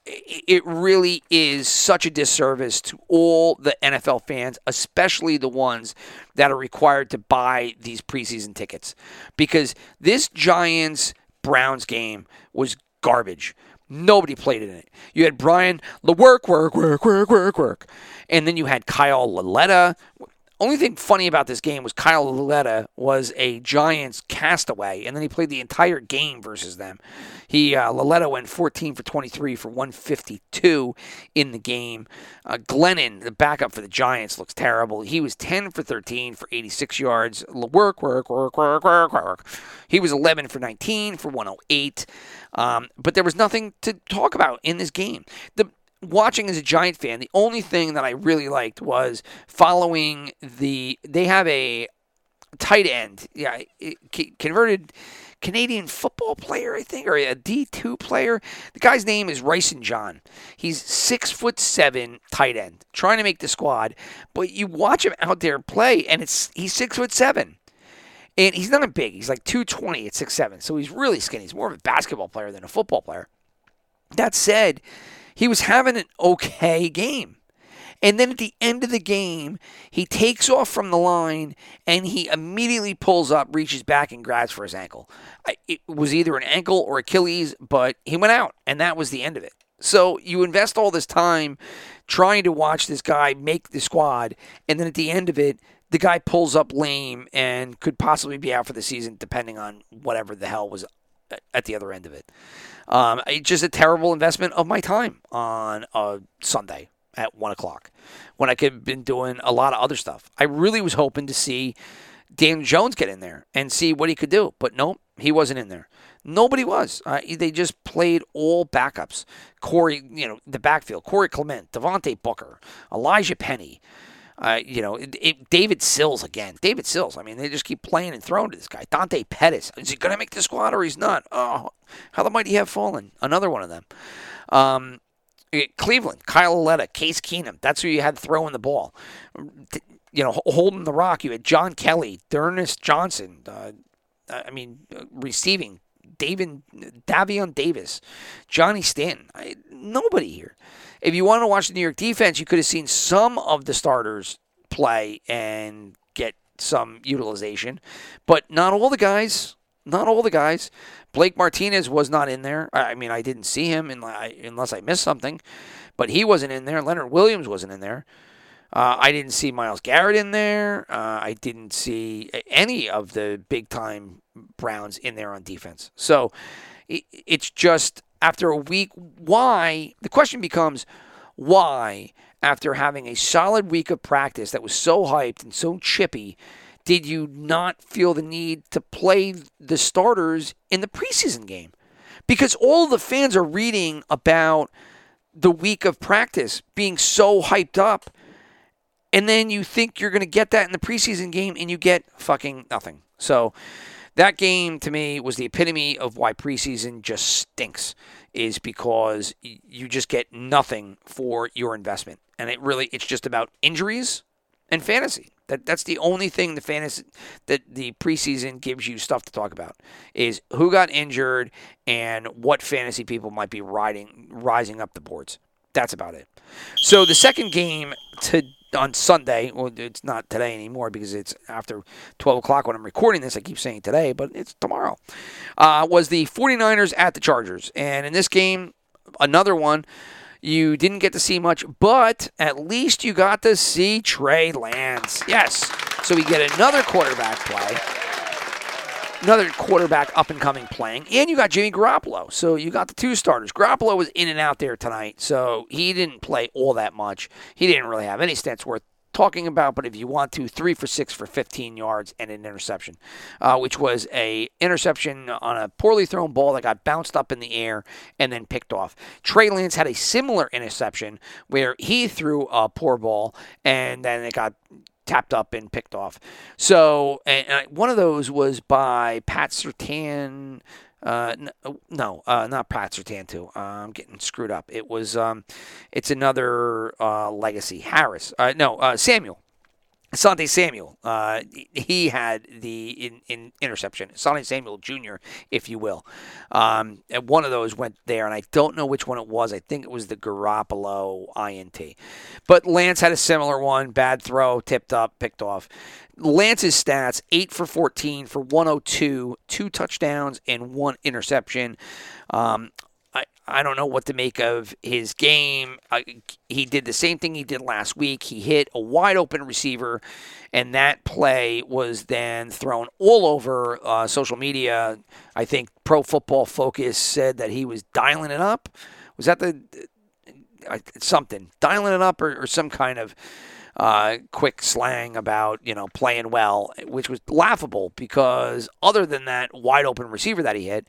it 0.06 0.64
really 0.64 1.22
is 1.28 1.68
such 1.68 2.06
a 2.06 2.10
disservice 2.10 2.80
to 2.80 2.98
all 3.08 3.56
the 3.56 3.76
NFL 3.82 4.26
fans, 4.26 4.58
especially 4.66 5.36
the 5.36 5.48
ones 5.48 5.94
that 6.34 6.50
are 6.50 6.56
required 6.56 7.10
to 7.10 7.18
buy 7.18 7.74
these 7.80 8.00
preseason 8.00 8.54
tickets. 8.54 8.94
Because 9.36 9.74
this 10.00 10.28
Giants 10.28 11.12
Browns 11.42 11.84
game 11.84 12.26
was 12.52 12.76
garbage. 13.02 13.54
Nobody 13.88 14.34
played 14.34 14.62
in 14.62 14.70
it. 14.70 14.88
You 15.14 15.24
had 15.24 15.38
Brian 15.38 15.80
the 16.02 16.12
work, 16.12 16.48
work, 16.48 16.74
work, 16.74 17.04
work, 17.04 17.30
work, 17.30 17.58
work. 17.58 17.86
And 18.28 18.46
then 18.46 18.56
you 18.56 18.66
had 18.66 18.86
Kyle 18.86 19.32
Lauletta. 19.32 19.96
Only 20.60 20.76
thing 20.76 20.96
funny 20.96 21.28
about 21.28 21.46
this 21.46 21.60
game 21.60 21.84
was 21.84 21.92
Kyle 21.92 22.24
Lauletta 22.24 22.88
was 22.96 23.32
a 23.36 23.60
Giants 23.60 24.22
castaway, 24.22 25.04
and 25.04 25.14
then 25.14 25.22
he 25.22 25.28
played 25.28 25.50
the 25.50 25.60
entire 25.60 26.00
game 26.00 26.42
versus 26.42 26.78
them. 26.78 26.98
He 27.46 27.76
uh, 27.76 27.92
Lauletta 27.92 28.28
went 28.28 28.48
14 28.48 28.96
for 28.96 29.04
23 29.04 29.54
for 29.54 29.68
152 29.68 30.96
in 31.36 31.52
the 31.52 31.60
game. 31.60 32.08
Uh, 32.44 32.58
Glennon, 32.58 33.22
the 33.22 33.30
backup 33.30 33.70
for 33.72 33.80
the 33.80 33.88
Giants, 33.88 34.36
looks 34.36 34.52
terrible. 34.52 35.02
He 35.02 35.20
was 35.20 35.36
10 35.36 35.70
for 35.70 35.84
13 35.84 36.34
for 36.34 36.48
86 36.50 36.98
yards. 36.98 37.44
Work, 37.48 38.02
work, 38.02 38.28
work, 38.28 38.58
work, 38.58 38.82
work, 38.82 39.12
work. 39.12 39.46
He 39.86 40.00
was 40.00 40.10
11 40.10 40.48
for 40.48 40.58
19 40.58 41.18
for 41.18 41.28
108. 41.28 42.04
Um, 42.54 42.88
but 42.96 43.14
there 43.14 43.24
was 43.24 43.36
nothing 43.36 43.74
to 43.82 43.92
talk 44.08 44.34
about 44.34 44.58
in 44.64 44.78
this 44.78 44.90
game. 44.90 45.24
The 45.54 45.70
watching 46.02 46.48
as 46.48 46.56
a 46.56 46.62
Giant 46.62 46.96
fan, 46.96 47.20
the 47.20 47.30
only 47.34 47.60
thing 47.60 47.94
that 47.94 48.04
I 48.04 48.10
really 48.10 48.48
liked 48.48 48.80
was 48.80 49.22
following 49.46 50.32
the. 50.40 50.98
They 51.06 51.26
have 51.26 51.46
a 51.46 51.88
tight 52.58 52.86
end, 52.86 53.26
yeah, 53.34 53.60
converted 54.38 54.92
Canadian 55.40 55.86
football 55.86 56.34
player, 56.34 56.74
I 56.74 56.82
think, 56.82 57.06
or 57.06 57.16
a 57.16 57.34
D 57.34 57.66
two 57.66 57.96
player. 57.96 58.40
The 58.72 58.80
guy's 58.80 59.06
name 59.06 59.28
is 59.28 59.42
Rysen 59.42 59.80
John. 59.80 60.20
He's 60.56 60.82
six 60.82 61.30
foot 61.30 61.60
seven, 61.60 62.20
tight 62.32 62.56
end, 62.56 62.84
trying 62.92 63.18
to 63.18 63.24
make 63.24 63.38
the 63.38 63.48
squad. 63.48 63.94
But 64.34 64.50
you 64.50 64.66
watch 64.66 65.04
him 65.04 65.14
out 65.20 65.40
there 65.40 65.58
play, 65.58 66.06
and 66.06 66.22
it's 66.22 66.50
he's 66.54 66.72
six 66.72 66.96
foot 66.96 67.12
seven. 67.12 67.56
And 68.36 68.54
he's 68.54 68.70
not 68.70 68.84
a 68.84 68.88
big. 68.88 69.14
He's 69.14 69.28
like 69.28 69.42
220 69.44 70.06
at 70.06 70.14
six 70.14 70.32
seven. 70.32 70.60
So 70.60 70.76
he's 70.76 70.90
really 70.90 71.20
skinny. 71.20 71.44
He's 71.44 71.54
more 71.54 71.68
of 71.68 71.74
a 71.74 71.82
basketball 71.82 72.28
player 72.28 72.52
than 72.52 72.64
a 72.64 72.68
football 72.68 73.02
player. 73.02 73.28
That 74.16 74.34
said, 74.34 74.80
he 75.38 75.46
was 75.46 75.60
having 75.60 75.96
an 75.96 76.06
okay 76.18 76.88
game. 76.88 77.36
And 78.02 78.18
then 78.18 78.32
at 78.32 78.38
the 78.38 78.54
end 78.60 78.82
of 78.82 78.90
the 78.90 78.98
game, 78.98 79.60
he 79.92 80.04
takes 80.04 80.50
off 80.50 80.68
from 80.68 80.90
the 80.90 80.98
line 80.98 81.54
and 81.86 82.04
he 82.04 82.26
immediately 82.26 82.94
pulls 82.94 83.30
up, 83.30 83.46
reaches 83.52 83.84
back, 83.84 84.10
and 84.10 84.24
grabs 84.24 84.50
for 84.50 84.64
his 84.64 84.74
ankle. 84.74 85.08
It 85.68 85.80
was 85.86 86.12
either 86.12 86.36
an 86.36 86.42
ankle 86.42 86.80
or 86.80 86.98
Achilles, 86.98 87.54
but 87.60 87.94
he 88.04 88.16
went 88.16 88.32
out, 88.32 88.56
and 88.66 88.80
that 88.80 88.96
was 88.96 89.10
the 89.10 89.22
end 89.22 89.36
of 89.36 89.44
it. 89.44 89.52
So 89.80 90.18
you 90.18 90.42
invest 90.42 90.76
all 90.76 90.90
this 90.90 91.06
time 91.06 91.56
trying 92.08 92.42
to 92.42 92.50
watch 92.50 92.88
this 92.88 93.00
guy 93.00 93.34
make 93.34 93.68
the 93.68 93.78
squad, 93.80 94.34
and 94.68 94.80
then 94.80 94.88
at 94.88 94.94
the 94.94 95.12
end 95.12 95.28
of 95.28 95.38
it, 95.38 95.60
the 95.90 95.98
guy 95.98 96.18
pulls 96.18 96.56
up 96.56 96.72
lame 96.72 97.28
and 97.32 97.78
could 97.78 97.96
possibly 97.96 98.38
be 98.38 98.52
out 98.52 98.66
for 98.66 98.72
the 98.72 98.82
season, 98.82 99.14
depending 99.16 99.56
on 99.56 99.82
whatever 99.90 100.34
the 100.34 100.48
hell 100.48 100.68
was 100.68 100.84
at 101.54 101.64
the 101.64 101.74
other 101.74 101.92
end 101.92 102.06
of 102.06 102.12
it. 102.12 102.30
Um, 102.86 103.20
just 103.42 103.62
a 103.62 103.68
terrible 103.68 104.12
investment 104.12 104.54
of 104.54 104.66
my 104.66 104.80
time 104.80 105.20
on 105.30 105.84
a 105.94 106.20
Sunday 106.40 106.88
at 107.16 107.34
one 107.34 107.52
o'clock 107.52 107.90
when 108.36 108.48
I 108.48 108.54
could 108.54 108.72
have 108.72 108.84
been 108.84 109.02
doing 109.02 109.40
a 109.42 109.52
lot 109.52 109.72
of 109.72 109.80
other 109.80 109.96
stuff. 109.96 110.30
I 110.38 110.44
really 110.44 110.80
was 110.80 110.94
hoping 110.94 111.26
to 111.26 111.34
see 111.34 111.74
Dan 112.34 112.64
Jones 112.64 112.94
get 112.94 113.08
in 113.08 113.20
there 113.20 113.46
and 113.52 113.72
see 113.72 113.92
what 113.92 114.08
he 114.08 114.14
could 114.14 114.30
do, 114.30 114.54
but 114.58 114.74
nope, 114.74 115.00
he 115.16 115.32
wasn't 115.32 115.58
in 115.58 115.68
there. 115.68 115.88
Nobody 116.24 116.64
was. 116.64 117.00
Uh, 117.06 117.20
they 117.38 117.50
just 117.50 117.82
played 117.84 118.22
all 118.34 118.66
backups. 118.66 119.24
Corey, 119.60 120.02
you 120.10 120.28
know, 120.28 120.38
the 120.46 120.58
backfield. 120.58 121.04
Corey 121.04 121.28
Clement, 121.28 121.72
Devontae 121.72 122.20
Booker, 122.20 122.60
Elijhaa 122.92 123.38
Penny. 123.38 123.80
Uh, 124.40 124.60
you 124.64 124.80
know, 124.80 124.94
it, 124.94 125.16
it, 125.20 125.50
David 125.50 125.82
Sills 125.82 126.22
again. 126.22 126.56
David 126.60 126.86
Sills. 126.86 127.16
I 127.16 127.22
mean, 127.22 127.36
they 127.36 127.48
just 127.48 127.64
keep 127.64 127.82
playing 127.82 128.14
and 128.14 128.22
throwing 128.22 128.50
to 128.50 128.56
this 128.56 128.68
guy. 128.68 128.84
Dante 128.88 129.24
Pettis. 129.24 129.72
Is 129.76 129.90
he 129.90 129.96
going 129.96 130.12
to 130.12 130.18
make 130.18 130.30
the 130.30 130.42
squad 130.42 130.74
or 130.74 130.84
he's 130.84 130.96
not? 130.96 131.26
Oh, 131.32 131.70
how 132.12 132.22
the 132.22 132.30
mighty 132.30 132.54
have 132.54 132.68
fallen. 132.68 133.10
Another 133.20 133.50
one 133.50 133.62
of 133.62 133.68
them. 133.68 133.84
Um, 134.50 135.00
eh, 135.52 135.66
Cleveland, 135.76 136.26
Kyle 136.26 136.54
Lauletta, 136.54 136.86
Case 136.86 137.20
Keenum. 137.20 137.60
That's 137.60 137.82
who 137.82 137.88
you 137.88 138.00
had 138.00 138.16
throwing 138.16 138.52
the 138.52 138.60
ball. 138.60 138.94
You 140.12 140.22
know, 140.22 140.40
holding 140.46 140.84
the 140.84 140.92
rock. 140.92 141.24
You 141.24 141.32
had 141.32 141.42
John 141.42 141.74
Kelly, 141.74 142.20
D'Ernest 142.30 142.80
Johnson. 142.80 143.42
Uh, 143.46 143.72
I 144.30 144.50
mean, 144.50 144.80
uh, 144.94 145.04
receiving 145.10 145.80
David 146.16 146.62
Davion 147.06 147.54
Davis, 147.54 148.00
Johnny 148.46 148.82
Stanton. 148.82 149.30
I, 149.34 149.56
nobody 149.70 150.30
here. 150.30 150.56
If 151.00 151.14
you 151.14 151.24
want 151.24 151.42
to 151.42 151.46
watch 151.46 151.68
the 151.68 151.74
New 151.74 151.80
York 151.80 151.96
defense, 151.96 152.38
you 152.38 152.46
could 152.46 152.58
have 152.58 152.66
seen 152.66 152.86
some 152.86 153.38
of 153.38 153.64
the 153.64 153.74
starters 153.74 154.38
play 154.70 155.20
and 155.28 155.94
get 156.14 156.34
some 156.58 157.00
utilization, 157.04 157.80
but 158.26 158.50
not 158.50 158.72
all 158.72 158.90
the 158.90 158.96
guys. 158.96 159.54
Not 159.84 160.06
all 160.06 160.22
the 160.22 160.30
guys. 160.30 160.70
Blake 161.12 161.36
Martinez 161.38 161.88
was 161.88 162.10
not 162.10 162.28
in 162.28 162.42
there. 162.42 162.68
I 162.74 162.94
mean, 162.94 163.10
I 163.10 163.22
didn't 163.22 163.44
see 163.44 163.68
him 163.68 163.90
unless 163.90 164.14
I, 164.14 164.26
unless 164.44 164.72
I 164.74 164.82
missed 164.82 165.02
something, 165.02 165.40
but 165.96 166.10
he 166.10 166.24
wasn't 166.24 166.52
in 166.52 166.66
there. 166.66 166.82
Leonard 166.82 167.10
Williams 167.10 167.48
wasn't 167.48 167.72
in 167.72 167.80
there. 167.80 168.04
Uh, 168.70 168.96
I 168.98 169.12
didn't 169.12 169.32
see 169.32 169.50
Myles 169.50 169.80
Garrett 169.80 170.14
in 170.14 170.32
there. 170.32 170.84
Uh, 170.90 171.20
I 171.22 171.36
didn't 171.40 171.72
see 171.72 172.30
any 172.48 172.90
of 172.90 173.12
the 173.14 173.40
big 173.48 173.70
time 173.70 174.20
Browns 174.58 174.98
in 174.98 175.14
there 175.14 175.32
on 175.32 175.42
defense. 175.42 175.90
So 175.96 176.32
it, 176.86 177.04
it's 177.10 177.50
just 177.50 178.02
after 178.20 178.50
a 178.50 178.56
week, 178.56 178.90
why? 178.94 179.94
The 180.02 180.08
question 180.08 180.40
becomes 180.40 180.86
why, 181.36 182.12
after 182.42 182.74
having 182.74 183.06
a 183.06 183.14
solid 183.14 183.70
week 183.70 183.90
of 183.90 184.02
practice 184.02 184.50
that 184.50 184.62
was 184.62 184.72
so 184.72 185.04
hyped 185.04 185.42
and 185.42 185.54
so 185.54 185.78
chippy, 185.78 186.36
did 186.84 187.06
you 187.06 187.28
not 187.30 187.82
feel 187.82 188.14
the 188.14 188.22
need 188.22 188.62
to 188.70 188.80
play 188.80 189.34
the 189.60 189.78
starters 189.78 190.54
in 190.70 190.80
the 190.80 190.88
preseason 190.88 191.46
game? 191.46 191.72
Because 192.26 192.54
all 192.56 192.86
the 192.86 192.98
fans 192.98 193.36
are 193.36 193.44
reading 193.44 194.02
about 194.10 194.70
the 195.34 195.50
week 195.50 195.84
of 195.84 196.00
practice 196.00 196.62
being 196.74 196.98
so 196.98 197.42
hyped 197.42 197.78
up 197.78 198.10
and 199.12 199.28
then 199.28 199.50
you 199.50 199.64
think 199.64 200.00
you're 200.00 200.10
going 200.10 200.20
to 200.20 200.26
get 200.26 200.50
that 200.50 200.66
in 200.66 200.72
the 200.72 200.78
preseason 200.78 201.30
game 201.30 201.56
and 201.58 201.70
you 201.70 201.78
get 201.78 202.04
fucking 202.18 202.66
nothing. 202.70 203.02
So 203.18 203.52
that 204.18 204.36
game 204.36 204.80
to 204.80 204.90
me 204.90 205.20
was 205.20 205.36
the 205.36 205.44
epitome 205.44 205.96
of 205.96 206.16
why 206.16 206.32
preseason 206.32 207.02
just 207.02 207.24
stinks 207.24 207.94
is 208.34 208.58
because 208.58 209.32
you 209.40 209.86
just 209.86 210.08
get 210.08 210.32
nothing 210.32 210.98
for 211.04 211.50
your 211.54 211.72
investment. 211.72 212.18
And 212.36 212.50
it 212.50 212.60
really 212.60 212.86
it's 212.92 213.06
just 213.06 213.26
about 213.26 213.48
injuries 213.62 214.24
and 214.70 214.82
fantasy. 214.82 215.28
That 215.46 215.64
that's 215.64 215.84
the 215.84 215.98
only 215.98 216.28
thing 216.30 216.56
the 216.56 216.60
fantasy 216.60 217.04
that 217.46 217.62
the 217.72 217.92
preseason 218.00 218.60
gives 218.60 218.88
you 218.88 218.98
stuff 218.98 219.22
to 219.22 219.32
talk 219.32 219.52
about 219.52 219.76
is 220.14 220.42
who 220.52 220.72
got 220.72 220.90
injured 220.90 221.52
and 221.86 222.26
what 222.26 222.60
fantasy 222.60 223.04
people 223.04 223.30
might 223.30 223.50
be 223.50 223.60
riding 223.60 224.26
rising 224.32 224.80
up 224.80 224.94
the 224.94 225.00
boards. 225.00 225.38
That's 225.74 225.92
about 225.92 226.14
it. 226.14 226.26
So 226.74 227.04
the 227.04 227.14
second 227.14 227.52
game 227.52 227.94
to 228.22 228.42
on 228.76 228.94
Sunday, 228.94 229.50
well, 229.52 229.70
it's 229.76 230.04
not 230.04 230.28
today 230.28 230.54
anymore 230.54 230.90
because 230.90 231.14
it's 231.14 231.34
after 231.48 231.82
12 232.18 232.38
o'clock 232.38 232.66
when 232.66 232.76
I'm 232.76 232.84
recording 232.84 233.20
this. 233.20 233.36
I 233.36 233.40
keep 233.40 233.58
saying 233.58 233.82
today, 233.82 234.12
but 234.12 234.30
it's 234.34 234.54
tomorrow. 234.60 234.96
Uh, 235.56 235.86
was 235.90 236.08
the 236.08 236.26
49ers 236.26 236.92
at 236.96 237.14
the 237.14 237.20
Chargers. 237.20 237.70
And 237.74 238.06
in 238.06 238.12
this 238.12 238.28
game, 238.28 238.74
another 239.20 239.54
one, 239.54 239.84
you 240.40 240.76
didn't 240.76 241.00
get 241.00 241.12
to 241.14 241.20
see 241.20 241.38
much, 241.38 241.64
but 241.80 242.28
at 242.38 242.58
least 242.58 243.04
you 243.04 243.12
got 243.12 243.42
to 243.42 243.56
see 243.56 244.00
Trey 244.00 244.52
Lance. 244.52 245.22
Yes. 245.26 245.70
So 246.04 246.14
we 246.14 246.22
get 246.24 246.52
another 246.54 246.82
quarterback 246.82 247.38
play 247.40 248.07
another 249.22 249.48
quarterback 249.50 250.16
up 250.16 250.30
and 250.30 250.40
coming 250.40 250.66
playing, 250.66 251.06
and 251.12 251.28
you 251.28 251.36
got 251.36 251.50
Jimmy 251.50 251.70
Garoppolo. 251.70 252.32
So 252.32 252.54
you 252.54 252.70
got 252.70 252.88
the 252.88 252.94
two 252.94 253.14
starters. 253.14 253.52
Garoppolo 253.52 253.96
was 253.96 254.08
in 254.14 254.28
and 254.28 254.38
out 254.38 254.58
there 254.58 254.76
tonight, 254.76 255.20
so 255.20 255.66
he 255.70 255.92
didn't 255.92 256.20
play 256.20 256.48
all 256.54 256.74
that 256.74 256.94
much. 256.94 257.28
He 257.54 257.66
didn't 257.66 257.86
really 257.86 258.04
have 258.04 258.20
any 258.20 258.34
stats 258.34 258.64
worth 258.64 258.82
talking 259.12 259.46
about, 259.48 259.74
but 259.74 259.84
if 259.84 259.96
you 259.96 260.06
want 260.06 260.30
to, 260.30 260.46
three 260.46 260.74
for 260.74 260.86
six 260.86 261.12
for 261.12 261.26
15 261.26 261.76
yards 261.76 262.14
and 262.20 262.30
an 262.30 262.44
interception, 262.44 262.94
uh, 263.40 263.58
which 263.58 263.78
was 263.78 264.06
a 264.12 264.48
interception 264.60 265.28
on 265.28 265.56
a 265.56 265.68
poorly 265.68 266.06
thrown 266.06 266.32
ball 266.32 266.52
that 266.52 266.62
got 266.62 266.84
bounced 266.84 267.16
up 267.16 267.32
in 267.32 267.40
the 267.40 267.54
air 267.54 267.82
and 268.18 268.32
then 268.32 268.46
picked 268.46 268.72
off. 268.72 268.94
Trey 269.22 269.50
Lance 269.50 269.74
had 269.74 269.88
a 269.88 269.94
similar 269.94 270.48
interception 270.52 271.18
where 271.48 271.74
he 271.78 272.06
threw 272.06 272.46
a 272.46 272.68
poor 272.68 272.96
ball 272.96 273.34
and 273.64 274.04
then 274.04 274.22
it 274.24 274.34
got 274.34 274.54
tapped 275.08 275.34
up 275.34 275.54
and 275.54 275.72
picked 275.72 275.94
off. 275.94 276.20
So, 276.56 277.20
and, 277.26 277.48
and 277.48 277.76
one 277.76 277.90
of 277.90 277.96
those 277.96 278.30
was 278.30 278.60
by 278.60 279.20
Pat 279.26 279.50
Surtain. 279.50 280.60
Uh, 281.02 281.34
no, 281.90 282.22
uh, 282.26 282.46
not 282.46 282.68
Pat 282.68 282.92
Surtain 282.92 283.26
too. 283.26 283.50
Uh, 283.56 283.60
I'm 283.60 283.92
getting 283.92 284.20
screwed 284.20 284.50
up. 284.50 284.66
It 284.68 284.88
was, 284.88 285.16
um, 285.16 285.44
it's 285.90 286.10
another 286.10 286.92
uh, 287.00 287.30
legacy. 287.30 287.78
Harris. 287.78 288.32
Uh, 288.38 288.52
no, 288.56 288.76
uh, 288.76 288.96
Samuel. 288.96 289.40
Sante 290.14 290.46
Samuel, 290.46 290.98
uh, 291.04 291.42
he 291.74 292.08
had 292.08 292.46
the 292.60 292.90
in, 292.90 293.20
in 293.28 293.52
interception. 293.60 294.10
Sante 294.14 294.42
Samuel 294.42 294.78
Jr., 294.78 295.16
if 295.50 295.68
you 295.68 295.78
will. 295.78 296.06
Um, 296.50 297.02
and 297.10 297.28
one 297.28 297.44
of 297.44 297.50
those 297.50 297.76
went 297.76 297.96
there, 298.06 298.24
and 298.24 298.34
I 298.34 298.42
don't 298.50 298.74
know 298.74 298.86
which 298.86 299.06
one 299.06 299.18
it 299.18 299.28
was. 299.28 299.52
I 299.52 299.58
think 299.58 299.84
it 299.84 299.90
was 299.90 300.06
the 300.06 300.16
Garoppolo 300.16 301.26
INT. 301.36 301.94
But 302.46 302.66
Lance 302.66 303.00
had 303.00 303.12
a 303.12 303.16
similar 303.16 303.58
one. 303.58 303.90
Bad 303.90 304.22
throw, 304.22 304.60
tipped 304.60 304.94
up, 304.94 305.18
picked 305.18 305.42
off. 305.42 305.68
Lance's 306.16 306.82
stats 306.82 307.20
8 307.30 307.52
for 307.52 307.66
14 307.66 308.26
for 308.26 308.40
102, 308.40 309.36
two 309.46 309.70
touchdowns, 309.70 310.40
and 310.48 310.72
one 310.72 310.96
interception. 311.04 311.76
Um, 312.30 312.70
I, 313.48 313.62
don't 313.62 313.76
know 313.76 313.86
what 313.86 314.04
to 314.06 314.12
make 314.12 314.38
of 314.38 314.74
his 314.82 315.14
game. 315.14 315.78
I, 315.90 316.04
he 316.48 316.64
did 316.64 316.84
the 316.84 316.92
same 316.92 317.18
thing 317.18 317.34
he 317.34 317.44
did 317.44 317.60
last 317.60 317.96
week. 317.96 318.24
He 318.24 318.40
hit 318.40 318.68
a 318.74 318.80
wide 318.80 319.16
open 319.16 319.42
receiver, 319.44 320.00
and 320.52 320.74
that 320.74 321.04
play 321.04 321.62
was 321.62 322.04
then 322.04 322.50
thrown 322.50 322.86
all 322.98 323.26
over 323.26 323.78
uh, 323.84 324.06
social 324.06 324.36
media. 324.36 324.98
I 325.34 325.44
think 325.44 325.68
Pro 325.84 326.02
Football 326.02 326.46
Focus 326.46 326.98
said 326.98 327.38
that 327.38 327.50
he 327.50 327.64
was 327.64 327.82
dialing 327.94 328.30
it 328.30 328.40
up. 328.40 328.68
Was 329.16 329.26
that 329.26 329.38
the 329.38 329.60
uh, 330.68 330.78
something 330.98 331.50
dialing 331.60 331.94
it 331.94 332.02
up 332.02 332.20
or, 332.20 332.42
or 332.42 332.46
some 332.46 332.70
kind 332.70 332.98
of 332.98 333.14
uh, 333.76 334.18
quick 334.32 334.60
slang 334.60 335.16
about 335.16 335.60
you 335.62 335.74
know 335.74 335.86
playing 335.94 336.30
well, 336.30 336.72
which 336.86 337.08
was 337.08 337.20
laughable 337.28 337.92
because 337.96 338.68
other 338.82 339.06
than 339.06 339.24
that 339.24 339.50
wide 339.54 339.84
open 339.84 340.10
receiver 340.10 340.42
that 340.42 340.56
he 340.56 340.68
hit, 340.68 340.86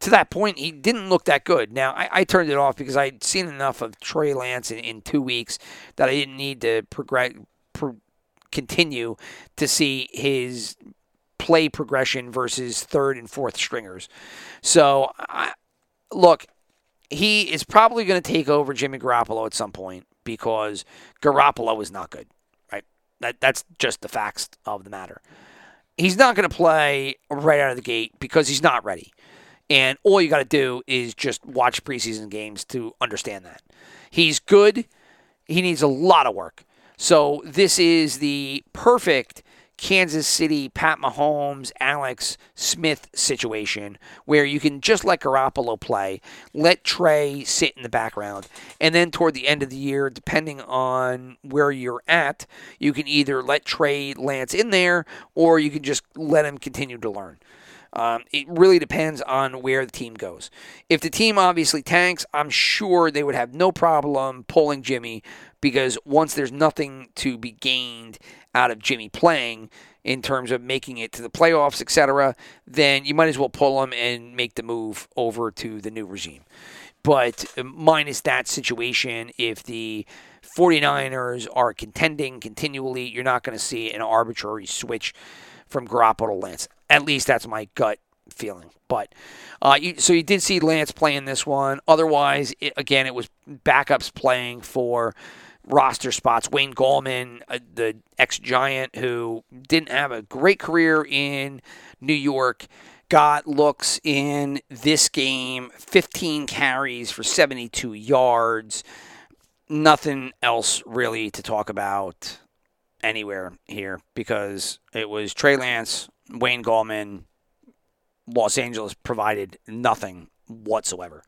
to 0.00 0.10
that 0.10 0.30
point, 0.30 0.58
he 0.58 0.70
didn't 0.70 1.08
look 1.08 1.24
that 1.24 1.44
good. 1.44 1.72
Now, 1.72 1.92
I, 1.92 2.08
I 2.12 2.24
turned 2.24 2.50
it 2.50 2.56
off 2.56 2.76
because 2.76 2.96
I'd 2.96 3.24
seen 3.24 3.48
enough 3.48 3.82
of 3.82 3.98
Trey 4.00 4.32
Lance 4.32 4.70
in, 4.70 4.78
in 4.78 5.02
two 5.02 5.20
weeks 5.20 5.58
that 5.96 6.08
I 6.08 6.12
didn't 6.12 6.36
need 6.36 6.60
to 6.60 6.82
progress, 6.90 7.32
pro, 7.72 7.96
continue 8.52 9.16
to 9.56 9.66
see 9.66 10.08
his 10.12 10.76
play 11.38 11.68
progression 11.68 12.30
versus 12.30 12.82
third 12.84 13.16
and 13.16 13.28
fourth 13.28 13.56
stringers. 13.56 14.08
So, 14.62 15.10
I, 15.18 15.52
look, 16.12 16.46
he 17.10 17.52
is 17.52 17.64
probably 17.64 18.04
going 18.04 18.20
to 18.20 18.32
take 18.32 18.48
over 18.48 18.72
Jimmy 18.72 18.98
Garoppolo 18.98 19.46
at 19.46 19.54
some 19.54 19.72
point 19.72 20.06
because 20.24 20.84
Garoppolo 21.22 21.82
is 21.82 21.90
not 21.90 22.10
good, 22.10 22.28
right? 22.70 22.84
That, 23.20 23.40
that's 23.40 23.64
just 23.78 24.02
the 24.02 24.08
facts 24.08 24.50
of 24.64 24.84
the 24.84 24.90
matter. 24.90 25.22
He's 25.96 26.16
not 26.16 26.36
going 26.36 26.48
to 26.48 26.54
play 26.54 27.16
right 27.30 27.58
out 27.60 27.70
of 27.70 27.76
the 27.76 27.82
gate 27.82 28.12
because 28.20 28.46
he's 28.46 28.62
not 28.62 28.84
ready. 28.84 29.10
And 29.70 29.98
all 30.02 30.20
you 30.20 30.28
got 30.28 30.38
to 30.38 30.44
do 30.44 30.82
is 30.86 31.14
just 31.14 31.44
watch 31.44 31.84
preseason 31.84 32.28
games 32.30 32.64
to 32.66 32.94
understand 33.00 33.44
that. 33.44 33.62
He's 34.10 34.38
good. 34.38 34.86
He 35.44 35.62
needs 35.62 35.82
a 35.82 35.88
lot 35.88 36.26
of 36.26 36.34
work. 36.34 36.64
So 36.96 37.42
this 37.44 37.78
is 37.78 38.18
the 38.18 38.64
perfect 38.72 39.42
Kansas 39.78 40.26
City, 40.26 40.68
Pat 40.68 40.98
Mahomes, 40.98 41.70
Alex 41.78 42.36
Smith 42.56 43.08
situation 43.14 43.96
where 44.24 44.44
you 44.44 44.58
can 44.58 44.80
just 44.80 45.04
let 45.04 45.20
Garoppolo 45.20 45.80
play, 45.80 46.20
let 46.52 46.82
Trey 46.82 47.44
sit 47.44 47.76
in 47.76 47.84
the 47.84 47.88
background, 47.88 48.48
and 48.80 48.94
then 48.94 49.12
toward 49.12 49.34
the 49.34 49.46
end 49.46 49.62
of 49.62 49.70
the 49.70 49.76
year, 49.76 50.10
depending 50.10 50.60
on 50.60 51.36
where 51.42 51.70
you're 51.70 52.02
at, 52.08 52.44
you 52.80 52.92
can 52.92 53.06
either 53.06 53.42
let 53.42 53.64
Trey 53.64 54.12
Lance 54.14 54.52
in 54.52 54.70
there 54.70 55.04
or 55.36 55.60
you 55.60 55.70
can 55.70 55.84
just 55.84 56.02
let 56.16 56.44
him 56.44 56.58
continue 56.58 56.98
to 56.98 57.10
learn. 57.10 57.38
Um, 57.92 58.24
it 58.32 58.46
really 58.48 58.78
depends 58.78 59.22
on 59.22 59.62
where 59.62 59.84
the 59.84 59.90
team 59.90 60.14
goes. 60.14 60.50
If 60.88 61.00
the 61.00 61.10
team 61.10 61.38
obviously 61.38 61.82
tanks, 61.82 62.26
I'm 62.34 62.50
sure 62.50 63.10
they 63.10 63.22
would 63.22 63.34
have 63.34 63.54
no 63.54 63.72
problem 63.72 64.44
pulling 64.44 64.82
Jimmy 64.82 65.22
because 65.60 65.98
once 66.04 66.34
there's 66.34 66.52
nothing 66.52 67.08
to 67.16 67.38
be 67.38 67.52
gained 67.52 68.18
out 68.54 68.70
of 68.70 68.78
Jimmy 68.78 69.08
playing 69.08 69.70
in 70.04 70.22
terms 70.22 70.50
of 70.50 70.62
making 70.62 70.98
it 70.98 71.12
to 71.12 71.22
the 71.22 71.30
playoffs, 71.30 71.80
etc., 71.80 72.34
then 72.66 73.04
you 73.04 73.14
might 73.14 73.28
as 73.28 73.38
well 73.38 73.48
pull 73.48 73.82
him 73.82 73.92
and 73.92 74.34
make 74.34 74.54
the 74.54 74.62
move 74.62 75.08
over 75.16 75.50
to 75.50 75.80
the 75.80 75.90
new 75.90 76.06
regime. 76.06 76.42
But 77.02 77.44
minus 77.62 78.20
that 78.22 78.48
situation, 78.48 79.30
if 79.38 79.62
the 79.62 80.06
49ers 80.56 81.46
are 81.54 81.72
contending 81.72 82.40
continually, 82.40 83.08
you're 83.08 83.24
not 83.24 83.42
going 83.42 83.56
to 83.56 83.62
see 83.62 83.92
an 83.92 84.00
arbitrary 84.00 84.66
switch 84.66 85.14
from 85.66 85.86
Garoppolo 85.86 86.28
to 86.28 86.34
Lance. 86.34 86.68
At 86.90 87.04
least 87.04 87.26
that's 87.26 87.46
my 87.46 87.68
gut 87.74 87.98
feeling. 88.30 88.70
But 88.88 89.14
uh, 89.60 89.78
you, 89.80 89.96
so 89.98 90.12
you 90.12 90.22
did 90.22 90.42
see 90.42 90.60
Lance 90.60 90.92
playing 90.92 91.26
this 91.26 91.46
one. 91.46 91.80
Otherwise, 91.86 92.54
it, 92.60 92.72
again, 92.76 93.06
it 93.06 93.14
was 93.14 93.28
backups 93.64 94.12
playing 94.12 94.62
for 94.62 95.14
roster 95.66 96.12
spots. 96.12 96.50
Wayne 96.50 96.74
Gallman, 96.74 97.40
uh, 97.48 97.58
the 97.74 97.96
ex 98.18 98.38
Giant, 98.38 98.96
who 98.96 99.44
didn't 99.68 99.90
have 99.90 100.12
a 100.12 100.22
great 100.22 100.58
career 100.58 101.06
in 101.08 101.60
New 102.00 102.14
York, 102.14 102.66
got 103.08 103.46
looks 103.46 104.00
in 104.04 104.60
this 104.68 105.08
game 105.08 105.70
15 105.74 106.46
carries 106.46 107.10
for 107.10 107.22
72 107.22 107.92
yards. 107.92 108.84
Nothing 109.68 110.32
else 110.42 110.82
really 110.86 111.30
to 111.30 111.42
talk 111.42 111.68
about 111.68 112.38
anywhere 113.02 113.52
here 113.66 114.00
because 114.14 114.78
it 114.94 115.08
was 115.08 115.34
Trey 115.34 115.56
Lance, 115.56 116.08
Wayne 116.30 116.62
Gallman, 116.62 117.24
Los 118.26 118.58
Angeles 118.58 118.94
provided 118.94 119.58
nothing 119.66 120.28
whatsoever. 120.46 121.22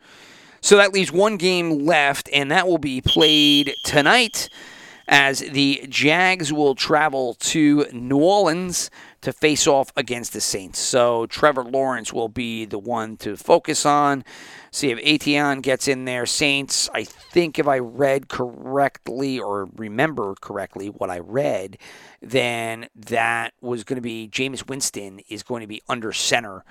So 0.61 0.76
that 0.76 0.92
leaves 0.92 1.11
one 1.11 1.36
game 1.36 1.86
left, 1.86 2.28
and 2.32 2.51
that 2.51 2.66
will 2.68 2.78
be 2.78 3.01
played 3.01 3.74
tonight 3.84 4.48
as 5.09 5.40
the 5.40 5.84
Jags 5.88 6.53
will 6.53 6.74
travel 6.74 7.34
to 7.34 7.86
New 7.92 8.18
Orleans 8.18 8.90
to 9.22 9.32
face 9.32 9.66
off 9.66 9.92
against 9.96 10.32
the 10.32 10.40
Saints. 10.40 10.78
So 10.78 11.26
Trevor 11.26 11.64
Lawrence 11.64 12.12
will 12.12 12.28
be 12.28 12.64
the 12.64 12.78
one 12.78 13.16
to 13.18 13.36
focus 13.36 13.84
on. 13.84 14.24
See 14.70 14.90
if 14.90 14.98
Etienne 15.02 15.60
gets 15.60 15.88
in 15.88 16.04
there. 16.04 16.26
Saints, 16.26 16.88
I 16.94 17.04
think 17.04 17.58
if 17.58 17.66
I 17.66 17.78
read 17.78 18.28
correctly 18.28 19.38
or 19.38 19.68
remember 19.76 20.34
correctly 20.40 20.88
what 20.88 21.10
I 21.10 21.18
read, 21.18 21.76
then 22.22 22.88
that 22.94 23.52
was 23.60 23.84
going 23.84 23.96
to 23.96 24.02
be 24.02 24.28
Jameis 24.28 24.68
Winston 24.68 25.20
is 25.28 25.42
going 25.42 25.60
to 25.60 25.66
be 25.66 25.82
under 25.88 26.12
center 26.12 26.64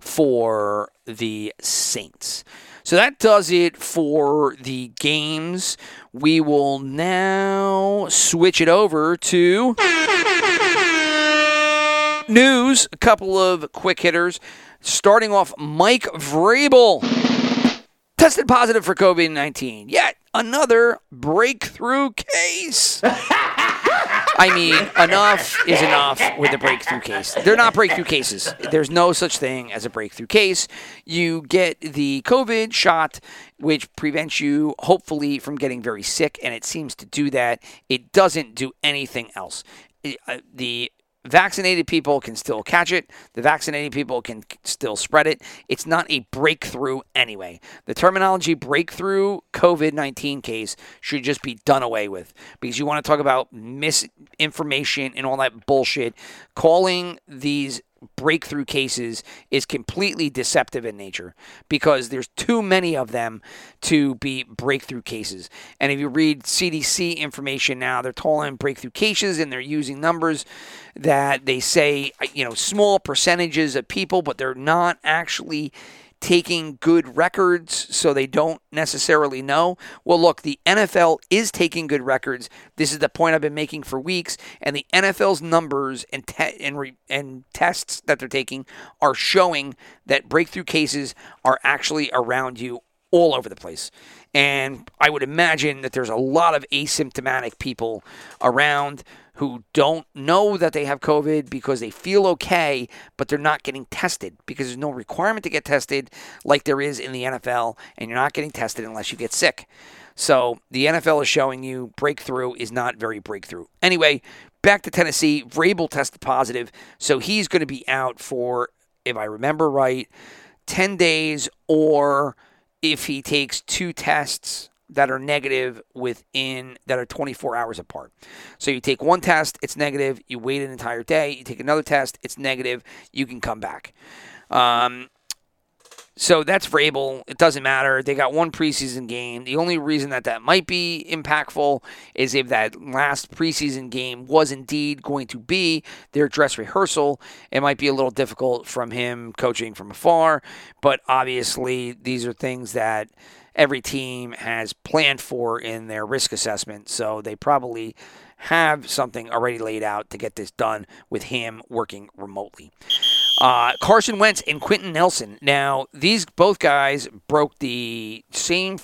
for 0.00 0.90
the 1.04 1.54
Saints. 1.60 2.42
So 2.84 2.96
that 2.96 3.20
does 3.20 3.50
it 3.50 3.76
for 3.76 4.56
the 4.60 4.92
games. 4.98 5.76
We 6.12 6.40
will 6.40 6.80
now 6.80 8.08
switch 8.08 8.60
it 8.60 8.68
over 8.68 9.16
to 9.16 9.76
news. 12.32 12.88
A 12.92 12.96
couple 12.96 13.38
of 13.38 13.70
quick 13.72 14.00
hitters. 14.00 14.40
Starting 14.80 15.32
off, 15.32 15.52
Mike 15.58 16.04
Vrabel 16.14 17.00
tested 18.16 18.48
positive 18.48 18.84
for 18.84 18.94
COVID 18.94 19.30
19. 19.30 19.88
Yet 19.88 20.16
another 20.34 20.98
breakthrough 21.10 22.10
case. 22.12 23.00
I 24.34 24.50
mean, 24.54 24.74
enough 25.02 25.68
is 25.68 25.80
enough 25.82 26.20
with 26.38 26.50
the 26.50 26.58
breakthrough 26.58 27.00
case. 27.00 27.34
They're 27.44 27.56
not 27.56 27.74
breakthrough 27.74 28.04
cases. 28.04 28.54
There's 28.70 28.90
no 28.90 29.12
such 29.12 29.38
thing 29.38 29.72
as 29.72 29.84
a 29.84 29.90
breakthrough 29.90 30.26
case. 30.26 30.68
You 31.04 31.42
get 31.42 31.80
the 31.80 32.22
COVID 32.24 32.72
shot, 32.72 33.20
which 33.58 33.94
prevents 33.94 34.40
you, 34.40 34.74
hopefully, 34.80 35.38
from 35.38 35.56
getting 35.56 35.82
very 35.82 36.02
sick, 36.02 36.38
and 36.42 36.54
it 36.54 36.64
seems 36.64 36.94
to 36.96 37.06
do 37.06 37.30
that. 37.30 37.62
It 37.88 38.12
doesn't 38.12 38.54
do 38.54 38.72
anything 38.82 39.30
else. 39.36 39.62
Uh, 40.26 40.38
the 40.52 40.90
Vaccinated 41.24 41.86
people 41.86 42.20
can 42.20 42.34
still 42.34 42.62
catch 42.62 42.90
it. 42.90 43.08
The 43.34 43.42
vaccinated 43.42 43.92
people 43.92 44.22
can 44.22 44.42
still 44.64 44.96
spread 44.96 45.28
it. 45.28 45.40
It's 45.68 45.86
not 45.86 46.04
a 46.10 46.20
breakthrough 46.32 47.00
anyway. 47.14 47.60
The 47.86 47.94
terminology 47.94 48.54
breakthrough 48.54 49.38
COVID 49.52 49.92
19 49.92 50.42
case 50.42 50.74
should 51.00 51.22
just 51.22 51.42
be 51.42 51.58
done 51.64 51.82
away 51.82 52.08
with 52.08 52.34
because 52.60 52.78
you 52.78 52.86
want 52.86 53.04
to 53.04 53.08
talk 53.08 53.20
about 53.20 53.52
misinformation 53.52 55.12
and 55.14 55.24
all 55.24 55.36
that 55.36 55.64
bullshit. 55.66 56.14
Calling 56.54 57.20
these 57.28 57.80
breakthrough 58.16 58.64
cases 58.64 59.22
is 59.50 59.64
completely 59.64 60.30
deceptive 60.30 60.84
in 60.84 60.96
nature 60.96 61.34
because 61.68 62.08
there's 62.08 62.28
too 62.28 62.62
many 62.62 62.96
of 62.96 63.12
them 63.12 63.42
to 63.82 64.14
be 64.16 64.44
breakthrough 64.44 65.02
cases. 65.02 65.48
And 65.80 65.92
if 65.92 65.98
you 65.98 66.08
read 66.08 66.44
CDC 66.44 67.16
information 67.16 67.78
now, 67.78 68.02
they're 68.02 68.12
calling 68.12 68.56
breakthrough 68.56 68.90
cases 68.90 69.38
and 69.38 69.52
they're 69.52 69.60
using 69.60 70.00
numbers 70.00 70.44
that 70.94 71.46
they 71.46 71.60
say, 71.60 72.12
you 72.34 72.44
know, 72.44 72.54
small 72.54 72.98
percentages 72.98 73.76
of 73.76 73.88
people, 73.88 74.22
but 74.22 74.38
they're 74.38 74.54
not 74.54 74.98
actually 75.04 75.72
taking 76.22 76.78
good 76.80 77.16
records 77.16 77.94
so 77.94 78.14
they 78.14 78.28
don't 78.28 78.62
necessarily 78.70 79.42
know. 79.42 79.76
Well, 80.04 80.20
look, 80.20 80.42
the 80.42 80.58
NFL 80.64 81.18
is 81.28 81.50
taking 81.50 81.88
good 81.88 82.00
records. 82.00 82.48
This 82.76 82.92
is 82.92 83.00
the 83.00 83.08
point 83.08 83.34
I've 83.34 83.40
been 83.40 83.52
making 83.52 83.82
for 83.82 84.00
weeks, 84.00 84.38
and 84.60 84.74
the 84.74 84.86
NFL's 84.94 85.42
numbers 85.42 86.06
and 86.12 86.24
te- 86.24 86.56
and, 86.60 86.78
re- 86.78 86.96
and 87.10 87.44
tests 87.52 88.00
that 88.06 88.20
they're 88.20 88.28
taking 88.28 88.64
are 89.00 89.14
showing 89.14 89.74
that 90.06 90.28
breakthrough 90.28 90.64
cases 90.64 91.14
are 91.44 91.58
actually 91.64 92.08
around 92.14 92.60
you 92.60 92.80
all 93.10 93.34
over 93.34 93.48
the 93.48 93.56
place. 93.56 93.90
And 94.32 94.88
I 95.00 95.10
would 95.10 95.22
imagine 95.24 95.82
that 95.82 95.92
there's 95.92 96.08
a 96.08 96.16
lot 96.16 96.54
of 96.54 96.64
asymptomatic 96.72 97.58
people 97.58 98.04
around 98.40 99.02
who 99.42 99.64
don't 99.72 100.06
know 100.14 100.56
that 100.56 100.72
they 100.72 100.84
have 100.84 101.00
COVID 101.00 101.50
because 101.50 101.80
they 101.80 101.90
feel 101.90 102.28
okay, 102.28 102.88
but 103.16 103.26
they're 103.26 103.36
not 103.40 103.64
getting 103.64 103.86
tested 103.86 104.36
because 104.46 104.68
there's 104.68 104.78
no 104.78 104.90
requirement 104.90 105.42
to 105.42 105.50
get 105.50 105.64
tested 105.64 106.08
like 106.44 106.62
there 106.62 106.80
is 106.80 107.00
in 107.00 107.10
the 107.10 107.24
NFL, 107.24 107.76
and 107.98 108.08
you're 108.08 108.18
not 108.18 108.34
getting 108.34 108.52
tested 108.52 108.84
unless 108.84 109.10
you 109.10 109.18
get 109.18 109.32
sick. 109.32 109.66
So 110.14 110.60
the 110.70 110.86
NFL 110.86 111.22
is 111.22 111.26
showing 111.26 111.64
you 111.64 111.92
breakthrough 111.96 112.54
is 112.54 112.70
not 112.70 112.98
very 112.98 113.18
breakthrough. 113.18 113.64
Anyway, 113.82 114.22
back 114.62 114.82
to 114.82 114.92
Tennessee. 114.92 115.42
Vrabel 115.44 115.90
tested 115.90 116.20
positive, 116.20 116.70
so 116.98 117.18
he's 117.18 117.48
going 117.48 117.58
to 117.58 117.66
be 117.66 117.82
out 117.88 118.20
for, 118.20 118.68
if 119.04 119.16
I 119.16 119.24
remember 119.24 119.68
right, 119.68 120.08
10 120.66 120.96
days, 120.96 121.48
or 121.66 122.36
if 122.80 123.06
he 123.06 123.20
takes 123.20 123.60
two 123.62 123.92
tests 123.92 124.70
that 124.94 125.10
are 125.10 125.18
negative 125.18 125.80
within 125.94 126.78
that 126.86 126.98
are 126.98 127.06
24 127.06 127.56
hours 127.56 127.78
apart. 127.78 128.12
So 128.58 128.70
you 128.70 128.80
take 128.80 129.02
one 129.02 129.20
test, 129.20 129.58
it's 129.62 129.76
negative. 129.76 130.20
You 130.28 130.38
wait 130.38 130.62
an 130.62 130.70
entire 130.70 131.02
day. 131.02 131.30
You 131.30 131.44
take 131.44 131.60
another 131.60 131.82
test, 131.82 132.18
it's 132.22 132.38
negative. 132.38 132.82
You 133.12 133.26
can 133.26 133.40
come 133.40 133.60
back. 133.60 133.92
Um, 134.50 135.08
So 136.14 136.44
that's 136.44 136.68
Vrabel. 136.68 137.22
It 137.26 137.38
doesn't 137.38 137.62
matter. 137.62 138.02
They 138.02 138.14
got 138.14 138.34
one 138.34 138.50
preseason 138.52 139.08
game. 139.08 139.44
The 139.44 139.56
only 139.56 139.78
reason 139.78 140.10
that 140.10 140.24
that 140.24 140.42
might 140.42 140.66
be 140.66 141.06
impactful 141.08 141.82
is 142.14 142.34
if 142.34 142.48
that 142.48 142.80
last 142.80 143.30
preseason 143.30 143.88
game 143.88 144.26
was 144.26 144.52
indeed 144.52 145.02
going 145.02 145.26
to 145.28 145.38
be 145.38 145.82
their 146.12 146.28
dress 146.28 146.58
rehearsal. 146.58 147.18
It 147.50 147.62
might 147.62 147.78
be 147.78 147.88
a 147.88 147.94
little 147.94 148.10
difficult 148.10 148.66
from 148.66 148.90
him 148.90 149.32
coaching 149.38 149.72
from 149.72 149.90
afar, 149.90 150.42
but 150.82 151.00
obviously 151.08 151.92
these 151.92 152.26
are 152.26 152.34
things 152.34 152.72
that 152.74 153.08
every 153.54 153.80
team 153.80 154.32
has 154.32 154.72
planned 154.72 155.20
for 155.20 155.58
in 155.58 155.86
their 155.86 156.06
risk 156.06 156.32
assessment. 156.32 156.88
So 156.88 157.20
they 157.20 157.36
probably 157.36 157.94
have 158.36 158.88
something 158.88 159.30
already 159.30 159.58
laid 159.58 159.82
out 159.84 160.10
to 160.10 160.18
get 160.18 160.34
this 160.34 160.50
done 160.50 160.86
with 161.08 161.24
him 161.24 161.62
working 161.68 162.08
remotely. 162.16 162.72
Uh, 163.40 163.72
Carson 163.80 164.18
Wentz 164.18 164.42
and 164.46 164.60
Quenton 164.60 164.92
Nelson. 164.92 165.38
Now, 165.40 165.86
these 165.92 166.26
both 166.26 166.58
guys 166.58 167.08
broke 167.28 167.58
the 167.60 168.24
same 168.30 168.78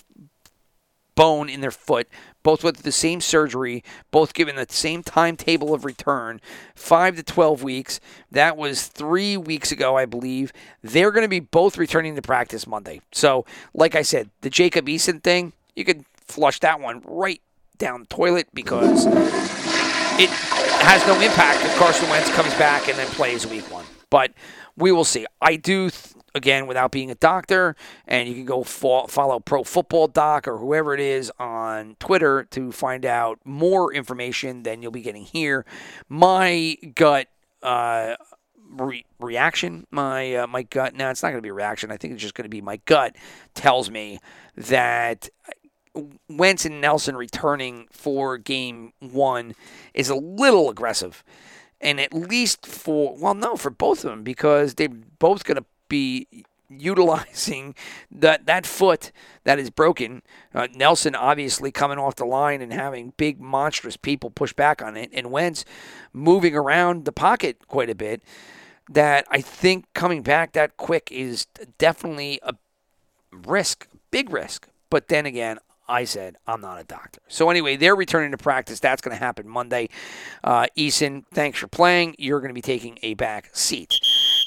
bone 1.19 1.49
in 1.49 1.61
their 1.61 1.73
foot, 1.73 2.07
both 2.45 2.63
with 2.63 2.85
the 2.85 2.93
same 2.93 3.21
surgery, 3.21 3.83
both 4.13 4.35
given 4.35 4.55
the 4.55 4.67
same 4.69 5.03
timetable 5.03 5.75
of 5.75 5.85
return, 5.85 6.41
five 6.77 7.17
to 7.17 7.25
12 7.25 7.61
weeks. 7.65 7.99
That 8.31 8.57
was 8.57 8.87
three 8.87 9.37
weeks 9.37 9.73
ago, 9.73 9.97
I 9.97 10.07
believe. 10.07 10.53
They're 10.81 11.11
going 11.11 11.25
to 11.25 11.29
be 11.29 11.41
both 11.41 11.77
returning 11.77 12.15
to 12.15 12.23
practice 12.23 12.69
Monday. 12.69 13.01
So, 13.11 13.45
like 13.75 13.97
I 13.97 14.03
said, 14.03 14.31
the 14.43 14.49
Jacob 14.49 14.87
Eason 14.87 15.21
thing, 15.21 15.55
you 15.75 15.85
could 15.85 16.05
flush 16.15 16.61
that 16.61 16.79
one 16.79 17.03
right 17.05 17.43
down 17.79 18.03
the 18.03 18.07
toilet 18.07 18.47
because 18.55 19.07
it 19.07 20.31
has 20.31 21.05
no 21.05 21.15
impact 21.21 21.65
if 21.65 21.77
Carson 21.79 22.09
Wentz 22.11 22.33
comes 22.37 22.55
back 22.55 22.89
and 22.89 22.97
then 22.97 23.09
plays 23.09 23.45
week 23.45 23.69
one. 23.73 23.85
But 24.09 24.35
we 24.77 24.93
will 24.93 25.05
see. 25.05 25.27
I 25.43 25.57
do, 25.57 25.91
th- 25.91 26.15
again, 26.39 26.67
without 26.67 26.91
being 26.91 27.11
a 27.11 27.15
doctor, 27.15 27.77
and 28.07 28.27
you 28.27 28.35
can 28.35 28.47
go 28.47 28.65
fo- 28.65 29.07
follow 29.07 29.39
Pro 29.41 29.63
Football 29.65 30.09
Doc 30.09 30.49
or 30.49 30.57
whoever 30.57 30.95
it 30.95 31.01
is 31.01 31.31
on 31.39 31.97
Twitter 32.01 32.45
to 32.53 32.73
find 32.73 33.05
out 33.05 33.39
more 33.45 33.93
information 33.93 34.63
than 34.63 34.81
you'll 34.81 34.91
be 34.91 35.03
getting 35.03 35.25
here. 35.25 35.67
My 36.09 36.77
gut. 36.95 37.29
Uh, 37.63 38.17
Re- 38.71 39.07
reaction. 39.19 39.87
My 39.91 40.35
uh, 40.35 40.47
my 40.47 40.63
gut. 40.63 40.95
Now 40.95 41.09
it's 41.09 41.23
not 41.23 41.31
going 41.31 41.39
to 41.39 41.43
be 41.43 41.49
a 41.49 41.55
reaction. 41.55 41.91
I 41.91 41.97
think 41.97 42.13
it's 42.13 42.23
just 42.23 42.35
going 42.35 42.45
to 42.45 42.51
be 42.51 42.61
my 42.61 42.77
gut 42.85 43.17
tells 43.55 43.91
me 43.91 44.21
that 44.59 45.31
Wentz 46.29 46.67
and 46.67 46.79
Nelson 46.79 47.17
returning 47.17 47.87
for 47.91 48.37
game 48.37 48.93
one 49.01 49.55
is 49.95 50.11
a 50.11 50.15
little 50.15 50.69
aggressive. 50.69 51.25
And 51.81 51.99
at 51.99 52.13
least 52.13 52.67
for, 52.67 53.17
well, 53.17 53.33
no, 53.33 53.57
for 53.57 53.71
both 53.71 54.05
of 54.05 54.11
them, 54.11 54.23
because 54.23 54.75
they're 54.75 54.91
both 54.91 55.45
going 55.45 55.57
to 55.57 55.65
be 55.89 56.27
utilizing 56.71 57.75
that, 58.11 58.47
that 58.47 58.67
foot 58.67 59.13
that 59.45 59.59
is 59.59 59.71
broken. 59.71 60.23
Uh, 60.55 60.69
Nelson 60.75 61.15
obviously 61.15 61.71
coming 61.71 61.99
off 61.99 62.17
the 62.17 62.25
line 62.25 62.61
and 62.61 62.73
having 62.73 63.13
big, 63.17 63.41
monstrous 63.41 63.97
people 63.97 64.31
push 64.31 64.53
back 64.53 64.83
on 64.83 64.97
it. 64.97 65.11
And 65.13 65.31
Wentz 65.31 65.65
moving 66.13 66.55
around 66.55 67.05
the 67.05 67.13
pocket 67.13 67.67
quite 67.69 67.91
a 67.91 67.95
bit. 67.95 68.23
That 68.91 69.27
I 69.31 69.43
think 69.43 69.85
coming 69.93 70.23
back 70.23 70.53
that 70.53 70.79
quick 70.79 71.11
is 71.13 71.47
definitely 71.77 72.41
a 72.43 72.55
risk, 73.31 73.87
big 74.11 74.31
risk. 74.31 74.69
But 74.89 75.09
then 75.09 75.27
again, 75.27 75.59
I 75.89 76.05
said, 76.05 76.37
I'm 76.47 76.61
not 76.61 76.81
a 76.81 76.85
doctor. 76.85 77.21
So, 77.29 77.49
anyway, 77.49 77.77
they're 77.77 77.97
returning 77.97 78.31
to 78.33 78.39
practice. 78.39 78.79
That's 78.79 79.01
going 79.01 79.17
to 79.17 79.23
happen 79.23 79.49
Monday. 79.49 79.89
Uh, 80.45 80.67
Eason, 80.77 81.25
thanks 81.33 81.59
for 81.59 81.67
playing. 81.67 82.15
You're 82.19 82.41
going 82.41 82.51
to 82.51 82.55
be 82.55 82.61
taking 82.61 82.99
a 83.03 83.15
back 83.15 83.51
seat. 83.55 83.95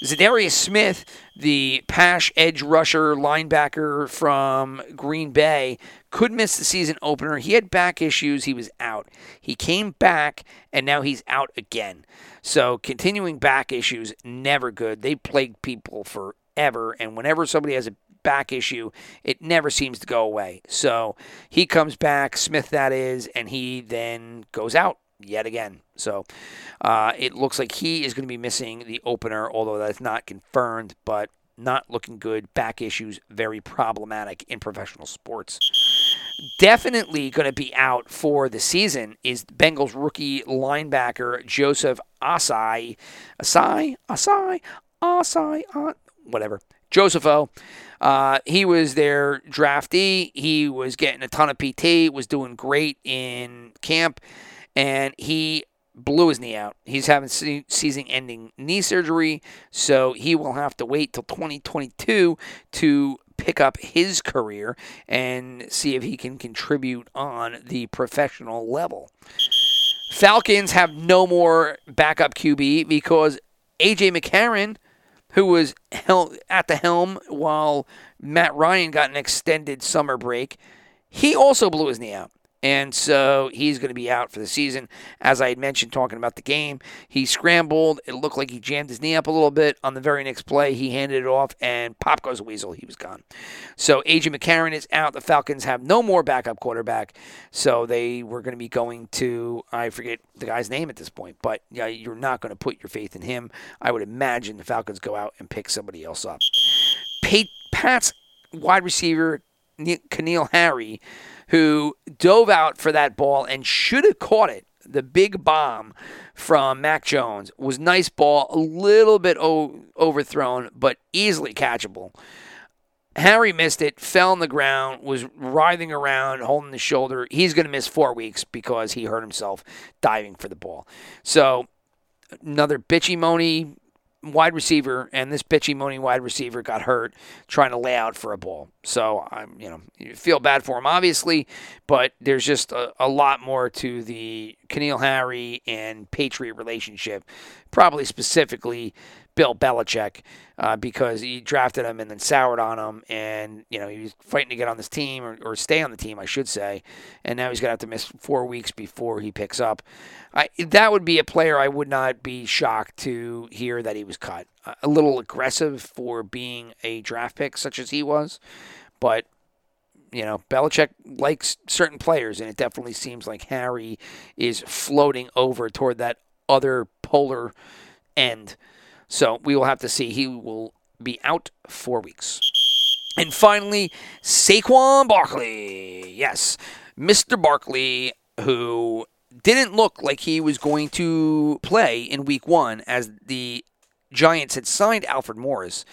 Za'Darius 0.03 0.53
Smith, 0.53 1.05
the 1.35 1.83
pass 1.87 2.31
edge 2.35 2.63
rusher 2.63 3.15
linebacker 3.15 4.09
from 4.09 4.81
Green 4.95 5.31
Bay, 5.31 5.77
could 6.09 6.31
miss 6.31 6.57
the 6.57 6.63
season 6.63 6.97
opener. 7.03 7.37
He 7.37 7.53
had 7.53 7.69
back 7.69 8.01
issues. 8.01 8.45
He 8.45 8.53
was 8.53 8.71
out. 8.79 9.09
He 9.39 9.53
came 9.53 9.91
back, 9.99 10.43
and 10.73 10.87
now 10.87 11.03
he's 11.03 11.23
out 11.27 11.51
again. 11.55 12.03
So, 12.41 12.79
continuing 12.79 13.37
back 13.37 13.71
issues, 13.71 14.11
never 14.23 14.71
good. 14.71 15.03
They 15.03 15.15
plague 15.15 15.61
people 15.61 16.03
forever. 16.03 16.95
And 16.99 17.15
whenever 17.15 17.45
somebody 17.45 17.75
has 17.75 17.85
a 17.85 17.95
back 18.23 18.51
issue, 18.51 18.89
it 19.23 19.41
never 19.41 19.69
seems 19.69 19.99
to 19.99 20.07
go 20.07 20.23
away. 20.23 20.61
So 20.67 21.15
he 21.49 21.65
comes 21.65 21.95
back, 21.95 22.37
Smith 22.37 22.69
that 22.69 22.91
is, 22.91 23.27
and 23.35 23.49
he 23.49 23.81
then 23.81 24.45
goes 24.51 24.75
out 24.75 24.97
yet 25.23 25.45
again. 25.45 25.81
So 25.95 26.25
uh, 26.81 27.13
it 27.17 27.33
looks 27.33 27.59
like 27.59 27.73
he 27.73 28.05
is 28.05 28.13
going 28.13 28.23
to 28.23 28.27
be 28.27 28.37
missing 28.37 28.85
the 28.87 29.01
opener, 29.05 29.49
although 29.49 29.77
that's 29.77 30.01
not 30.01 30.25
confirmed, 30.25 30.95
but 31.05 31.29
not 31.57 31.85
looking 31.89 32.17
good. 32.17 32.53
Back 32.53 32.81
issues, 32.81 33.19
very 33.29 33.61
problematic 33.61 34.43
in 34.47 34.59
professional 34.59 35.05
sports. 35.05 35.59
Definitely 36.59 37.29
going 37.29 37.45
to 37.45 37.53
be 37.53 37.73
out 37.75 38.09
for 38.09 38.49
the 38.49 38.59
season 38.59 39.17
is 39.23 39.45
Bengals 39.45 39.93
rookie 39.93 40.41
linebacker 40.41 41.45
Joseph 41.45 41.99
Ossai. 42.21 42.97
Asai? 43.41 43.95
Asai? 44.09 44.61
Asai? 45.03 45.63
Uh, 45.75 45.93
whatever. 46.25 46.59
Joseph 46.89 47.25
O. 47.25 47.49
Uh, 48.01 48.39
he 48.45 48.65
was 48.65 48.95
their 48.95 49.41
draftee. 49.49 50.31
He 50.33 50.67
was 50.67 50.95
getting 50.95 51.21
a 51.21 51.27
ton 51.27 51.49
of 51.49 51.57
PT, 51.57 52.11
was 52.11 52.27
doing 52.27 52.55
great 52.55 52.97
in 53.03 53.71
camp, 53.81 54.19
and 54.75 55.13
he 55.17 55.63
blew 55.93 56.29
his 56.29 56.39
knee 56.39 56.55
out. 56.55 56.75
He's 56.85 57.07
having 57.07 57.29
season 57.29 58.05
ending 58.07 58.51
knee 58.57 58.81
surgery, 58.81 59.41
so 59.71 60.13
he 60.13 60.35
will 60.35 60.53
have 60.53 60.75
to 60.77 60.85
wait 60.85 61.13
till 61.13 61.23
2022 61.23 62.37
to 62.71 63.17
pick 63.37 63.59
up 63.59 63.77
his 63.77 64.21
career 64.21 64.77
and 65.07 65.65
see 65.69 65.95
if 65.95 66.03
he 66.03 66.15
can 66.15 66.37
contribute 66.37 67.09
on 67.15 67.57
the 67.65 67.87
professional 67.87 68.71
level. 68.71 69.09
Falcons 70.11 70.71
have 70.71 70.91
no 70.91 71.25
more 71.25 71.77
backup 71.87 72.35
QB 72.35 72.87
because 72.87 73.39
AJ 73.79 74.15
McCarron 74.15 74.77
who 75.31 75.45
was 75.45 75.73
at 76.49 76.67
the 76.67 76.75
helm 76.75 77.19
while 77.27 77.87
Matt 78.21 78.53
Ryan 78.55 78.91
got 78.91 79.09
an 79.09 79.15
extended 79.15 79.81
summer 79.81 80.17
break, 80.17 80.57
he 81.09 81.35
also 81.35 81.69
blew 81.69 81.87
his 81.87 81.99
knee 81.99 82.13
out. 82.13 82.31
And 82.63 82.93
so 82.93 83.49
he's 83.53 83.79
going 83.79 83.89
to 83.89 83.95
be 83.95 84.09
out 84.09 84.31
for 84.31 84.39
the 84.39 84.47
season. 84.47 84.87
As 85.19 85.41
I 85.41 85.49
had 85.49 85.57
mentioned, 85.57 85.91
talking 85.91 86.17
about 86.17 86.35
the 86.35 86.41
game, 86.41 86.79
he 87.07 87.25
scrambled. 87.25 87.99
It 88.05 88.13
looked 88.13 88.37
like 88.37 88.51
he 88.51 88.59
jammed 88.59 88.89
his 88.89 89.01
knee 89.01 89.15
up 89.15 89.27
a 89.27 89.31
little 89.31 89.51
bit. 89.51 89.77
On 89.83 89.93
the 89.93 90.01
very 90.01 90.23
next 90.23 90.43
play, 90.43 90.73
he 90.73 90.91
handed 90.91 91.23
it 91.23 91.27
off, 91.27 91.55
and 91.59 91.97
pop 91.99 92.21
goes 92.21 92.39
a 92.39 92.43
weasel. 92.43 92.73
He 92.73 92.85
was 92.85 92.95
gone. 92.95 93.23
So 93.75 94.03
AJ 94.05 94.35
McCarron 94.35 94.73
is 94.73 94.87
out. 94.91 95.13
The 95.13 95.21
Falcons 95.21 95.63
have 95.63 95.81
no 95.81 96.03
more 96.03 96.23
backup 96.23 96.59
quarterback. 96.59 97.17
So 97.49 97.85
they 97.85 98.23
were 98.23 98.41
going 98.41 98.53
to 98.53 98.57
be 98.57 98.69
going 98.69 99.07
to, 99.13 99.63
I 99.71 99.89
forget 99.89 100.19
the 100.35 100.45
guy's 100.45 100.69
name 100.69 100.89
at 100.89 100.95
this 100.95 101.09
point, 101.09 101.37
but 101.41 101.63
yeah, 101.71 101.87
you're 101.87 102.15
not 102.15 102.41
going 102.41 102.51
to 102.51 102.55
put 102.55 102.81
your 102.81 102.89
faith 102.89 103.15
in 103.15 103.21
him. 103.21 103.49
I 103.81 103.91
would 103.91 104.01
imagine 104.01 104.57
the 104.57 104.63
Falcons 104.63 104.99
go 104.99 105.15
out 105.15 105.33
and 105.39 105.49
pick 105.49 105.69
somebody 105.69 106.03
else 106.03 106.25
up. 106.25 106.41
Pat's 107.71 108.13
wide 108.53 108.83
receiver, 108.83 109.41
N'Keal 109.85 110.49
Harry 110.51 111.01
who 111.51 111.95
dove 112.17 112.49
out 112.49 112.77
for 112.77 112.91
that 112.93 113.17
ball 113.17 113.43
and 113.43 113.65
should 113.65 114.05
have 114.05 114.19
caught 114.19 114.49
it. 114.49 114.65
The 114.85 115.03
big 115.03 115.43
bomb 115.43 115.93
from 116.33 116.81
Mac 116.81 117.05
Jones 117.05 117.51
was 117.57 117.77
nice 117.77 118.09
ball, 118.09 118.47
a 118.49 118.57
little 118.57 119.19
bit 119.19 119.37
o- 119.37 119.81
overthrown, 119.99 120.69
but 120.73 120.97
easily 121.13 121.53
catchable. 121.53 122.15
Harry 123.17 123.51
missed 123.51 123.81
it, 123.81 123.99
fell 123.99 124.31
on 124.31 124.39
the 124.39 124.47
ground, 124.47 125.03
was 125.03 125.25
writhing 125.35 125.91
around, 125.91 126.41
holding 126.41 126.71
the 126.71 126.77
shoulder. 126.77 127.27
He's 127.29 127.53
going 127.53 127.65
to 127.65 127.71
miss 127.71 127.85
four 127.85 128.13
weeks 128.13 128.45
because 128.45 128.93
he 128.93 129.03
hurt 129.03 129.21
himself 129.21 129.63
diving 129.99 130.35
for 130.35 130.47
the 130.47 130.55
ball. 130.55 130.87
So, 131.21 131.67
another 132.41 132.79
bitchy 132.79 133.17
moany 133.17 133.75
wide 134.23 134.53
receiver, 134.53 135.09
and 135.11 135.31
this 135.31 135.43
bitchy 135.43 135.75
moany 135.75 135.99
wide 135.99 136.21
receiver 136.21 136.61
got 136.61 136.83
hurt 136.83 137.13
trying 137.47 137.71
to 137.71 137.77
lay 137.77 137.95
out 137.95 138.15
for 138.15 138.33
a 138.33 138.37
ball. 138.37 138.69
So 138.83 139.27
I'm, 139.31 139.55
you 139.59 139.69
know, 139.69 139.81
you 139.97 140.15
feel 140.15 140.39
bad 140.39 140.63
for 140.63 140.77
him, 140.77 140.85
obviously, 140.85 141.47
but 141.87 142.13
there's 142.21 142.45
just 142.45 142.71
a, 142.71 142.93
a 142.99 143.07
lot 143.07 143.41
more 143.41 143.69
to 143.69 144.03
the 144.03 144.57
N'Keal 144.69 144.99
Harry 144.99 145.61
and 145.65 146.09
Patriot 146.11 146.53
relationship, 146.53 147.23
probably 147.71 148.05
specifically 148.05 148.93
Bill 149.35 149.55
Belichick 149.55 150.21
uh, 150.61 150.75
because 150.75 151.21
he 151.21 151.41
drafted 151.41 151.85
him 151.85 151.99
and 151.99 152.09
then 152.09 152.19
soured 152.19 152.59
on 152.59 152.77
him, 152.77 153.03
and 153.09 153.65
you 153.69 153.79
know 153.79 153.87
he 153.87 154.03
was 154.03 154.15
fighting 154.21 154.49
to 154.49 154.55
get 154.55 154.67
on 154.67 154.77
this 154.77 154.87
team 154.87 155.23
or, 155.23 155.37
or 155.41 155.55
stay 155.55 155.81
on 155.81 155.89
the 155.89 155.97
team, 155.97 156.19
I 156.19 156.25
should 156.25 156.47
say, 156.47 156.83
and 157.25 157.35
now 157.35 157.49
he's 157.49 157.59
gonna 157.59 157.71
have 157.71 157.79
to 157.79 157.87
miss 157.87 158.05
four 158.05 158.45
weeks 158.45 158.69
before 158.69 159.19
he 159.21 159.31
picks 159.31 159.59
up. 159.59 159.81
I, 160.35 160.49
that 160.59 160.91
would 160.91 161.03
be 161.03 161.17
a 161.17 161.23
player 161.23 161.57
I 161.57 161.67
would 161.67 161.89
not 161.89 162.21
be 162.21 162.45
shocked 162.45 162.97
to 162.97 163.49
hear 163.51 163.81
that 163.81 163.95
he 163.95 164.03
was 164.03 164.17
cut. 164.17 164.45
A 164.83 164.87
little 164.87 165.17
aggressive 165.17 165.81
for 165.81 166.21
being 166.21 166.73
a 166.83 167.01
draft 167.01 167.35
pick 167.35 167.57
such 167.57 167.79
as 167.79 167.89
he 167.89 168.03
was, 168.03 168.39
but 168.99 169.25
you 170.11 170.23
know, 170.23 170.43
Belichick 170.49 170.89
likes 171.05 171.57
certain 171.67 171.97
players, 171.97 172.39
and 172.39 172.47
it 172.47 172.55
definitely 172.55 172.93
seems 172.93 173.25
like 173.25 173.45
Harry 173.45 173.97
is 174.37 174.63
floating 174.67 175.29
over 175.35 175.71
toward 175.71 175.97
that 175.97 176.19
other 176.47 176.85
polar 177.01 177.51
end. 178.15 178.57
So 179.11 179.41
we 179.43 179.57
will 179.57 179.65
have 179.65 179.79
to 179.79 179.89
see. 179.89 180.09
He 180.09 180.25
will 180.25 180.73
be 181.03 181.19
out 181.23 181.51
four 181.67 181.99
weeks. 181.99 182.39
And 183.17 183.33
finally, 183.33 183.91
Saquon 184.23 185.09
Barkley. 185.09 186.13
Yes, 186.13 186.57
Mr. 186.97 187.39
Barkley, 187.39 188.13
who 188.39 189.05
didn't 189.43 189.75
look 189.75 190.01
like 190.01 190.21
he 190.21 190.39
was 190.39 190.57
going 190.57 190.87
to 190.89 191.59
play 191.61 192.03
in 192.03 192.23
week 192.23 192.47
one 192.47 192.83
as 192.87 193.11
the 193.25 193.65
Giants 194.13 194.55
had 194.55 194.65
signed 194.65 195.05
Alfred 195.05 195.37
Morris, 195.37 195.83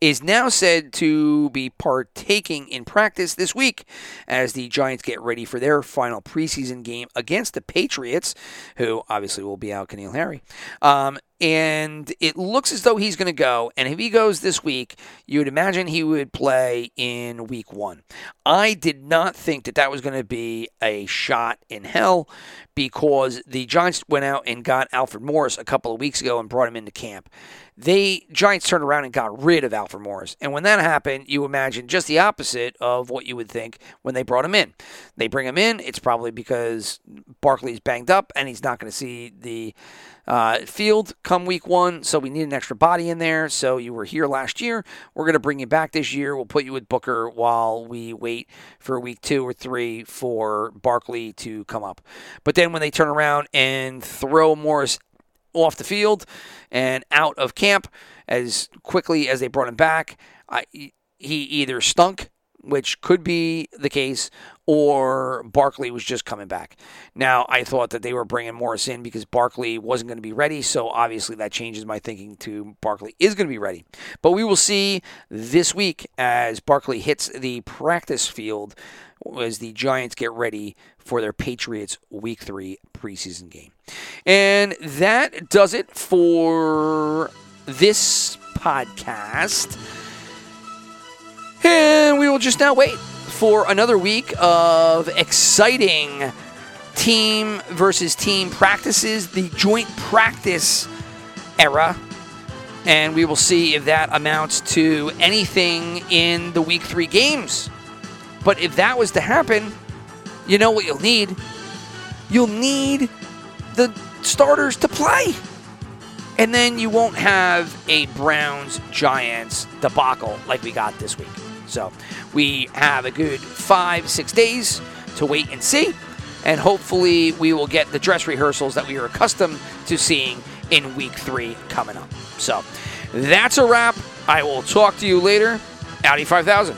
is 0.00 0.22
now 0.22 0.48
said 0.48 0.92
to 0.94 1.50
be 1.50 1.70
partaking 1.70 2.68
in 2.68 2.84
practice 2.84 3.34
this 3.34 3.56
week 3.56 3.84
as 4.28 4.52
the 4.52 4.68
Giants 4.68 5.02
get 5.02 5.20
ready 5.20 5.44
for 5.44 5.58
their 5.58 5.82
final 5.82 6.22
preseason 6.22 6.84
game 6.84 7.08
against 7.16 7.54
the 7.54 7.60
Patriots, 7.60 8.36
who 8.76 9.02
obviously 9.08 9.42
will 9.42 9.56
be 9.56 9.72
out 9.72 9.88
N'Keal 9.88 10.14
Harry. 10.14 10.42
Um, 10.80 11.18
and 11.40 12.12
it 12.20 12.36
looks 12.36 12.72
as 12.72 12.82
though 12.82 12.96
he's 12.96 13.16
going 13.16 13.26
to 13.26 13.32
go. 13.32 13.70
And 13.76 13.88
if 13.88 13.98
he 13.98 14.10
goes 14.10 14.40
this 14.40 14.64
week, 14.64 14.96
you 15.26 15.38
would 15.40 15.48
imagine 15.48 15.86
he 15.86 16.02
would 16.02 16.32
play 16.32 16.90
in 16.96 17.46
week 17.46 17.72
one. 17.72 18.02
I 18.44 18.74
did 18.74 19.04
not 19.04 19.36
think 19.36 19.64
that 19.64 19.76
that 19.76 19.90
was 19.90 20.00
going 20.00 20.16
to 20.16 20.24
be 20.24 20.68
a 20.82 21.06
shot 21.06 21.58
in 21.68 21.84
hell 21.84 22.28
because 22.74 23.42
the 23.46 23.66
Giants 23.66 24.02
went 24.08 24.24
out 24.24 24.44
and 24.46 24.64
got 24.64 24.88
Alfred 24.92 25.22
Morris 25.22 25.58
a 25.58 25.64
couple 25.64 25.94
of 25.94 26.00
weeks 26.00 26.20
ago 26.20 26.40
and 26.40 26.48
brought 26.48 26.68
him 26.68 26.76
into 26.76 26.90
camp. 26.90 27.28
They 27.80 28.26
Giants 28.32 28.68
turned 28.68 28.82
around 28.82 29.04
and 29.04 29.12
got 29.12 29.40
rid 29.40 29.62
of 29.62 29.72
Alfred 29.72 30.02
Morris. 30.02 30.36
And 30.40 30.52
when 30.52 30.64
that 30.64 30.80
happened, 30.80 31.26
you 31.28 31.44
imagine 31.44 31.86
just 31.86 32.08
the 32.08 32.18
opposite 32.18 32.76
of 32.80 33.08
what 33.08 33.26
you 33.26 33.36
would 33.36 33.48
think 33.48 33.78
when 34.02 34.14
they 34.14 34.24
brought 34.24 34.44
him 34.44 34.56
in. 34.56 34.74
They 35.16 35.28
bring 35.28 35.46
him 35.46 35.56
in, 35.56 35.78
it's 35.78 36.00
probably 36.00 36.32
because 36.32 36.98
Barkley's 37.40 37.78
banged 37.78 38.10
up 38.10 38.32
and 38.34 38.48
he's 38.48 38.64
not 38.64 38.80
going 38.80 38.90
to 38.90 38.96
see 38.96 39.32
the 39.38 39.74
uh, 40.26 40.58
field 40.66 41.14
come 41.22 41.46
week 41.46 41.66
one, 41.66 42.02
so 42.02 42.18
we 42.18 42.28
need 42.28 42.42
an 42.42 42.52
extra 42.52 42.76
body 42.76 43.08
in 43.08 43.18
there. 43.18 43.48
So 43.48 43.78
you 43.78 43.94
were 43.94 44.04
here 44.04 44.26
last 44.26 44.60
year. 44.60 44.84
We're 45.14 45.24
going 45.24 45.32
to 45.32 45.40
bring 45.40 45.58
you 45.58 45.66
back 45.66 45.92
this 45.92 46.12
year. 46.12 46.36
We'll 46.36 46.44
put 46.44 46.64
you 46.64 46.72
with 46.72 46.88
Booker 46.88 47.30
while 47.30 47.86
we 47.86 48.12
wait 48.12 48.48
for 48.78 49.00
week 49.00 49.22
two 49.22 49.46
or 49.46 49.54
three 49.54 50.04
for 50.04 50.72
Barkley 50.72 51.32
to 51.34 51.64
come 51.64 51.82
up. 51.82 52.02
But 52.44 52.56
then 52.56 52.72
when 52.72 52.80
they 52.80 52.90
turn 52.90 53.08
around 53.08 53.48
and 53.54 54.04
throw 54.04 54.54
Morris 54.54 54.98
off 55.52 55.76
the 55.76 55.84
field 55.84 56.24
and 56.70 57.04
out 57.10 57.36
of 57.38 57.54
camp 57.54 57.88
as 58.26 58.68
quickly 58.82 59.28
as 59.28 59.40
they 59.40 59.48
brought 59.48 59.68
him 59.68 59.76
back, 59.76 60.18
I, 60.48 60.64
he 60.72 60.92
either 61.18 61.80
stunk 61.80 62.30
which 62.68 63.00
could 63.00 63.24
be 63.24 63.68
the 63.78 63.88
case, 63.88 64.30
or 64.66 65.42
Barkley 65.44 65.90
was 65.90 66.04
just 66.04 66.24
coming 66.24 66.46
back. 66.46 66.76
Now, 67.14 67.46
I 67.48 67.64
thought 67.64 67.90
that 67.90 68.02
they 68.02 68.12
were 68.12 68.24
bringing 68.24 68.54
Morris 68.54 68.86
in 68.86 69.02
because 69.02 69.24
Barkley 69.24 69.78
wasn't 69.78 70.08
going 70.08 70.18
to 70.18 70.22
be 70.22 70.32
ready, 70.32 70.60
so 70.62 70.88
obviously 70.88 71.36
that 71.36 71.52
changes 71.52 71.86
my 71.86 71.98
thinking 71.98 72.36
to 72.36 72.76
Barkley 72.80 73.14
is 73.18 73.34
going 73.34 73.46
to 73.46 73.52
be 73.52 73.58
ready. 73.58 73.84
But 74.20 74.32
we 74.32 74.44
will 74.44 74.56
see 74.56 75.02
this 75.30 75.74
week 75.74 76.06
as 76.18 76.60
Barkley 76.60 77.00
hits 77.00 77.28
the 77.28 77.62
practice 77.62 78.28
field 78.28 78.74
as 79.40 79.58
the 79.58 79.72
Giants 79.72 80.14
get 80.14 80.32
ready 80.32 80.76
for 80.98 81.20
their 81.20 81.32
Patriots 81.32 81.98
Week 82.10 82.40
3 82.40 82.78
preseason 82.92 83.48
game. 83.48 83.72
And 84.26 84.76
that 84.82 85.48
does 85.48 85.74
it 85.74 85.90
for 85.90 87.30
this 87.66 88.36
podcast. 88.54 89.76
And 91.64 92.18
we 92.18 92.28
will 92.28 92.38
just 92.38 92.60
now 92.60 92.74
wait 92.74 92.96
for 92.96 93.70
another 93.70 93.96
week 93.96 94.32
of 94.38 95.08
exciting 95.08 96.32
team 96.94 97.62
versus 97.70 98.14
team 98.14 98.50
practices, 98.50 99.30
the 99.30 99.48
joint 99.50 99.88
practice 99.96 100.88
era. 101.58 101.96
And 102.84 103.14
we 103.14 103.24
will 103.24 103.36
see 103.36 103.74
if 103.74 103.84
that 103.84 104.08
amounts 104.12 104.60
to 104.72 105.10
anything 105.20 106.02
in 106.10 106.52
the 106.52 106.62
week 106.62 106.82
three 106.82 107.06
games. 107.06 107.70
But 108.44 108.60
if 108.60 108.76
that 108.76 108.98
was 108.98 109.10
to 109.12 109.20
happen, 109.20 109.72
you 110.46 110.58
know 110.58 110.70
what 110.70 110.84
you'll 110.84 111.00
need? 111.00 111.36
You'll 112.30 112.46
need 112.46 113.08
the 113.74 113.92
starters 114.22 114.76
to 114.76 114.88
play. 114.88 115.34
And 116.38 116.54
then 116.54 116.78
you 116.78 116.88
won't 116.88 117.16
have 117.16 117.76
a 117.88 118.06
Browns 118.06 118.80
Giants 118.90 119.66
debacle 119.80 120.38
like 120.46 120.62
we 120.62 120.72
got 120.72 120.98
this 120.98 121.18
week. 121.18 121.28
So 121.68 121.92
we 122.34 122.68
have 122.74 123.04
a 123.04 123.10
good 123.10 123.40
five, 123.40 124.08
six 124.08 124.32
days 124.32 124.80
to 125.16 125.26
wait 125.26 125.50
and 125.50 125.62
see. 125.62 125.94
And 126.44 126.60
hopefully, 126.60 127.32
we 127.32 127.52
will 127.52 127.66
get 127.66 127.90
the 127.92 127.98
dress 127.98 128.26
rehearsals 128.26 128.74
that 128.74 128.86
we 128.86 128.96
are 128.98 129.06
accustomed 129.06 129.58
to 129.86 129.98
seeing 129.98 130.42
in 130.70 130.94
week 130.96 131.12
three 131.12 131.56
coming 131.68 131.96
up. 131.96 132.12
So 132.38 132.62
that's 133.12 133.58
a 133.58 133.66
wrap. 133.66 133.96
I 134.28 134.42
will 134.42 134.62
talk 134.62 134.96
to 134.98 135.06
you 135.06 135.20
later. 135.20 135.60
Audi 136.04 136.24
5000. 136.24 136.76